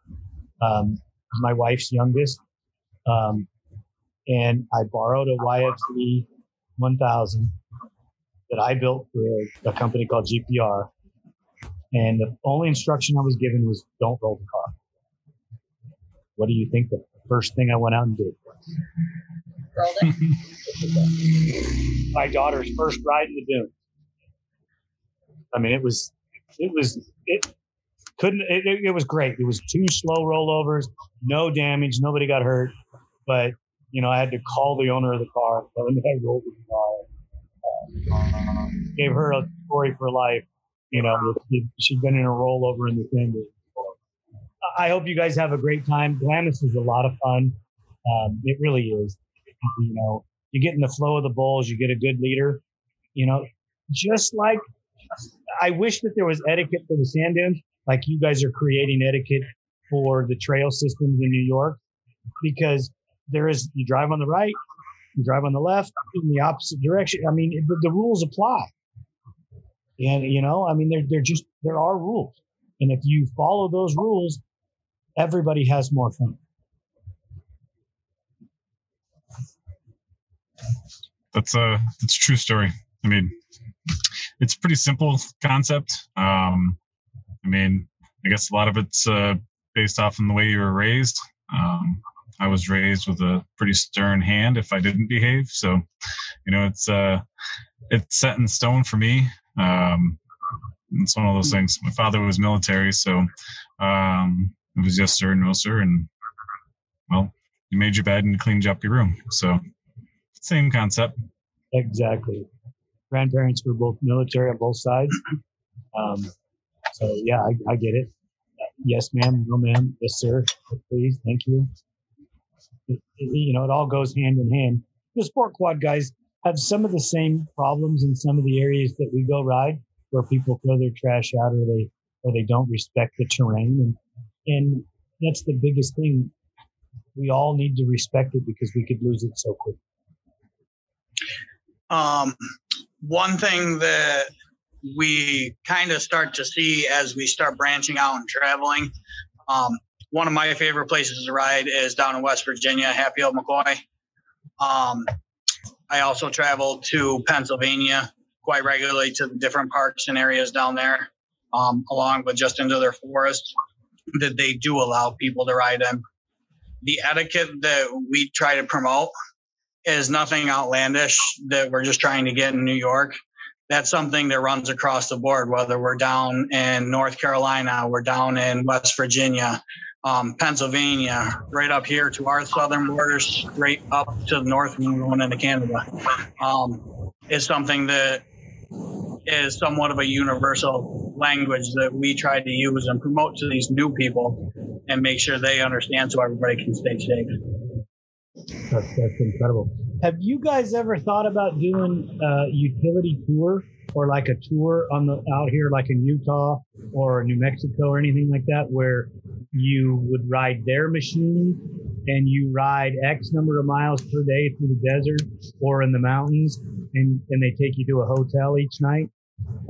Um, 0.61 0.97
my 1.39 1.53
wife's 1.53 1.91
youngest. 1.91 2.39
Um, 3.07 3.47
and 4.27 4.65
I 4.73 4.83
borrowed 4.91 5.27
a 5.27 5.37
YFZ 5.37 6.25
1000 6.77 7.51
that 8.49 8.59
I 8.59 8.73
built 8.73 9.07
for 9.13 9.69
a, 9.69 9.73
company 9.73 10.05
called 10.05 10.27
GPR. 10.27 10.89
And 11.93 12.19
the 12.19 12.35
only 12.43 12.67
instruction 12.67 13.15
I 13.17 13.21
was 13.21 13.35
given 13.35 13.65
was 13.65 13.85
don't 13.99 14.19
roll 14.21 14.37
the 14.37 14.45
car. 14.51 14.64
What 16.35 16.47
do 16.47 16.53
you 16.53 16.69
think 16.71 16.89
the 16.89 17.03
first 17.29 17.55
thing 17.55 17.69
I 17.71 17.77
went 17.77 17.95
out 17.95 18.07
and 18.07 18.17
did? 18.17 18.27
It. 18.27 20.15
My 22.13 22.27
daughter's 22.27 22.69
first 22.75 22.99
ride 23.05 23.27
in 23.27 23.35
the 23.35 23.45
dunes. 23.45 23.71
I 25.53 25.59
mean, 25.59 25.73
it 25.73 25.83
was, 25.83 26.11
it 26.59 26.71
was, 26.73 26.97
it 27.25 27.53
couldn't, 28.19 28.41
it, 28.49 28.65
it, 28.65 28.79
it 28.85 28.91
was 28.91 29.03
great. 29.03 29.35
It 29.39 29.45
was 29.45 29.61
two 29.69 29.85
slow 29.89 30.25
rollovers, 30.25 30.85
no 31.23 31.49
damage, 31.49 31.99
nobody 32.01 32.27
got 32.27 32.41
hurt. 32.43 32.71
But, 33.25 33.51
you 33.91 34.01
know, 34.01 34.09
I 34.09 34.19
had 34.19 34.31
to 34.31 34.39
call 34.39 34.77
the 34.81 34.89
owner 34.89 35.13
of 35.13 35.19
the 35.19 35.27
car, 35.33 35.65
tell 35.75 35.87
him 35.87 35.97
I 35.97 36.19
rolled 36.23 36.43
the 36.45 36.53
car. 36.69 37.05
Uh, 38.13 38.69
gave 38.97 39.11
her 39.11 39.31
a 39.31 39.47
story 39.65 39.95
for 39.97 40.11
life. 40.11 40.43
You 40.91 41.03
know, 41.03 41.17
she'd 41.79 42.01
been 42.01 42.15
in 42.15 42.25
a 42.25 42.29
rollover 42.29 42.89
in 42.89 42.97
the 42.97 43.07
thing. 43.11 43.45
I 44.77 44.89
hope 44.89 45.07
you 45.07 45.15
guys 45.15 45.35
have 45.35 45.53
a 45.53 45.57
great 45.57 45.85
time. 45.85 46.19
Glamis 46.19 46.61
is 46.63 46.75
a 46.75 46.81
lot 46.81 47.05
of 47.05 47.13
fun. 47.23 47.53
Um, 48.07 48.41
it 48.43 48.57
really 48.59 48.83
is. 48.83 49.17
You 49.79 49.93
know, 49.93 50.25
you 50.51 50.61
get 50.61 50.73
in 50.73 50.81
the 50.81 50.93
flow 50.95 51.17
of 51.17 51.23
the 51.23 51.29
bowls, 51.29 51.67
you 51.67 51.77
get 51.77 51.89
a 51.89 51.95
good 51.95 52.19
leader. 52.19 52.61
You 53.13 53.25
know, 53.25 53.45
just 53.91 54.35
like 54.35 54.59
I 55.61 55.71
wish 55.71 56.01
that 56.01 56.13
there 56.15 56.25
was 56.25 56.41
etiquette 56.47 56.81
for 56.87 56.97
the 56.97 57.05
sand 57.05 57.35
dunes, 57.35 57.59
like 57.87 58.01
you 58.05 58.19
guys 58.19 58.43
are 58.43 58.51
creating 58.51 59.01
etiquette 59.07 59.43
for 59.89 60.25
the 60.27 60.35
trail 60.35 60.71
systems 60.71 61.19
in 61.21 61.29
New 61.29 61.43
York, 61.47 61.77
because 62.43 62.91
there 63.29 63.47
is 63.47 63.69
you 63.73 63.85
drive 63.85 64.11
on 64.11 64.19
the 64.19 64.27
right, 64.27 64.53
you 65.15 65.23
drive 65.23 65.45
on 65.45 65.53
the 65.53 65.59
left 65.59 65.91
in 66.15 66.29
the 66.29 66.41
opposite 66.41 66.81
direction. 66.81 67.21
I 67.27 67.31
mean, 67.31 67.65
the, 67.67 67.77
the 67.81 67.91
rules 67.91 68.23
apply, 68.23 68.65
and 69.99 70.23
you 70.23 70.41
know, 70.41 70.67
I 70.67 70.73
mean, 70.73 70.89
they're 70.89 71.05
they're 71.09 71.21
just 71.21 71.45
there 71.63 71.79
are 71.79 71.97
rules, 71.97 72.33
and 72.81 72.91
if 72.91 72.99
you 73.03 73.27
follow 73.37 73.69
those 73.69 73.95
rules, 73.95 74.39
everybody 75.17 75.67
has 75.67 75.91
more 75.91 76.11
fun. 76.11 76.37
That's 81.33 81.55
a 81.55 81.79
that's 82.01 82.15
a 82.15 82.19
true 82.19 82.37
story. 82.37 82.71
I 83.03 83.07
mean, 83.07 83.29
it's 84.39 84.55
pretty 84.55 84.75
simple 84.75 85.19
concept. 85.43 85.91
Um, 86.15 86.77
I 87.43 87.47
mean, 87.47 87.87
I 88.25 88.29
guess 88.29 88.51
a 88.51 88.55
lot 88.55 88.67
of 88.67 88.77
it's 88.77 89.07
uh, 89.07 89.35
based 89.73 89.99
off 89.99 90.19
in 90.19 90.27
the 90.27 90.33
way 90.33 90.47
you 90.47 90.59
were 90.59 90.73
raised. 90.73 91.19
Um, 91.53 92.01
I 92.39 92.47
was 92.47 92.69
raised 92.69 93.07
with 93.07 93.21
a 93.21 93.45
pretty 93.57 93.73
stern 93.73 94.21
hand 94.21 94.57
if 94.57 94.73
I 94.73 94.79
didn't 94.79 95.07
behave. 95.07 95.47
So, 95.47 95.79
you 96.45 96.51
know, 96.51 96.65
it's 96.65 96.89
uh, 96.89 97.19
it's 97.91 98.19
set 98.19 98.37
in 98.37 98.47
stone 98.47 98.83
for 98.83 98.97
me. 98.97 99.27
Um, 99.57 100.17
it's 101.01 101.15
one 101.15 101.27
of 101.27 101.35
those 101.35 101.51
things. 101.51 101.79
My 101.83 101.91
father 101.91 102.21
was 102.21 102.39
military, 102.39 102.91
so 102.91 103.25
um, 103.79 104.53
it 104.77 104.83
was 104.83 104.97
yes 104.97 105.17
sir, 105.17 105.35
no 105.35 105.53
sir, 105.53 105.81
and 105.81 106.07
well, 107.09 107.33
you 107.69 107.77
made 107.77 107.95
your 107.95 108.03
bed 108.03 108.23
and 108.23 108.39
cleaned 108.39 108.67
up 108.67 108.83
your 108.83 108.93
room. 108.93 109.15
So, 109.29 109.59
same 110.41 110.71
concept. 110.71 111.17
Exactly 111.73 112.45
grandparents 113.15 113.63
were 113.65 113.73
both 113.73 113.97
military 114.01 114.49
on 114.49 114.57
both 114.57 114.77
sides. 114.77 115.11
Um, 115.97 116.25
so 116.93 117.13
yeah, 117.23 117.41
I, 117.41 117.51
I, 117.71 117.75
get 117.75 117.93
it. 117.93 118.09
Yes, 118.83 119.09
ma'am. 119.13 119.45
No, 119.47 119.57
ma'am. 119.57 119.95
Yes, 120.01 120.19
sir. 120.19 120.43
Please. 120.89 121.17
Thank 121.25 121.41
you. 121.47 121.67
It, 122.87 122.99
it, 123.17 123.29
you 123.33 123.53
know, 123.53 123.63
it 123.63 123.69
all 123.69 123.87
goes 123.87 124.13
hand 124.15 124.39
in 124.39 124.49
hand. 124.49 124.83
The 125.15 125.23
sport 125.23 125.53
quad 125.53 125.81
guys 125.81 126.11
have 126.45 126.57
some 126.57 126.85
of 126.85 126.91
the 126.91 126.99
same 126.99 127.47
problems 127.55 128.03
in 128.03 128.15
some 128.15 128.37
of 128.37 128.45
the 128.45 128.61
areas 128.61 128.93
that 128.97 129.09
we 129.13 129.23
go 129.23 129.41
ride, 129.41 129.81
where 130.11 130.23
people 130.23 130.59
throw 130.65 130.77
their 130.77 130.91
trash 130.95 131.31
out 131.41 131.53
or 131.53 131.65
they 131.65 131.89
or 132.23 132.33
they 132.33 132.43
don't 132.43 132.69
respect 132.69 133.13
the 133.17 133.25
terrain, 133.25 133.77
and 133.79 133.95
and 134.47 134.83
that's 135.21 135.43
the 135.43 135.53
biggest 135.53 135.95
thing. 135.95 136.31
We 137.15 137.29
all 137.29 137.55
need 137.55 137.75
to 137.77 137.85
respect 137.85 138.35
it 138.35 138.45
because 138.45 138.71
we 138.75 138.85
could 138.85 139.01
lose 139.01 139.23
it 139.23 139.37
so 139.37 139.55
quick. 139.59 139.75
Um, 141.89 142.35
one 143.01 143.37
thing 143.37 143.79
that 143.79 144.25
we 144.97 145.55
kind 145.65 145.91
of 145.91 146.01
start 146.01 146.35
to 146.35 146.45
see 146.45 146.87
as 146.87 147.15
we 147.15 147.25
start 147.25 147.57
branching 147.57 147.97
out 147.97 148.15
and 148.15 148.27
traveling. 148.27 148.91
Um, 149.47 149.77
one 150.11 150.27
of 150.27 150.33
my 150.33 150.53
favorite 150.53 150.87
places 150.87 151.25
to 151.25 151.31
ride 151.33 151.67
is 151.67 151.95
down 151.95 152.15
in 152.15 152.21
West 152.21 152.45
Virginia, 152.45 152.87
Hatfield 152.87 153.35
McCoy. 153.35 153.77
Um, 154.59 155.05
I 155.89 156.01
also 156.01 156.29
travel 156.29 156.79
to 156.85 157.23
Pennsylvania 157.27 158.11
quite 158.43 158.63
regularly 158.63 159.11
to 159.13 159.27
the 159.27 159.35
different 159.35 159.71
parks 159.71 160.07
and 160.07 160.17
areas 160.17 160.51
down 160.51 160.75
there, 160.75 161.09
um, 161.53 161.83
along 161.89 162.23
with 162.25 162.35
just 162.35 162.59
into 162.59 162.79
their 162.79 162.93
forests 162.93 163.53
that 164.19 164.37
they 164.37 164.53
do 164.53 164.77
allow 164.77 165.11
people 165.11 165.45
to 165.45 165.55
ride 165.55 165.81
in. 165.81 166.03
The 166.83 166.99
etiquette 167.09 167.49
that 167.61 167.87
we 168.09 168.29
try 168.29 168.55
to 168.55 168.63
promote 168.63 169.09
is 169.85 170.09
nothing 170.09 170.49
outlandish 170.49 171.17
that 171.47 171.71
we're 171.71 171.83
just 171.83 171.99
trying 171.99 172.25
to 172.25 172.31
get 172.31 172.53
in 172.53 172.63
New 172.63 172.73
York. 172.73 173.15
That's 173.69 173.89
something 173.89 174.27
that 174.27 174.39
runs 174.39 174.69
across 174.69 175.09
the 175.09 175.17
board, 175.17 175.49
whether 175.49 175.79
we're 175.79 175.95
down 175.95 176.49
in 176.51 176.91
North 176.91 177.19
Carolina, 177.19 177.87
we're 177.87 178.03
down 178.03 178.37
in 178.37 178.63
West 178.63 178.95
Virginia, 178.95 179.63
um, 180.03 180.35
Pennsylvania, 180.35 181.41
right 181.49 181.71
up 181.71 181.85
here 181.85 182.11
to 182.11 182.27
our 182.27 182.45
southern 182.45 182.85
borders, 182.85 183.25
straight 183.25 183.81
up 183.91 184.07
to 184.27 184.35
the 184.39 184.43
north 184.43 184.77
and 184.77 184.99
going 184.99 185.21
into 185.21 185.37
Canada, 185.37 185.83
um, 186.39 187.11
is 187.27 187.43
something 187.43 187.87
that 187.87 188.21
is 189.25 189.57
somewhat 189.57 189.91
of 189.91 189.99
a 189.99 190.05
universal 190.05 191.13
language 191.17 191.73
that 191.75 191.91
we 191.93 192.15
try 192.15 192.39
to 192.39 192.49
use 192.49 192.87
and 192.87 193.01
promote 193.01 193.37
to 193.37 193.49
these 193.49 193.69
new 193.71 193.93
people 193.93 194.51
and 194.87 195.01
make 195.01 195.19
sure 195.19 195.39
they 195.39 195.61
understand 195.61 196.11
so 196.11 196.21
everybody 196.21 196.63
can 196.63 196.73
stay 196.73 196.97
safe. 196.97 197.27
That's, 198.71 198.87
that's 198.87 199.19
incredible. 199.19 199.69
Have 200.03 200.15
you 200.19 200.39
guys 200.39 200.73
ever 200.73 200.97
thought 200.97 201.25
about 201.25 201.59
doing 201.59 202.19
a 202.21 202.47
utility 202.51 203.19
tour 203.25 203.63
or 203.93 204.07
like 204.07 204.27
a 204.27 204.35
tour 204.49 204.87
on 204.91 205.07
the 205.07 205.13
out 205.13 205.49
here, 205.49 205.69
like 205.71 205.89
in 205.89 206.05
Utah 206.05 206.59
or 206.93 207.23
New 207.23 207.39
Mexico 207.39 207.87
or 207.87 207.97
anything 207.97 208.29
like 208.29 208.45
that, 208.47 208.65
where 208.69 209.07
you 209.51 209.97
would 210.09 210.29
ride 210.29 210.63
their 210.65 210.89
machine 210.89 211.57
and 212.07 212.27
you 212.27 212.51
ride 212.53 212.93
X 213.03 213.31
number 213.31 213.59
of 213.59 213.65
miles 213.65 214.01
per 214.01 214.23
day 214.23 214.53
through 214.57 214.69
the 214.69 214.81
desert 214.89 215.21
or 215.59 215.81
in 215.81 215.91
the 215.91 215.99
mountains, 215.99 216.59
and 216.93 217.19
and 217.29 217.41
they 217.41 217.51
take 217.51 217.77
you 217.77 217.85
to 217.87 218.01
a 218.01 218.05
hotel 218.05 218.57
each 218.57 218.77
night, 218.79 219.09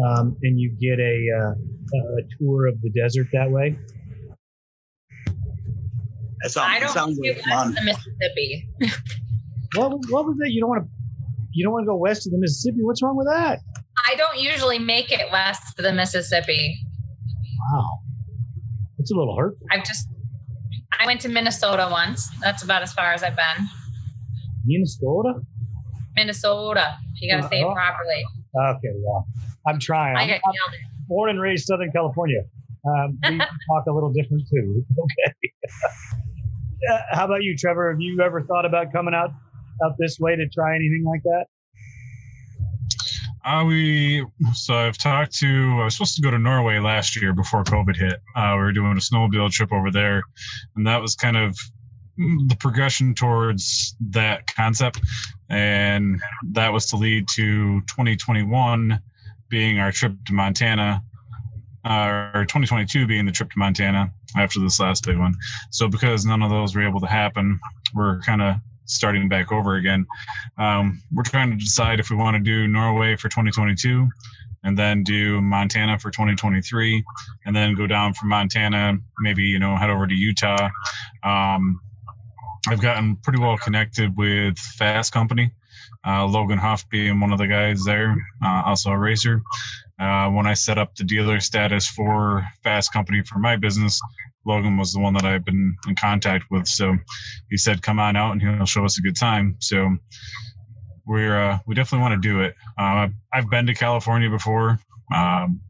um, 0.06 0.36
and 0.44 0.60
you 0.60 0.72
get 0.80 1.00
a, 1.00 1.28
uh, 1.40 1.52
a 1.52 2.22
tour 2.38 2.68
of 2.68 2.82
the 2.82 2.90
desert 2.90 3.28
that 3.34 3.50
way? 3.50 3.78
That 6.42 6.52
sounds, 6.52 6.76
I 6.76 6.80
don't 6.80 6.90
sounds 6.90 7.20
like 7.20 7.42
fun. 7.42 7.74
The 7.74 7.82
Mississippi. 7.82 8.70
what, 9.76 9.92
what 10.10 10.26
was 10.26 10.38
that? 10.40 10.52
You 10.52 10.62
don't 10.62 10.70
want 10.70 10.84
to 10.84 10.90
you 11.54 11.64
don't 11.64 11.72
want 11.72 11.84
to 11.84 11.88
go 11.88 11.96
west 11.96 12.28
of 12.28 12.34
the 12.34 12.38
Mississippi. 12.38 12.80
What's 12.82 13.02
wrong 13.02 13.16
with 13.16 13.28
that? 13.28 13.60
I 14.06 14.16
don't 14.16 14.38
usually 14.38 14.78
make 14.78 15.12
it 15.12 15.32
west 15.32 15.80
of 15.80 15.86
the 15.86 15.94
Mississippi. 15.94 16.78
Wow, 17.72 17.90
it's 19.00 19.12
a 19.12 19.16
little 19.16 19.38
hurt. 19.38 19.56
I've 19.72 19.86
just 19.86 20.10
I 21.00 21.06
went 21.06 21.22
to 21.22 21.30
Minnesota 21.30 21.88
once. 21.92 22.30
That's 22.42 22.64
about 22.64 22.82
as 22.82 22.94
far 22.94 23.14
as 23.14 23.24
I've 23.24 23.36
been. 23.36 23.68
Minnesota. 24.66 25.42
Minnesota. 26.16 26.98
You 27.20 27.32
got 27.32 27.42
to 27.42 27.46
uh, 27.46 27.50
say 27.50 27.60
it 27.62 27.66
oh. 27.66 27.74
properly. 27.74 28.24
Okay, 28.76 28.94
yeah. 28.98 29.20
I'm 29.68 29.80
trying. 29.80 30.16
I 30.16 30.28
got 30.28 30.42
I'm 30.46 30.54
yelled 30.54 30.82
born 31.08 31.30
and 31.30 31.40
raised 31.40 31.66
Southern 31.66 31.92
California. 31.92 32.42
Um, 32.86 33.18
we 33.30 33.38
talk 33.70 33.86
a 33.88 33.92
little 33.92 34.12
different 34.12 34.44
too. 34.52 34.86
Okay. 34.98 35.54
Uh, 36.92 37.00
how 37.12 37.26
about 37.26 37.42
you, 37.42 37.56
Trevor? 37.58 37.92
Have 37.92 38.00
you 38.00 38.22
ever 38.22 38.42
thought 38.44 38.66
about 38.66 38.92
coming 38.92 39.16
out 39.16 39.32
out 39.84 39.96
this 39.98 40.20
way 40.20 40.36
to 40.36 40.48
try 40.50 40.76
anything 40.76 41.04
like 41.06 41.24
that? 41.24 41.46
Uh, 43.46 43.64
we 43.64 44.26
so 44.54 44.74
I've 44.74 44.98
talked 44.98 45.36
to. 45.36 45.78
I 45.80 45.86
was 45.86 45.96
supposed 45.96 46.16
to 46.16 46.22
go 46.24 46.32
to 46.32 46.40
Norway 46.40 46.80
last 46.80 47.22
year 47.22 47.32
before 47.32 47.64
COVID 47.64 47.96
hit. 47.96 48.20
Uh, 48.36 48.54
we 48.54 48.58
were 48.58 48.72
doing 48.72 48.94
a 48.94 49.00
snowmobile 49.00 49.52
trip 49.52 49.72
over 49.72 49.92
there, 49.92 50.24
and 50.76 50.88
that 50.88 51.00
was 51.00 51.16
kind 51.16 51.38
of 51.38 51.56
the 52.18 52.56
progression 52.60 53.14
towards 53.14 53.96
that 54.10 54.48
concept, 54.48 55.00
and 55.50 56.20
that 56.54 56.74
was 56.74 56.88
to 56.88 56.96
lead 56.96 57.28
to 57.36 57.82
2021 57.82 59.00
being 59.50 59.78
our 59.78 59.92
trip 59.92 60.14
to 60.26 60.34
Montana, 60.34 61.04
uh, 61.86 62.32
or 62.34 62.46
2022 62.46 63.06
being 63.06 63.28
the 63.28 63.32
trip 63.32 63.52
to 63.52 63.60
Montana 63.60 64.12
after 64.36 64.60
this 64.60 64.80
last 64.80 65.06
big 65.06 65.20
one. 65.20 65.36
So 65.70 65.88
because 65.88 66.26
none 66.26 66.42
of 66.42 66.50
those 66.50 66.76
were 66.76 66.88
able 66.88 67.00
to 67.02 67.08
happen, 67.08 67.60
we're 67.94 68.22
kind 68.22 68.42
of 68.42 68.56
starting 68.86 69.28
back 69.28 69.52
over 69.52 69.76
again. 69.76 70.06
Um, 70.58 71.02
we're 71.14 71.24
trying 71.24 71.52
to 71.52 71.58
decide 71.58 72.00
if 72.00 72.10
we 72.10 72.16
want 72.16 72.36
to 72.36 72.42
do 72.42 72.68
Norway 72.68 73.16
for 73.16 73.30
2022 73.30 74.08
and 74.64 74.78
then 74.78 75.04
do 75.04 75.42
Montana 75.42 76.00
for 76.00 76.10
2023 76.10 77.04
and 77.46 77.56
then 77.56 77.76
go 77.76 77.86
down 77.86 78.14
from 78.14 78.30
Montana, 78.30 78.98
maybe, 79.20 79.44
you 79.44 79.60
know, 79.60 79.76
head 79.76 79.90
over 79.90 80.08
to 80.08 80.16
Utah. 80.16 80.70
Um, 81.24 81.80
I've 82.68 82.82
gotten 82.82 83.16
pretty 83.18 83.40
well 83.40 83.58
connected 83.58 84.18
with 84.18 84.58
Fast 84.58 85.14
Company. 85.14 85.52
Uh, 86.06 86.26
Logan 86.26 86.58
Huff 86.58 86.88
being 86.90 87.20
one 87.20 87.32
of 87.32 87.38
the 87.38 87.48
guys 87.48 87.84
there, 87.84 88.16
uh, 88.44 88.64
also 88.66 88.92
a 88.92 88.98
racer. 88.98 89.42
Uh, 90.00 90.30
when 90.30 90.46
I 90.46 90.54
set 90.54 90.78
up 90.78 90.96
the 90.96 91.04
dealer 91.04 91.40
status 91.40 91.88
for 91.88 92.46
Fast 92.64 92.92
Company 92.92 93.22
for 93.24 93.40
my 93.40 93.56
business, 93.56 94.02
Logan 94.46 94.78
was 94.78 94.94
the 94.94 95.00
one 95.00 95.14
that 95.16 95.26
I've 95.26 95.44
been 95.44 95.76
in 95.88 95.96
contact 95.96 96.46
with. 96.52 96.68
So 96.68 96.96
he 97.50 97.58
said, 97.58 97.82
"Come 97.82 98.00
on 98.00 98.16
out, 98.16 98.32
and 98.32 98.42
he'll 98.42 98.66
show 98.66 98.86
us 98.86 98.98
a 99.00 99.02
good 99.02 99.16
time." 99.16 99.56
So 99.60 99.98
we're 101.06 101.40
uh, 101.40 101.60
we 101.66 101.76
definitely 101.76 102.04
want 102.04 102.22
to 102.22 102.28
do 102.28 102.42
it. 102.42 102.56
Uh, 102.78 103.08
I've 103.34 103.50
been 103.50 103.66
to 103.68 103.74
California 103.74 104.30
before, 104.30 104.80
um, 105.14 105.62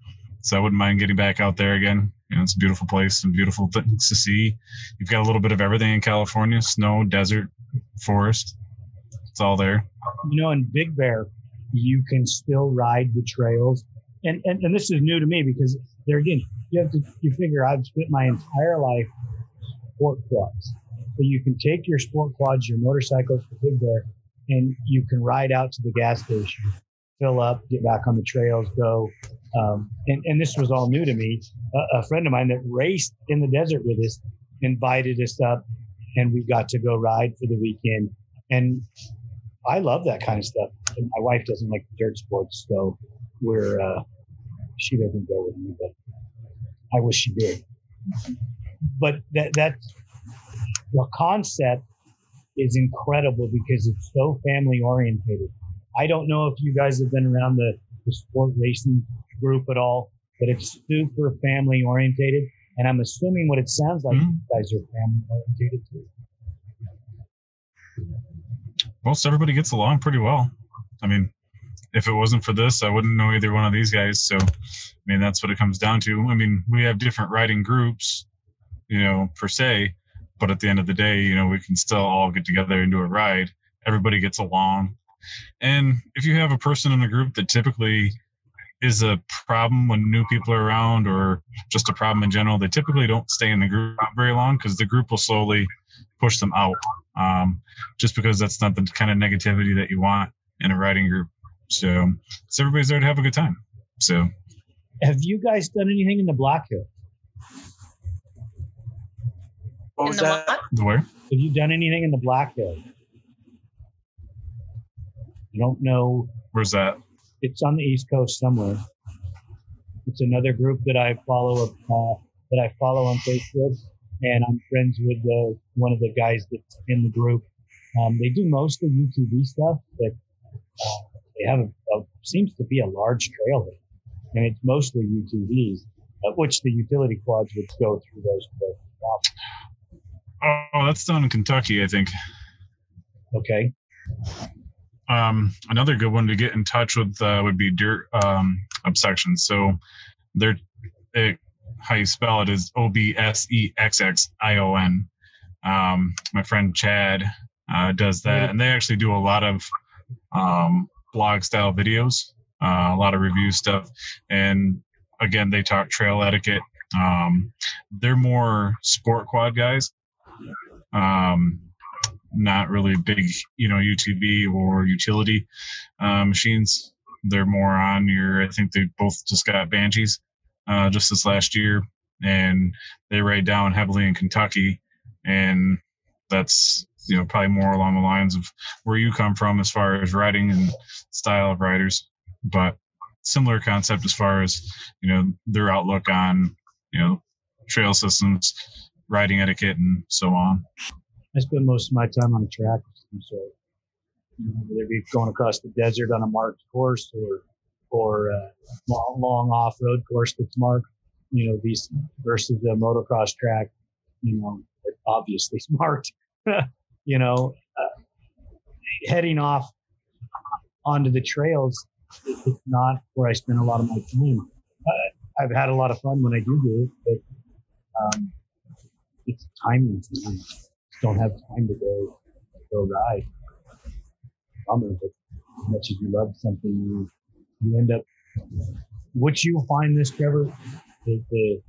so 0.42 0.58
I 0.58 0.60
wouldn't 0.60 0.78
mind 0.78 1.00
getting 1.00 1.16
back 1.16 1.40
out 1.40 1.58
there 1.58 1.74
again. 1.74 2.12
You 2.30 2.38
know, 2.38 2.44
it's 2.44 2.56
a 2.56 2.58
beautiful 2.58 2.88
place 2.88 3.24
and 3.24 3.34
beautiful 3.34 3.70
things 3.74 4.10
to 4.10 4.16
see. 4.16 4.58
You've 5.00 5.10
got 5.10 5.22
a 5.22 5.26
little 5.26 5.42
bit 5.42 5.52
of 5.52 5.62
everything 5.62 5.94
in 5.94 6.02
California: 6.02 6.62
snow, 6.62 7.04
desert, 7.04 7.48
forest. 8.02 8.58
It's 9.30 9.42
all 9.42 9.58
there. 9.58 9.86
You 10.32 10.42
know, 10.42 10.52
in 10.52 10.70
Big 10.72 10.96
Bear, 10.96 11.28
you 11.72 12.04
can 12.10 12.26
still 12.26 12.72
ride 12.72 13.14
the 13.14 13.24
trails, 13.24 13.84
and 14.24 14.42
and, 14.46 14.64
and 14.64 14.76
this 14.76 14.92
is 14.92 15.02
new 15.02 15.20
to 15.20 15.26
me 15.26 15.44
because 15.44 15.78
there 16.08 16.18
again, 16.18 16.42
you 16.72 16.82
have 16.82 16.92
to 16.92 17.00
you 17.22 17.32
figure 17.32 17.66
I've 17.66 17.86
spent 17.86 18.08
my 18.10 18.26
entire 18.26 18.80
life 18.80 19.08
sport 19.96 20.20
quads. 20.30 20.74
So 21.16 21.20
you 21.20 21.42
can 21.44 21.58
take 21.58 21.88
your 21.88 22.00
sport 22.00 22.34
quads, 22.34 22.68
your 22.68 22.78
motorcycles 22.78 23.42
to 23.50 23.56
Big 23.62 23.80
Bear, 23.80 24.06
and 24.50 24.76
you 24.86 25.06
can 25.10 25.24
ride 25.24 25.52
out 25.52 25.72
to 25.74 25.82
the 25.82 25.92
gas 25.94 26.24
station, 26.24 26.72
fill 27.20 27.40
up, 27.40 27.62
get 27.70 27.84
back 27.84 28.02
on 28.08 28.18
the 28.18 28.24
trails, 28.24 28.68
go. 28.78 29.10
Um, 29.58 29.90
and, 30.08 30.22
and 30.26 30.42
this 30.42 30.56
was 30.58 30.72
all 30.72 30.90
new 30.90 31.06
to 31.06 31.14
me. 31.14 31.42
A, 31.74 32.00
a 32.00 32.04
friend 32.08 32.28
of 32.28 32.32
mine 32.32 32.50
that 32.50 32.60
raced 32.66 33.14
in 33.30 33.40
the 33.40 33.48
desert 33.48 33.82
with 33.86 33.98
us 34.06 34.20
invited 34.62 35.20
us 35.22 35.40
up, 35.42 35.66
and 36.18 36.34
we 36.34 36.44
got 36.44 36.68
to 36.70 36.80
go 36.80 36.98
ride 36.98 37.32
for 37.40 37.48
the 37.48 37.58
weekend. 37.58 38.10
And 38.52 38.82
I 39.68 39.80
love 39.80 40.04
that 40.06 40.22
kind 40.22 40.40
of 40.40 40.46
stuff. 40.46 40.70
And 40.98 41.10
my 41.16 41.24
wife 41.24 41.46
doesn't 41.46 41.70
like 41.70 41.86
dirt 41.98 42.18
sports, 42.18 42.66
so 42.70 42.98
we're 43.42 43.80
uh, 43.80 44.02
she 44.78 44.98
doesn't 44.98 45.28
go 45.28 45.46
with 45.48 45.58
me, 45.58 45.74
but 45.80 45.92
I 46.96 47.00
wish 47.02 47.16
she 47.16 47.34
did. 47.34 47.64
But 49.00 49.16
that 49.34 49.54
that 49.54 49.76
the 50.94 51.06
concept 51.14 51.84
is 52.58 52.76
incredible 52.78 53.50
because 53.52 53.88
it's 53.88 54.12
so 54.14 54.40
family 54.48 54.80
orientated. 54.84 55.50
I 55.98 56.08
don't 56.08 56.28
know 56.28 56.48
if 56.48 56.56
you 56.60 56.74
guys 56.74 57.00
have 57.02 57.12
been 57.12 57.26
around 57.26 57.58
the, 57.58 57.78
the 58.06 58.12
sport 58.14 58.54
racing 58.58 59.06
group 59.42 59.66
at 59.70 59.78
all, 59.78 60.12
but 60.40 60.50
it's 60.50 60.80
super 60.90 61.36
family 61.44 61.84
orientated. 61.86 62.44
And 62.78 62.88
I'm 62.88 63.00
assuming 63.00 63.48
what 63.48 63.60
it 63.60 63.70
sounds 63.70 64.04
like 64.04 64.18
Mhm. 64.18 64.32
you 64.34 64.40
guys 64.54 64.72
are 64.74 64.84
family 64.96 65.24
orientated 65.30 65.82
too. 65.92 66.06
Most 69.04 69.26
everybody 69.26 69.54
gets 69.54 69.72
along 69.72 70.00
pretty 70.00 70.18
well. 70.18 70.52
I 71.02 71.08
mean, 71.08 71.32
if 71.96 72.08
it 72.08 72.14
wasn't 72.14 72.44
for 72.44 72.52
this, 72.52 72.84
I 72.84 72.90
wouldn't 72.90 73.16
know 73.16 73.32
either 73.32 73.54
one 73.54 73.66
of 73.66 73.72
these 73.72 73.90
guys. 73.90 74.22
So, 74.24 74.36
I 74.38 75.06
mean, 75.08 75.22
that's 75.22 75.42
what 75.42 75.50
it 75.50 75.58
comes 75.58 75.78
down 75.78 76.02
to. 76.02 76.28
I 76.30 76.36
mean, 76.36 76.64
we 76.70 76.84
have 76.84 77.00
different 77.00 77.32
riding 77.32 77.64
groups, 77.64 78.28
you 78.90 79.02
know, 79.02 79.30
per 79.36 79.48
se, 79.48 79.96
but 80.38 80.52
at 80.52 80.60
the 80.60 80.68
end 80.68 80.78
of 80.78 80.88
the 80.88 80.94
day, 80.94 81.22
you 81.22 81.36
know, 81.36 81.48
we 81.48 81.60
can 81.60 81.76
still 81.76 82.06
all 82.06 82.32
get 82.32 82.44
together 82.44 82.82
and 82.82 82.92
do 82.92 83.00
a 83.00 83.06
ride. 83.06 83.50
Everybody 83.88 84.20
gets 84.20 84.40
along. 84.40 84.96
And 85.62 85.96
if 86.16 86.26
you 86.26 86.36
have 86.36 86.52
a 86.52 86.58
person 86.58 86.92
in 86.92 87.00
the 87.00 87.08
group 87.08 87.34
that 87.36 87.48
typically 87.48 88.12
is 88.82 89.02
a 89.02 89.20
problem 89.48 89.88
when 89.88 90.12
new 90.12 90.26
people 90.26 90.54
are 90.54 90.64
around 90.64 91.08
or 91.08 91.42
just 91.72 91.88
a 91.88 91.94
problem 91.94 92.24
in 92.24 92.30
general, 92.30 92.58
they 92.58 92.68
typically 92.68 93.08
don't 93.08 93.30
stay 93.32 93.52
in 93.52 93.62
the 93.62 93.68
group 93.68 93.98
very 94.18 94.34
long 94.34 94.58
because 94.58 94.76
the 94.76 94.86
group 94.86 95.12
will 95.12 95.18
slowly 95.18 95.66
push 96.20 96.40
them 96.40 96.52
out. 96.56 96.76
Um, 97.18 97.62
just 97.98 98.18
because 98.18 98.38
that's 98.38 98.62
not 98.62 98.76
the 98.76 98.84
kind 98.94 99.10
of 99.10 99.18
negativity 99.18 99.74
that 99.78 99.90
you 99.90 100.02
want 100.02 100.30
in 100.60 100.72
a 100.72 100.78
riding 100.78 101.08
group. 101.08 101.28
So, 101.70 102.12
so 102.48 102.64
everybody's 102.64 102.88
there 102.88 103.00
to 103.00 103.06
have 103.06 103.20
a 103.20 103.22
good 103.22 103.34
time. 103.34 103.58
So 104.00 104.28
Have 105.02 105.18
you 105.20 105.40
guys 105.40 105.70
done 105.70 105.88
anything 105.90 106.20
in 106.20 106.26
the 106.26 106.34
Black 106.34 106.66
Hill? 106.70 106.86
What 109.96 110.06
In 110.06 110.08
was 110.10 110.18
the 110.18 110.24
that? 110.24 110.48
what? 110.48 110.60
the 110.72 110.84
where? 110.84 110.98
Have 110.98 111.08
you 111.32 111.54
done 111.54 111.72
anything 111.72 112.04
in 112.04 112.12
the 112.12 112.18
Black 112.22 112.56
Hill? 112.56 112.76
I 115.54 115.58
don't 115.58 115.82
know. 115.82 116.28
Where's 116.52 116.72
that? 116.72 116.98
It's 117.42 117.62
on 117.64 117.76
the 117.78 117.84
East 117.84 118.08
Coast 118.12 118.40
somewhere. 118.40 118.78
It's 120.08 120.22
another 120.22 120.54
group 120.54 120.82
that 120.86 120.98
I 120.98 121.16
follow 121.26 121.64
uh, 121.66 122.14
that 122.52 122.60
I 122.62 122.74
follow 122.80 123.06
on 123.06 123.18
Facebook, 123.18 123.76
and 124.22 124.44
I'm 124.48 124.60
friends 124.70 124.98
with 125.02 125.18
uh, 125.20 125.58
one 125.76 125.92
of 125.94 126.00
the 126.00 126.14
guys 126.16 126.46
that's 126.52 126.78
in 126.88 127.04
the 127.04 127.10
group. 127.10 127.44
Um, 128.02 128.20
they 128.22 128.30
do 128.30 128.48
mostly 128.48 128.90
UTV 128.90 129.46
stuff, 129.46 129.78
but 129.98 130.12
uh, 130.12 131.15
they 131.46 131.52
have 131.52 131.60
a, 131.60 131.98
a 131.98 132.04
seems 132.24 132.54
to 132.56 132.64
be 132.64 132.80
a 132.80 132.86
large 132.86 133.30
trail 133.30 133.66
there, 133.66 133.80
and 134.34 134.46
it's 134.46 134.60
mostly 134.64 135.04
UTVs, 135.04 135.80
of 136.26 136.38
which 136.38 136.62
the 136.62 136.72
utility 136.72 137.22
quads 137.26 137.52
would 137.56 137.68
go 137.80 138.00
through 138.00 138.22
those. 138.24 138.48
Oh, 140.44 140.86
that's 140.86 141.06
down 141.06 141.24
in 141.24 141.30
Kentucky, 141.30 141.84
I 141.84 141.88
think. 141.88 142.10
Okay. 143.36 143.74
Um, 145.10 145.54
another 145.70 145.96
good 145.96 146.12
one 146.12 146.28
to 146.28 146.36
get 146.36 146.54
in 146.54 146.64
touch 146.64 146.96
with 146.96 147.20
uh, 147.22 147.42
would 147.44 147.58
be 147.58 147.72
Dirt 147.72 148.08
um, 148.14 148.60
Obsexxion. 148.86 149.38
So 149.38 149.74
they're 150.36 150.58
it, 151.14 151.38
how 151.80 151.96
you 151.96 152.06
spell 152.06 152.42
it 152.42 152.50
is 152.50 152.72
O 152.76 152.90
B 152.90 153.16
S 153.18 153.48
E 153.52 153.72
X 153.78 154.02
X 154.02 154.30
I 154.42 154.58
O 154.58 154.76
N. 154.76 155.08
Um, 155.64 156.14
my 156.34 156.44
friend 156.44 156.76
Chad 156.76 157.24
uh, 157.74 157.92
does 157.94 158.22
that, 158.24 158.50
and 158.50 158.60
they 158.60 158.68
actually 158.68 158.98
do 158.98 159.16
a 159.16 159.18
lot 159.18 159.44
of 159.44 159.68
um, 160.32 160.90
blog 161.16 161.44
style 161.44 161.74
videos, 161.74 162.34
uh, 162.62 162.92
a 162.94 162.98
lot 162.98 163.14
of 163.14 163.22
review 163.22 163.50
stuff, 163.52 163.90
and 164.30 164.82
again, 165.22 165.50
they 165.50 165.64
talk 165.64 165.90
trail 165.90 166.22
etiquette. 166.22 166.62
Um, 167.00 167.54
they're 167.90 168.18
more 168.18 168.76
sport 168.84 169.28
quad 169.28 169.56
guys. 169.56 169.92
Um, 170.94 171.62
not 172.34 172.70
really 172.70 172.96
big, 172.98 173.26
you 173.56 173.70
know, 173.70 173.76
UTV 173.76 174.54
or 174.54 174.86
utility 174.86 175.48
uh, 176.02 176.26
machines. 176.26 176.94
They're 177.24 177.46
more 177.46 177.72
on 177.72 178.10
your. 178.10 178.44
I 178.44 178.50
think 178.50 178.74
they 178.74 178.90
both 179.00 179.26
just 179.26 179.46
got 179.46 179.70
Banshees 179.70 180.20
uh, 180.68 180.90
just 180.90 181.10
this 181.10 181.26
last 181.26 181.56
year, 181.56 181.82
and 182.22 182.76
they 183.10 183.22
ride 183.22 183.46
down 183.46 183.72
heavily 183.72 184.06
in 184.06 184.14
Kentucky, 184.14 184.82
and 185.26 185.78
that's 186.30 186.86
you 187.08 187.18
know 187.18 187.26
probably 187.26 187.50
more 187.50 187.74
along 187.74 187.96
the 187.96 188.02
lines 188.02 188.36
of 188.36 188.52
where 188.84 188.98
you 188.98 189.12
come 189.12 189.36
from 189.36 189.60
as 189.60 189.70
far 189.70 190.02
as 190.02 190.14
riding 190.14 190.52
and 190.52 190.72
style 191.12 191.52
of 191.52 191.62
riders, 191.62 192.10
but 192.44 192.78
similar 193.22 193.60
concept 193.60 194.06
as 194.06 194.14
far 194.14 194.44
as 194.44 194.62
you 195.02 195.10
know 195.10 195.32
their 195.48 195.72
outlook 195.72 196.10
on 196.10 196.56
you 196.92 197.00
know 197.00 197.22
trail 197.68 197.94
systems, 197.94 198.54
riding 199.10 199.42
etiquette, 199.42 199.78
and 199.78 200.04
so 200.08 200.30
on. 200.30 200.64
I 201.36 201.40
spend 201.40 201.66
most 201.66 201.90
of 201.90 201.94
my 201.94 202.08
time 202.08 202.34
on 202.34 202.44
a 202.44 202.48
track, 202.48 202.80
so 203.22 203.36
you 204.38 204.54
know, 204.54 204.62
whether 204.68 204.84
it 204.84 204.90
be 204.90 205.02
going 205.12 205.30
across 205.30 205.60
the 205.60 205.70
desert 205.70 206.12
on 206.12 206.24
a 206.24 206.28
marked 206.28 206.62
course 206.72 207.12
or 207.14 207.44
or 207.92 208.30
a 208.30 208.52
long, 208.90 209.18
long 209.20 209.50
off 209.52 209.78
road 209.82 210.02
course 210.10 210.34
that's 210.38 210.58
marked. 210.58 210.88
You 211.32 211.50
know, 211.50 211.60
these 211.64 211.90
versus 212.24 212.60
the 212.62 212.76
motocross 212.76 213.36
track. 213.36 213.70
You 214.22 214.40
know, 214.40 214.62
obviously 215.08 215.60
marked. 215.70 216.12
You 217.06 217.20
know, 217.20 217.56
uh, 217.78 218.02
heading 219.08 219.40
off 219.40 219.70
onto 220.86 221.10
the 221.12 221.22
trails 221.22 221.88
it's 222.26 222.60
not 222.66 222.98
where 223.14 223.30
I 223.30 223.34
spend 223.34 223.60
a 223.60 223.64
lot 223.64 223.80
of 223.80 223.90
my 223.90 223.98
time. 224.12 224.50
Uh, 224.88 225.44
I've 225.44 225.52
had 225.52 225.70
a 225.70 225.76
lot 225.76 225.92
of 225.92 226.00
fun 226.00 226.22
when 226.22 226.34
I 226.34 226.40
do 226.40 226.62
do 226.64 226.84
it, 226.84 226.92
but 227.06 228.16
um, 228.18 228.32
it's 229.28 229.46
time 229.66 229.88
consuming. 229.88 230.40
Don't 231.02 231.18
have 231.18 231.32
time 231.32 231.68
to 231.68 231.74
go 231.74 232.20
go 232.72 232.88
ride. 232.88 233.28
Bummer, 234.68 234.90
but 235.02 235.10
as 235.10 235.70
much 235.70 235.92
as 235.92 235.98
you 236.02 236.12
love 236.12 236.34
something, 236.38 236.72
you 236.72 237.10
you 237.62 237.78
end 237.78 237.92
up. 237.92 238.02
What 239.14 239.44
you 239.44 239.64
find 239.68 239.98
this, 239.98 240.10
Trevor, 240.10 240.52
is 241.08 241.22
the 241.30 241.62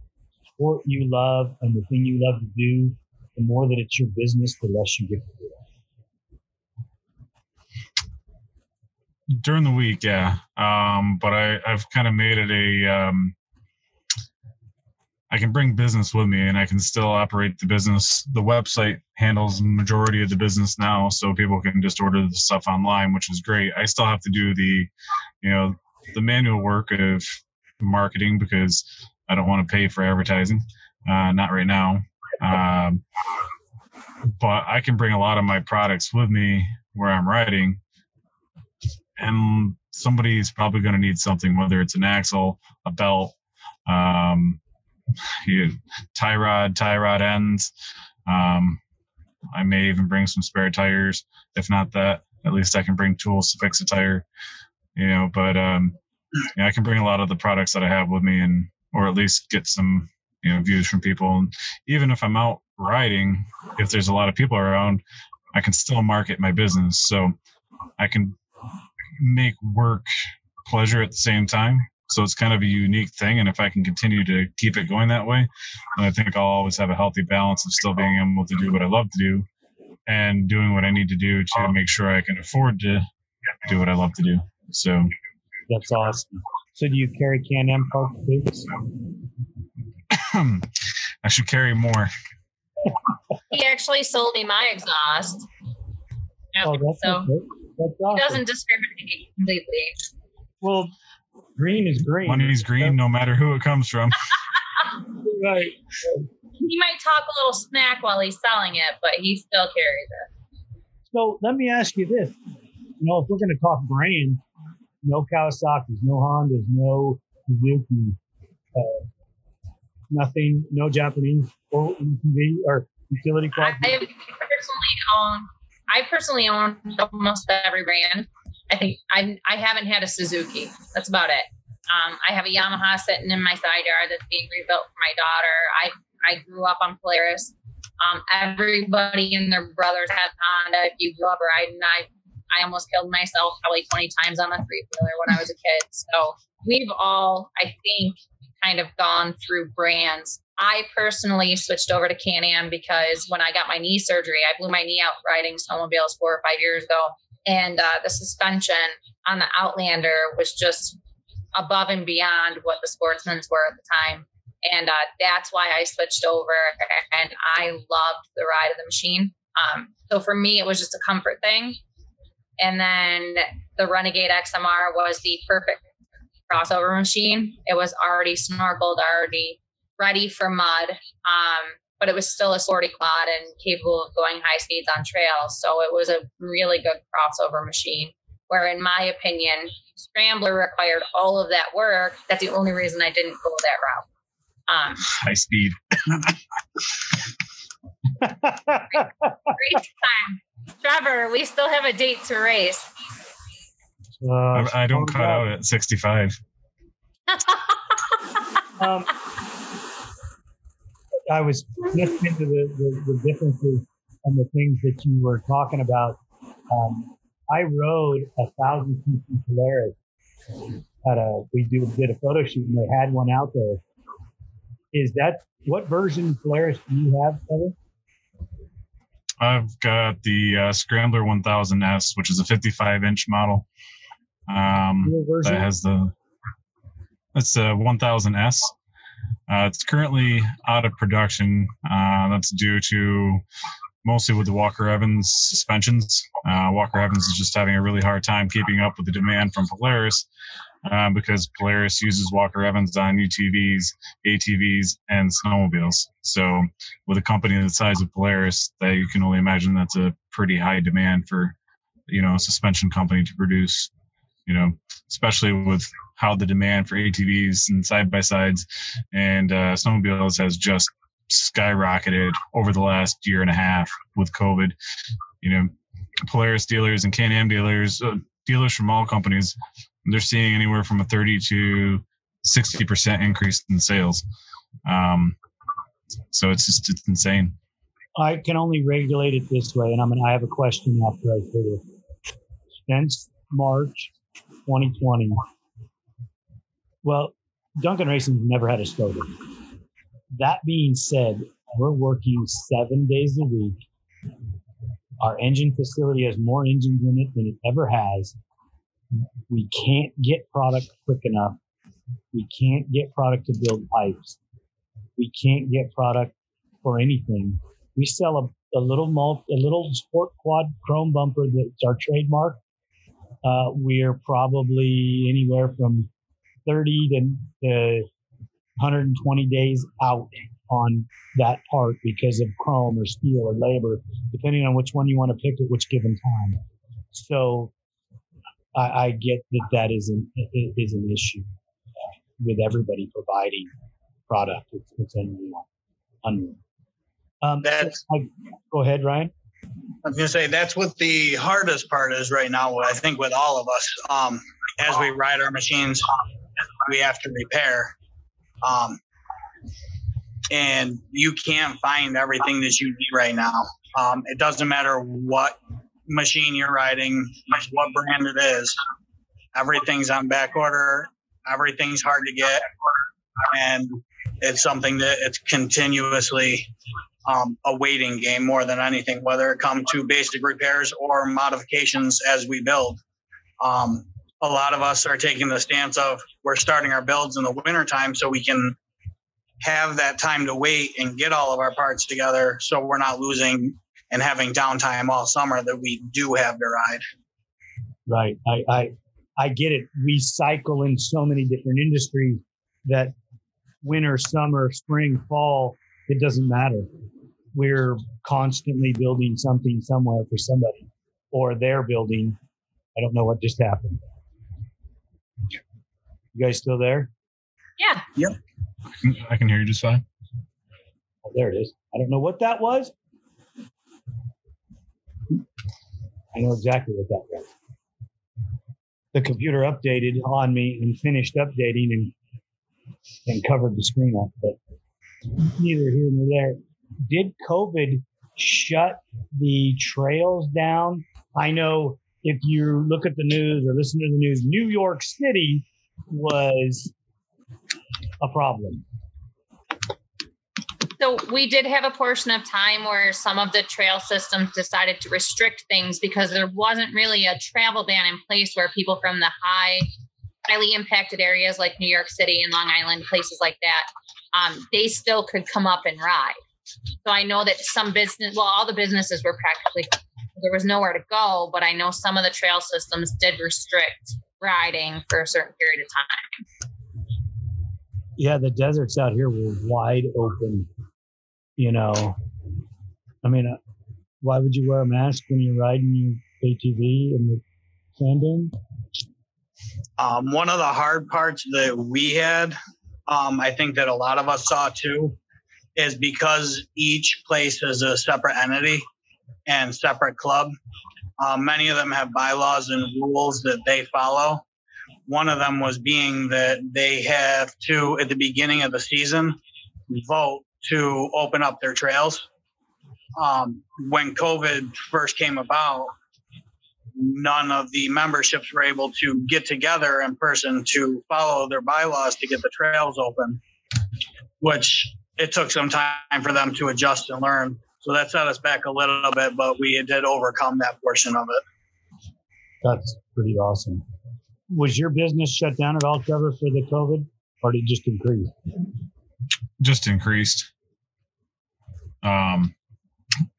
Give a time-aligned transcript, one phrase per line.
[0.54, 2.94] sport you love and the thing you love to do.
[3.36, 5.22] The more that it's your business, the less you get
[9.40, 10.36] during the week, yeah.
[10.56, 13.34] Um, but I, I've kind of made it a um,
[15.30, 18.26] I can bring business with me and I can still operate the business.
[18.32, 22.68] The website handles majority of the business now, so people can just order the stuff
[22.68, 23.72] online, which is great.
[23.76, 24.86] I still have to do the,
[25.42, 25.74] you know,
[26.14, 27.24] the manual work of
[27.80, 28.84] marketing because
[29.28, 30.60] I don't want to pay for advertising.
[31.10, 32.00] Uh, not right now.
[32.40, 33.02] Um,
[34.40, 37.80] but I can bring a lot of my products with me where I'm riding
[39.18, 43.34] and somebody's probably going to need something, whether it's an axle, a belt,
[43.88, 44.60] um,
[45.46, 45.70] you,
[46.14, 47.72] tie rod, tie rod ends.
[48.28, 48.78] Um,
[49.54, 51.24] I may even bring some spare tires.
[51.54, 54.26] If not that, at least I can bring tools to fix a tire.
[54.96, 55.94] You know, but um,
[56.56, 58.66] yeah, I can bring a lot of the products that I have with me, and
[58.92, 60.08] or at least get some
[60.42, 61.38] you know views from people.
[61.38, 61.52] And
[61.88, 63.44] even if I'm out riding,
[63.78, 65.02] if there's a lot of people around,
[65.54, 67.02] I can still market my business.
[67.06, 67.32] So
[67.98, 68.34] I can
[69.20, 70.04] make work
[70.66, 71.78] pleasure at the same time.
[72.10, 73.40] So it's kind of a unique thing.
[73.40, 75.48] And if I can continue to keep it going that way,
[75.98, 78.82] I think I'll always have a healthy balance of still being able to do what
[78.82, 79.42] I love to do
[80.06, 83.00] and doing what I need to do to make sure I can afford to
[83.68, 84.38] do what I love to do.
[84.70, 85.02] So
[85.68, 86.42] that's awesome.
[86.74, 88.66] So do you carry Can-Am parts
[90.34, 92.08] I should carry more.
[93.50, 95.46] he actually sold me my exhaust.
[96.64, 97.46] Oh, that's so okay.
[97.78, 98.16] That's awesome.
[98.16, 99.86] It doesn't discriminate completely.
[100.62, 100.88] Well,
[101.56, 102.28] green is green.
[102.28, 104.10] Money's green no matter who it comes from.
[105.44, 105.72] right.
[106.52, 110.80] He might talk a little smack while he's selling it, but he still carries it.
[111.12, 112.34] So let me ask you this.
[112.46, 114.38] You know, if we're going to talk brand,
[115.02, 118.16] no Kawasaki's, no Hondas, no Suzuki,
[118.76, 119.06] uh,
[120.10, 123.74] nothing, no Japanese or UTV or utility club.
[123.82, 125.48] I personally own
[125.88, 126.76] I personally own
[127.12, 128.26] almost every brand.
[128.70, 130.70] I think I I haven't had a Suzuki.
[130.94, 131.44] That's about it.
[131.86, 135.12] Um, I have a Yamaha sitting in my side yard that's being rebuilt for my
[135.14, 135.56] daughter.
[135.82, 137.54] I I grew up on Polaris.
[137.96, 140.92] Um, everybody and their brothers have Honda.
[140.92, 142.06] If you grew up riding, I
[142.58, 145.54] I almost killed myself probably 20 times on a three wheeler when I was a
[145.54, 145.82] kid.
[145.90, 146.34] So
[146.66, 148.14] we've all, I think,
[148.66, 153.52] kind of gone through brands I personally switched over to Can Am because when I
[153.52, 156.84] got my knee surgery, I blew my knee out riding snowmobiles four or five years
[156.84, 157.00] ago.
[157.46, 158.74] And uh, the suspension
[159.26, 160.98] on the Outlander was just
[161.56, 164.26] above and beyond what the sportsmen's were at the time.
[164.72, 166.52] And uh, that's why I switched over.
[167.20, 169.32] And I loved the ride of the machine.
[169.56, 171.74] Um, so for me, it was just a comfort thing.
[172.58, 173.34] And then
[173.76, 175.82] the Renegade XMR was the perfect
[176.52, 177.54] crossover machine.
[177.66, 179.60] It was already snorkeled, already
[179.98, 180.90] ready for mud.
[180.90, 181.64] Um,
[181.98, 185.60] but it was still a sporty quad and capable of going high speeds on trails.
[185.60, 188.10] So it was a really good crossover machine.
[188.48, 192.14] Where, in my opinion, Scrambler required all of that work.
[192.28, 194.06] That's the only reason I didn't go that route.
[194.68, 195.72] Um, high speed.
[198.22, 200.40] race time.
[200.80, 202.88] Trevor, we still have a date to race.
[204.22, 206.40] Uh, I, I, don't cut out at 65.
[208.80, 209.04] um,
[211.30, 211.64] I was
[211.94, 213.80] listening to the, the, the, differences
[214.24, 216.18] and the things that you were talking about.
[216.72, 217.16] Um,
[217.50, 219.94] I rode a thousand cc Polaris
[221.10, 223.76] at a we do did a photo shoot and they had one out there.
[224.92, 227.74] Is that what version Polaris do you have, Kevin?
[229.40, 233.66] I've got the uh, Scrambler 1000S, which is a 55 inch model.
[234.48, 236.12] Um, that has the
[237.34, 238.58] it's a 1000S.
[239.50, 241.68] Uh, it's currently out of production.
[241.88, 243.38] Uh, that's due to
[244.06, 246.22] mostly with the Walker Evans suspensions.
[246.48, 249.52] Uh, Walker Evans is just having a really hard time keeping up with the demand
[249.52, 250.26] from Polaris
[250.90, 253.84] uh, because Polaris uses Walker Evans on UTVs,
[254.26, 255.96] ATVs, and snowmobiles.
[256.22, 256.62] So,
[257.06, 260.58] with a company the size of Polaris, that you can only imagine that's a pretty
[260.58, 261.54] high demand for,
[262.08, 263.90] you know, a suspension company to produce.
[264.46, 264.72] You know,
[265.08, 265.84] especially with
[266.16, 268.66] how the demand for ATVs and side by sides
[269.12, 270.90] and uh, snowmobiles has just
[271.30, 274.72] skyrocketed over the last year and a half with COVID.
[275.42, 275.68] You know,
[276.28, 278.16] Polaris dealers and Can Am dealers, uh,
[278.46, 279.54] dealers from all companies,
[280.06, 282.00] they're seeing anywhere from a 30 to
[282.46, 284.24] 60% increase in sales.
[284.88, 285.36] Um,
[286.30, 287.52] so it's just it's insane.
[288.18, 290.22] I can only regulate it this way, and I'm gonna.
[290.22, 292.32] I have a question after I this.
[292.88, 294.12] Since March
[294.66, 295.30] 2020,
[297.02, 297.32] well,
[297.82, 299.20] Duncan Racing's never had a stover.
[300.38, 301.40] That being said,
[301.78, 303.74] we're working seven days a week.
[305.22, 308.34] Our engine facility has more engines in it than it ever has.
[309.48, 311.54] We can't get product quick enough.
[312.32, 314.38] We can't get product to build pipes.
[315.16, 316.32] We can't get product
[316.82, 317.58] for anything.
[317.96, 319.08] We sell a, a little
[319.50, 322.56] a little sport quad chrome bumper that's our trademark.
[323.46, 326.08] Uh, we're probably anywhere from
[326.68, 327.08] 30
[327.62, 328.02] to, to
[328.78, 330.28] 120 days out
[330.68, 331.06] on
[331.38, 334.00] that part because of chrome or steel or labor,
[334.32, 336.60] depending on which one you want to pick at which given time.
[337.12, 337.72] So
[338.76, 340.30] I, I get that that is an,
[340.76, 341.44] is an issue
[342.44, 343.68] with everybody providing
[344.28, 344.66] product.
[344.72, 345.68] It's, it's unreal.
[346.24, 346.54] unreal.
[347.42, 348.28] Um, That's- so I-
[348.72, 349.30] go ahead, Ryan.
[350.04, 352.78] I was gonna say that's what the hardest part is right now.
[352.78, 354.40] I think with all of us, um,
[354.78, 356.00] as we ride our machines,
[356.88, 357.96] we have to repair,
[358.66, 359.00] um,
[360.52, 363.52] and you can't find everything that you need right now.
[363.98, 365.58] Um, it doesn't matter what
[366.08, 367.26] machine you're riding,
[367.72, 368.74] what brand it is.
[369.56, 371.08] Everything's on back order.
[371.52, 372.62] Everything's hard to get,
[373.58, 373.88] and
[374.40, 376.66] it's something that it's continuously
[377.26, 382.20] um, a waiting game more than anything, whether it come to basic repairs or modifications
[382.28, 383.00] as we build.
[383.62, 384.06] Um,
[384.42, 387.52] a lot of us are taking the stance of we're starting our builds in the
[387.52, 388.76] wintertime so we can
[389.62, 393.18] have that time to wait and get all of our parts together so we're not
[393.18, 393.74] losing
[394.12, 397.00] and having downtime all summer that we do have to ride.
[398.06, 398.36] Right.
[398.46, 398.90] I, I,
[399.38, 399.88] I get it.
[400.04, 402.38] We cycle in so many different industries
[402.86, 403.14] that
[403.82, 405.76] winter, summer, spring, fall,
[406.08, 406.82] it doesn't matter.
[407.56, 410.86] We're constantly building something somewhere for somebody
[411.32, 412.36] or they're building.
[412.96, 413.98] I don't know what just happened.
[415.50, 417.10] You guys still there?
[417.78, 418.02] Yeah.
[418.14, 418.36] Yep.
[419.30, 420.04] I can hear you just fine.
[421.24, 421.72] Oh, there it is.
[421.94, 422.92] I don't know what that was.
[425.32, 427.46] I know exactly what that was.
[429.14, 432.12] The computer updated on me and finished updating and
[433.26, 434.58] and covered the screen up, but
[435.58, 436.54] neither here nor there.
[437.08, 438.02] Did COVID
[438.36, 438.98] shut
[439.38, 441.04] the trails down?
[441.36, 445.02] I know if you look at the news or listen to the news, New York
[445.02, 445.64] City
[446.08, 446.92] was
[448.22, 448.84] a problem.
[451.00, 455.00] So we did have a portion of time where some of the trail systems decided
[455.02, 459.20] to restrict things because there wasn't really a travel ban in place where people from
[459.20, 459.80] the high,
[460.46, 463.82] highly impacted areas like New York City and Long Island, places like that,
[464.32, 466.32] um, they still could come up and ride.
[467.06, 469.88] So I know that some business, well, all the businesses were practically
[470.42, 474.16] there was nowhere to go, but I know some of the trail systems did restrict
[474.42, 476.68] riding for a certain period of time.
[478.18, 480.66] yeah, the deserts out here were wide open.
[481.56, 482.14] You know,
[483.24, 483.56] I mean, uh,
[484.20, 487.40] why would you wear a mask when you're riding your ATV in the
[487.94, 488.50] sand dune?
[489.98, 492.54] Um, one of the hard parts that we had,
[493.08, 495.16] um, I think that a lot of us saw too,
[495.76, 498.82] is because each place is a separate entity
[499.46, 500.50] and separate club.
[501.24, 504.44] Um, many of them have bylaws and rules that they follow.
[505.06, 509.40] One of them was being that they have to, at the beginning of the season,
[510.08, 512.28] vote to open up their trails.
[513.20, 515.86] Um, when COVID first came about,
[516.96, 522.16] none of the memberships were able to get together in person to follow their bylaws
[522.16, 523.40] to get the trails open,
[524.40, 527.58] which it took some time for them to adjust and learn.
[527.80, 531.26] So that set us back a little bit, but we did overcome that portion of
[531.28, 532.10] it.
[532.64, 533.82] That's pretty awesome.
[534.54, 537.06] Was your business shut down at all, Trevor, for the COVID,
[537.42, 538.28] or did it just increase?
[539.62, 540.52] Just increased.
[542.02, 542.54] Um,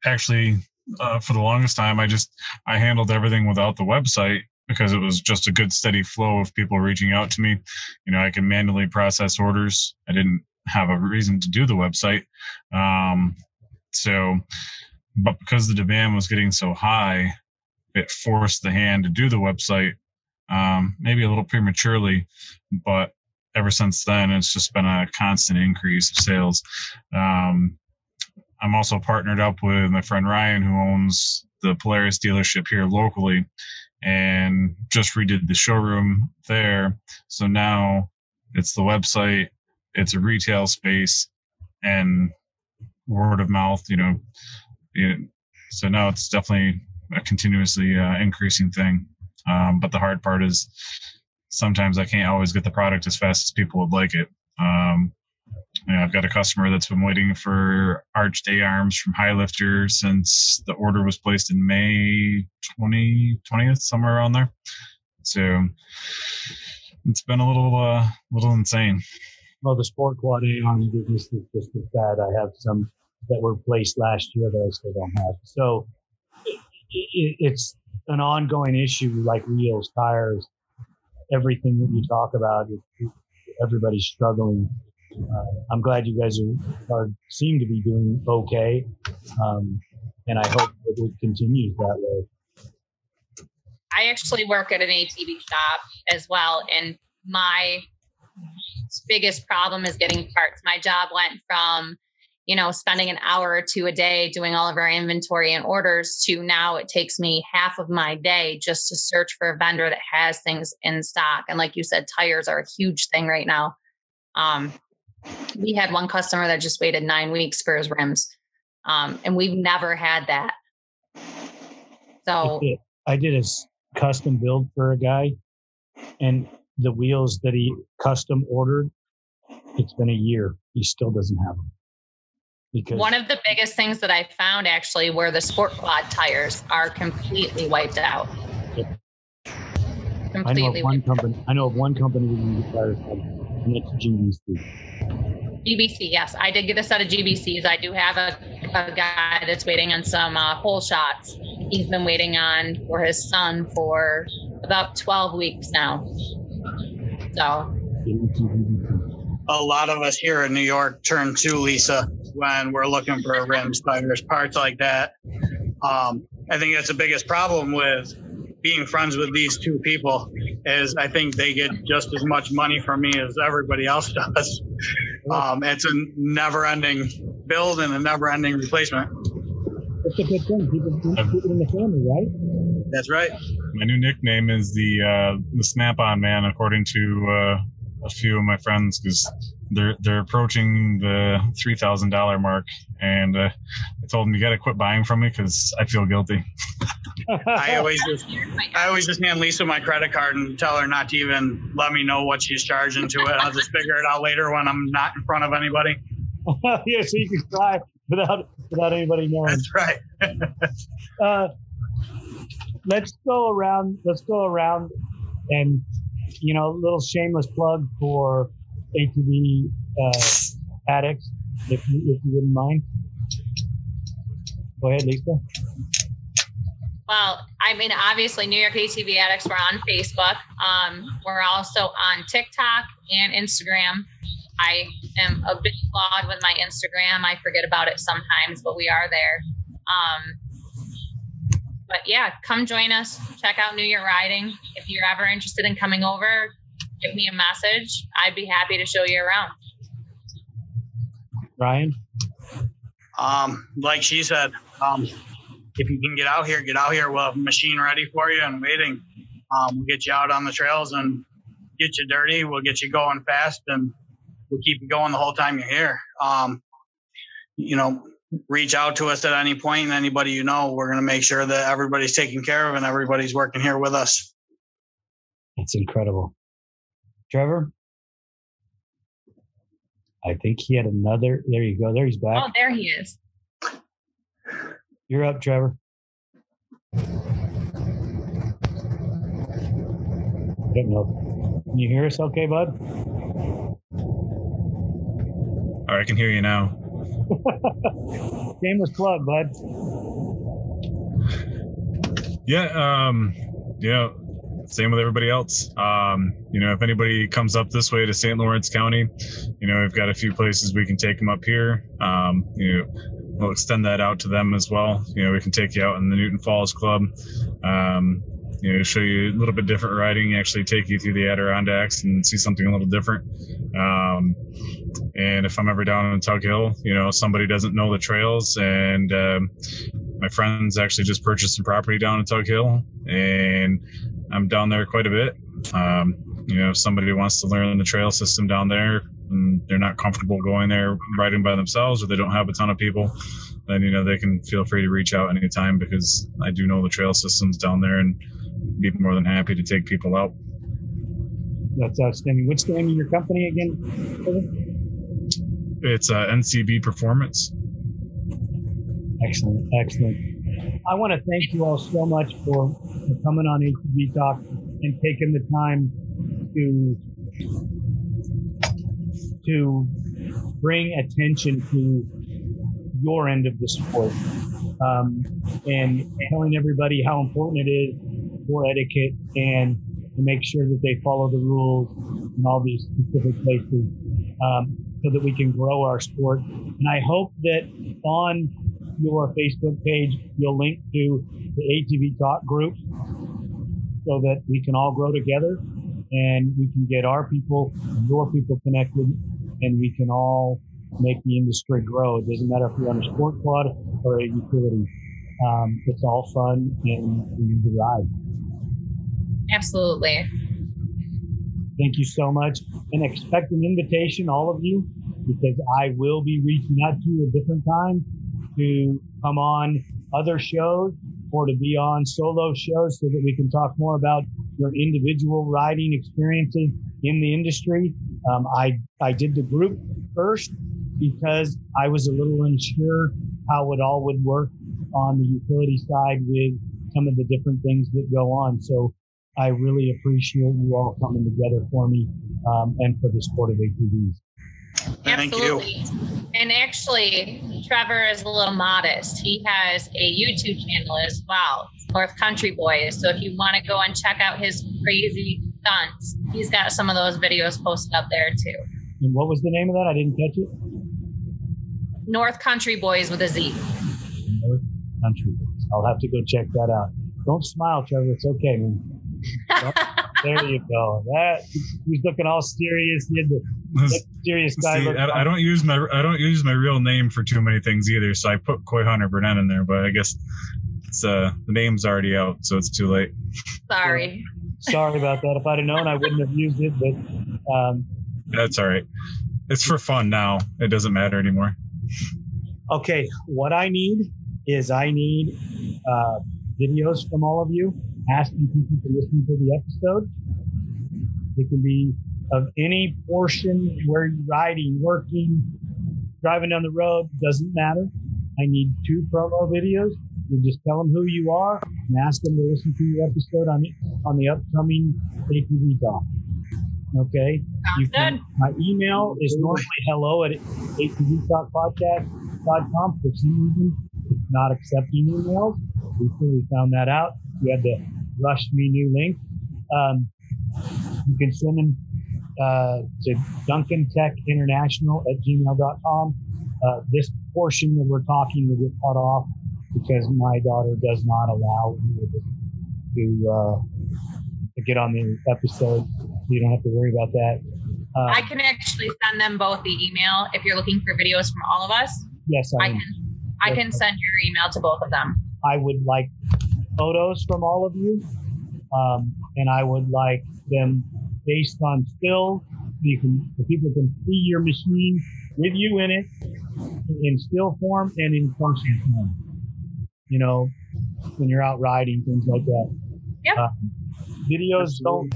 [0.04, 0.58] actually,
[1.00, 2.30] uh, for the longest time, I just
[2.66, 6.54] I handled everything without the website because it was just a good steady flow of
[6.54, 7.58] people reaching out to me.
[8.06, 9.94] You know, I can manually process orders.
[10.08, 12.24] I didn't have a reason to do the website.
[12.72, 13.36] Um,
[13.92, 14.38] so,
[15.16, 17.32] but because the demand was getting so high,
[17.94, 19.94] it forced the hand to do the website,
[20.50, 22.26] um, maybe a little prematurely,
[22.84, 23.12] but
[23.54, 26.62] ever since then, it's just been a constant increase of sales.
[27.14, 27.78] Um,
[28.60, 33.44] I'm also partnered up with my friend Ryan, who owns the Polaris dealership here locally,
[34.02, 36.96] and just redid the showroom there.
[37.26, 38.10] So now
[38.54, 39.48] it's the website,
[39.98, 41.28] it's a retail space,
[41.82, 42.30] and
[43.06, 43.82] word of mouth.
[43.88, 44.20] You know,
[44.94, 45.18] it,
[45.70, 46.80] so now it's definitely
[47.14, 49.06] a continuously uh, increasing thing.
[49.48, 50.68] Um, but the hard part is
[51.48, 54.28] sometimes I can't always get the product as fast as people would like it.
[54.60, 55.12] Um,
[55.86, 59.90] you know, I've got a customer that's been waiting for arched A arms from Highlifter
[59.90, 62.44] since the order was placed in May
[62.76, 64.52] 20, 20th, somewhere around there.
[65.22, 65.66] So
[67.06, 69.02] it's been a little, uh, little insane.
[69.62, 72.18] Well, the Sport Quad A arm business is just as bad.
[72.20, 72.90] I have some
[73.28, 75.34] that were placed last year that I still don't have.
[75.44, 75.86] So
[76.46, 80.46] it, it, it's an ongoing issue like wheels, tires,
[81.32, 82.68] everything that you talk about.
[82.70, 83.10] It,
[83.60, 84.68] everybody's struggling
[85.16, 88.84] uh, I'm glad you guys are, are seem to be doing okay,
[89.42, 89.80] um,
[90.26, 93.46] and I hope it continues that way.
[93.92, 95.80] I actually work at an ATV shop
[96.12, 96.96] as well, and
[97.26, 97.80] my
[99.08, 100.62] biggest problem is getting parts.
[100.64, 101.96] My job went from
[102.48, 105.66] you know, spending an hour or two a day doing all of our inventory and
[105.66, 109.56] orders to now it takes me half of my day just to search for a
[109.58, 111.44] vendor that has things in stock.
[111.46, 113.76] And like you said, tires are a huge thing right now.
[114.34, 114.72] Um,
[115.58, 118.34] we had one customer that just waited nine weeks for his rims.
[118.86, 120.54] Um, and we've never had that.
[122.24, 122.62] So
[123.06, 123.46] I did a
[124.00, 125.32] custom build for a guy
[126.18, 126.48] and
[126.78, 128.90] the wheels that he custom ordered,
[129.76, 130.54] it's been a year.
[130.74, 131.70] He still doesn't have them.
[132.72, 136.62] Because one of the biggest things that I found actually were the sport quad tires
[136.70, 138.28] are completely wiped out.
[140.32, 141.44] Completely I know of one company.
[141.48, 145.64] I know of one company that tires, and it's GBC.
[145.66, 146.34] GBC, yes.
[146.38, 147.64] I did get a set of GBCs.
[147.64, 148.36] I do have a,
[148.74, 151.38] a guy that's waiting on some uh, hole shots.
[151.70, 154.26] He's been waiting on for his son for
[154.62, 156.06] about 12 weeks now.
[157.38, 157.72] So.
[159.48, 163.46] A lot of us here in New York turn to Lisa when we're looking for
[163.46, 165.14] rims, tires, parts like that.
[165.82, 168.12] Um, I think that's the biggest problem with
[168.62, 170.32] being friends with these two people
[170.66, 174.62] is I think they get just as much money from me as everybody else does.
[175.30, 179.10] Um, it's a never-ending build and a never-ending replacement.
[180.04, 180.68] It's a good thing.
[180.70, 182.47] People keep it in the family, right?
[182.90, 183.30] That's right.
[183.74, 188.44] My new nickname is the uh, the Snap-on Man, according to uh, a few of
[188.44, 189.30] my friends, because
[189.70, 192.64] they're they're approaching the three thousand dollar mark,
[193.00, 196.06] and uh, I told them you got to quit buying from me because I feel
[196.06, 196.44] guilty.
[197.46, 198.26] I always just
[198.74, 201.92] I always just hand Lisa my credit card and tell her not to even let
[201.92, 203.36] me know what she's charging to it.
[203.38, 205.96] I'll just figure it out later when I'm not in front of anybody.
[206.86, 209.50] yeah, so you can try without without anybody knowing.
[209.50, 209.98] That's right.
[211.22, 211.48] uh,
[212.88, 213.98] let's go around.
[214.04, 214.90] Let's go around,
[215.50, 215.82] and
[216.40, 218.50] you know, a little shameless plug for
[218.96, 219.70] ATV
[220.02, 220.20] uh,
[220.88, 221.30] addicts,
[221.70, 222.82] if you, if you wouldn't mind.
[224.80, 225.38] Go ahead, Lisa.
[227.08, 230.36] Well, I mean, obviously, New York ATV Addicts, we're on Facebook.
[230.60, 234.04] Um, we're also on TikTok and Instagram.
[234.60, 234.84] I
[235.18, 237.24] am a bit flawed with my Instagram.
[237.24, 239.40] I forget about it sometimes, but we are there.
[239.88, 240.34] Um,
[241.88, 243.18] but yeah, come join us.
[243.40, 244.52] Check out New Year Riding.
[244.76, 246.50] If you're ever interested in coming over,
[247.02, 248.06] give me a message.
[248.22, 249.50] I'd be happy to show you around.
[251.58, 251.94] Ryan?
[253.18, 257.10] Um, like she said, um, if you can get out here, get out here.
[257.10, 259.02] We'll have a machine ready for you and waiting.
[259.50, 261.24] Um, we'll get you out on the trails and
[261.78, 262.44] get you dirty.
[262.44, 263.92] We'll get you going fast and
[264.50, 265.98] we'll keep you going the whole time you're here.
[266.20, 266.62] Um,
[267.56, 268.02] you know,
[268.48, 269.90] reach out to us at any point.
[269.90, 273.34] Anybody you know, we're going to make sure that everybody's taken care of and everybody's
[273.34, 274.34] working here with us.
[275.56, 276.34] That's incredible.
[277.30, 277.70] Trevor?
[280.24, 281.42] I think he had another.
[281.48, 281.92] There you go.
[281.92, 282.42] There he's back.
[282.44, 283.18] Oh, there he is.
[285.08, 285.76] You're up, Trevor.
[286.94, 287.00] I
[290.74, 291.62] don't know.
[291.64, 292.78] Can you hear us okay, bud?
[295.88, 296.76] All right, I can hear you now.
[298.62, 299.50] Shameless plug, bud.
[302.46, 302.68] Yeah,
[303.08, 303.34] um,
[303.78, 304.08] yeah,
[304.66, 305.70] same with everybody else.
[305.76, 308.38] Um, you know, if anybody comes up this way to St.
[308.38, 309.06] Lawrence County,
[309.60, 311.84] you know, we've got a few places we can take them up here.
[312.00, 312.84] Um, you know,
[313.38, 315.04] we'll extend that out to them as well.
[315.14, 317.02] You know, we can take you out in the Newton Falls Club.
[317.64, 318.22] Um,
[318.60, 322.04] you know, show you a little bit different riding, actually take you through the Adirondacks
[322.04, 323.24] and see something a little different.
[323.76, 324.34] Um,
[325.16, 328.56] and if I'm ever down in Tug Hill, you know, somebody doesn't know the trails
[328.56, 329.50] and, um,
[330.20, 333.80] my friends actually just purchased some property down in Tug Hill, and
[334.32, 335.36] I'm down there quite a bit.
[335.72, 339.78] Um, you know, if somebody wants to learn the trail system down there and they're
[339.78, 343.12] not comfortable going there riding by themselves or they don't have a ton of people,
[343.66, 346.82] then you know they can feel free to reach out anytime because I do know
[346.82, 348.18] the trail systems down there and
[348.80, 350.32] be more than happy to take people out.
[351.76, 352.46] That's outstanding.
[352.48, 354.58] What's the name of your company again?
[355.82, 357.52] It's uh, NCB Performance.
[359.26, 360.16] Excellent, excellent.
[360.90, 364.40] I want to thank you all so much for, for coming on ATV Talk
[364.82, 365.92] and taking the time
[366.54, 366.96] to
[369.46, 369.86] to
[370.60, 372.04] bring attention to
[373.00, 374.12] your end of the sport
[374.82, 375.22] um,
[375.66, 378.07] and telling everybody how important it is
[378.48, 379.76] for etiquette and
[380.16, 381.88] to make sure that they follow the rules
[382.36, 383.86] in all these specific places
[384.42, 386.40] um, so that we can grow our sport.
[386.40, 387.70] And I hope that
[388.04, 388.48] on
[389.00, 391.24] your Facebook page, you'll link to
[391.54, 392.74] the ATV Talk group
[394.06, 395.58] so that we can all grow together
[396.10, 397.72] and we can get our people
[398.08, 399.06] your people connected
[399.60, 400.60] and we can all
[400.98, 402.18] make the industry grow.
[402.18, 403.66] It doesn't matter if you're on a sport quad
[404.04, 404.86] or a utility.
[405.46, 408.27] Um, it's all fun and we need to ride.
[409.58, 410.24] Absolutely.
[411.80, 412.60] Thank you so much.
[412.92, 414.86] And expect an invitation, all of you,
[415.26, 418.02] because I will be reaching out to you at different times
[418.56, 419.84] to come on
[420.14, 420.92] other shows
[421.32, 424.22] or to be on solo shows so that we can talk more about
[424.58, 426.70] your individual riding experiences
[427.02, 427.94] in the industry.
[428.30, 429.78] Um, I, I did the group
[430.14, 430.52] first
[431.00, 433.10] because I was a little unsure
[433.50, 434.50] how it all would work
[434.94, 436.54] on the utility side with
[436.94, 438.60] some of the different things that go on.
[438.60, 438.94] So
[439.38, 442.08] I really appreciate you all coming together for me
[442.46, 444.16] um, and for the sport of ATVs.
[445.04, 445.72] Thank Absolutely.
[445.72, 446.28] you.
[446.34, 449.18] And actually, Trevor is a little modest.
[449.18, 453.00] He has a YouTube channel as well, North Country Boys.
[453.00, 456.90] So if you want to go and check out his crazy stunts, he's got some
[456.90, 458.58] of those videos posted up there too.
[459.02, 459.86] And what was the name of that?
[459.88, 460.48] I didn't catch it.
[462.06, 463.54] North Country Boys with a Z.
[464.40, 464.62] North
[465.02, 465.32] Country.
[465.38, 465.66] Boys.
[465.72, 466.90] I'll have to go check that out.
[467.26, 468.10] Don't smile, Trevor.
[468.12, 468.97] It's okay, man.
[470.24, 471.02] There you go.
[471.06, 471.42] That
[471.86, 473.08] he's looking all serious.
[473.08, 473.40] He had the
[473.74, 474.80] that serious guy.
[474.80, 477.60] See, I, I don't use my I don't use my real name for too many
[477.60, 478.14] things either.
[478.14, 480.14] So I put Coy Hunter Burnett in there, but I guess
[480.86, 483.12] it's uh the name's already out, so it's too late.
[483.70, 484.24] Sorry.
[484.60, 485.36] Sorry about that.
[485.40, 486.72] If I'd have known, I wouldn't have used it.
[486.78, 487.86] But um,
[488.26, 488.84] That's all right.
[489.50, 490.38] It's for fun now.
[490.58, 491.56] It doesn't matter anymore.
[492.70, 494.12] okay, what I need
[494.46, 495.38] is I need
[495.88, 496.18] uh,
[496.60, 497.72] videos from all of you
[498.10, 500.10] asking people to listen to the episode.
[501.36, 501.92] It can be
[502.32, 505.42] of any portion where you're riding, working,
[506.22, 507.86] driving down the road, doesn't matter.
[508.38, 509.92] I need two promo videos.
[510.30, 513.48] You just tell them who you are and ask them to listen to your episode
[513.48, 513.72] on the,
[514.04, 514.94] on the upcoming
[515.32, 516.02] ATV talk.
[516.98, 517.42] Okay.
[517.78, 523.00] You can, my email is normally hello at atvtalkpodcast.com.
[523.02, 523.76] For some reason,
[524.10, 525.58] it's not accepting emails.
[525.98, 527.12] Recently found that out.
[527.42, 527.76] You had to
[528.20, 529.16] rush me new link.
[529.74, 530.08] Um,
[531.06, 531.76] you can send them
[532.40, 533.14] uh, to
[533.46, 536.14] Duncan Tech International at gmail.com.
[536.66, 539.26] Uh, this portion that we're talking will get cut off
[539.74, 542.06] because my daughter does not allow me
[542.94, 543.56] to, uh,
[544.56, 545.86] to get on the episode.
[546.28, 547.40] You don't have to worry about that.
[547.96, 551.42] Uh, I can actually send them both the email if you're looking for videos from
[551.50, 551.92] all of us.
[552.26, 552.82] yes, I, I can
[553.40, 555.16] I can send your email to both of them.
[555.44, 556.10] I would like
[556.78, 558.02] photos from all of you,
[558.72, 560.84] um, and I would like them
[561.26, 562.44] based on still.
[562.80, 565.02] You can, the people can see your machine
[565.36, 566.06] with you in it
[567.02, 569.16] in still form and in function form.
[570.06, 570.48] You know,
[571.16, 572.74] when you're out riding, things like that.
[573.24, 573.36] Yep.
[573.36, 573.48] Uh,
[574.30, 575.12] videos don't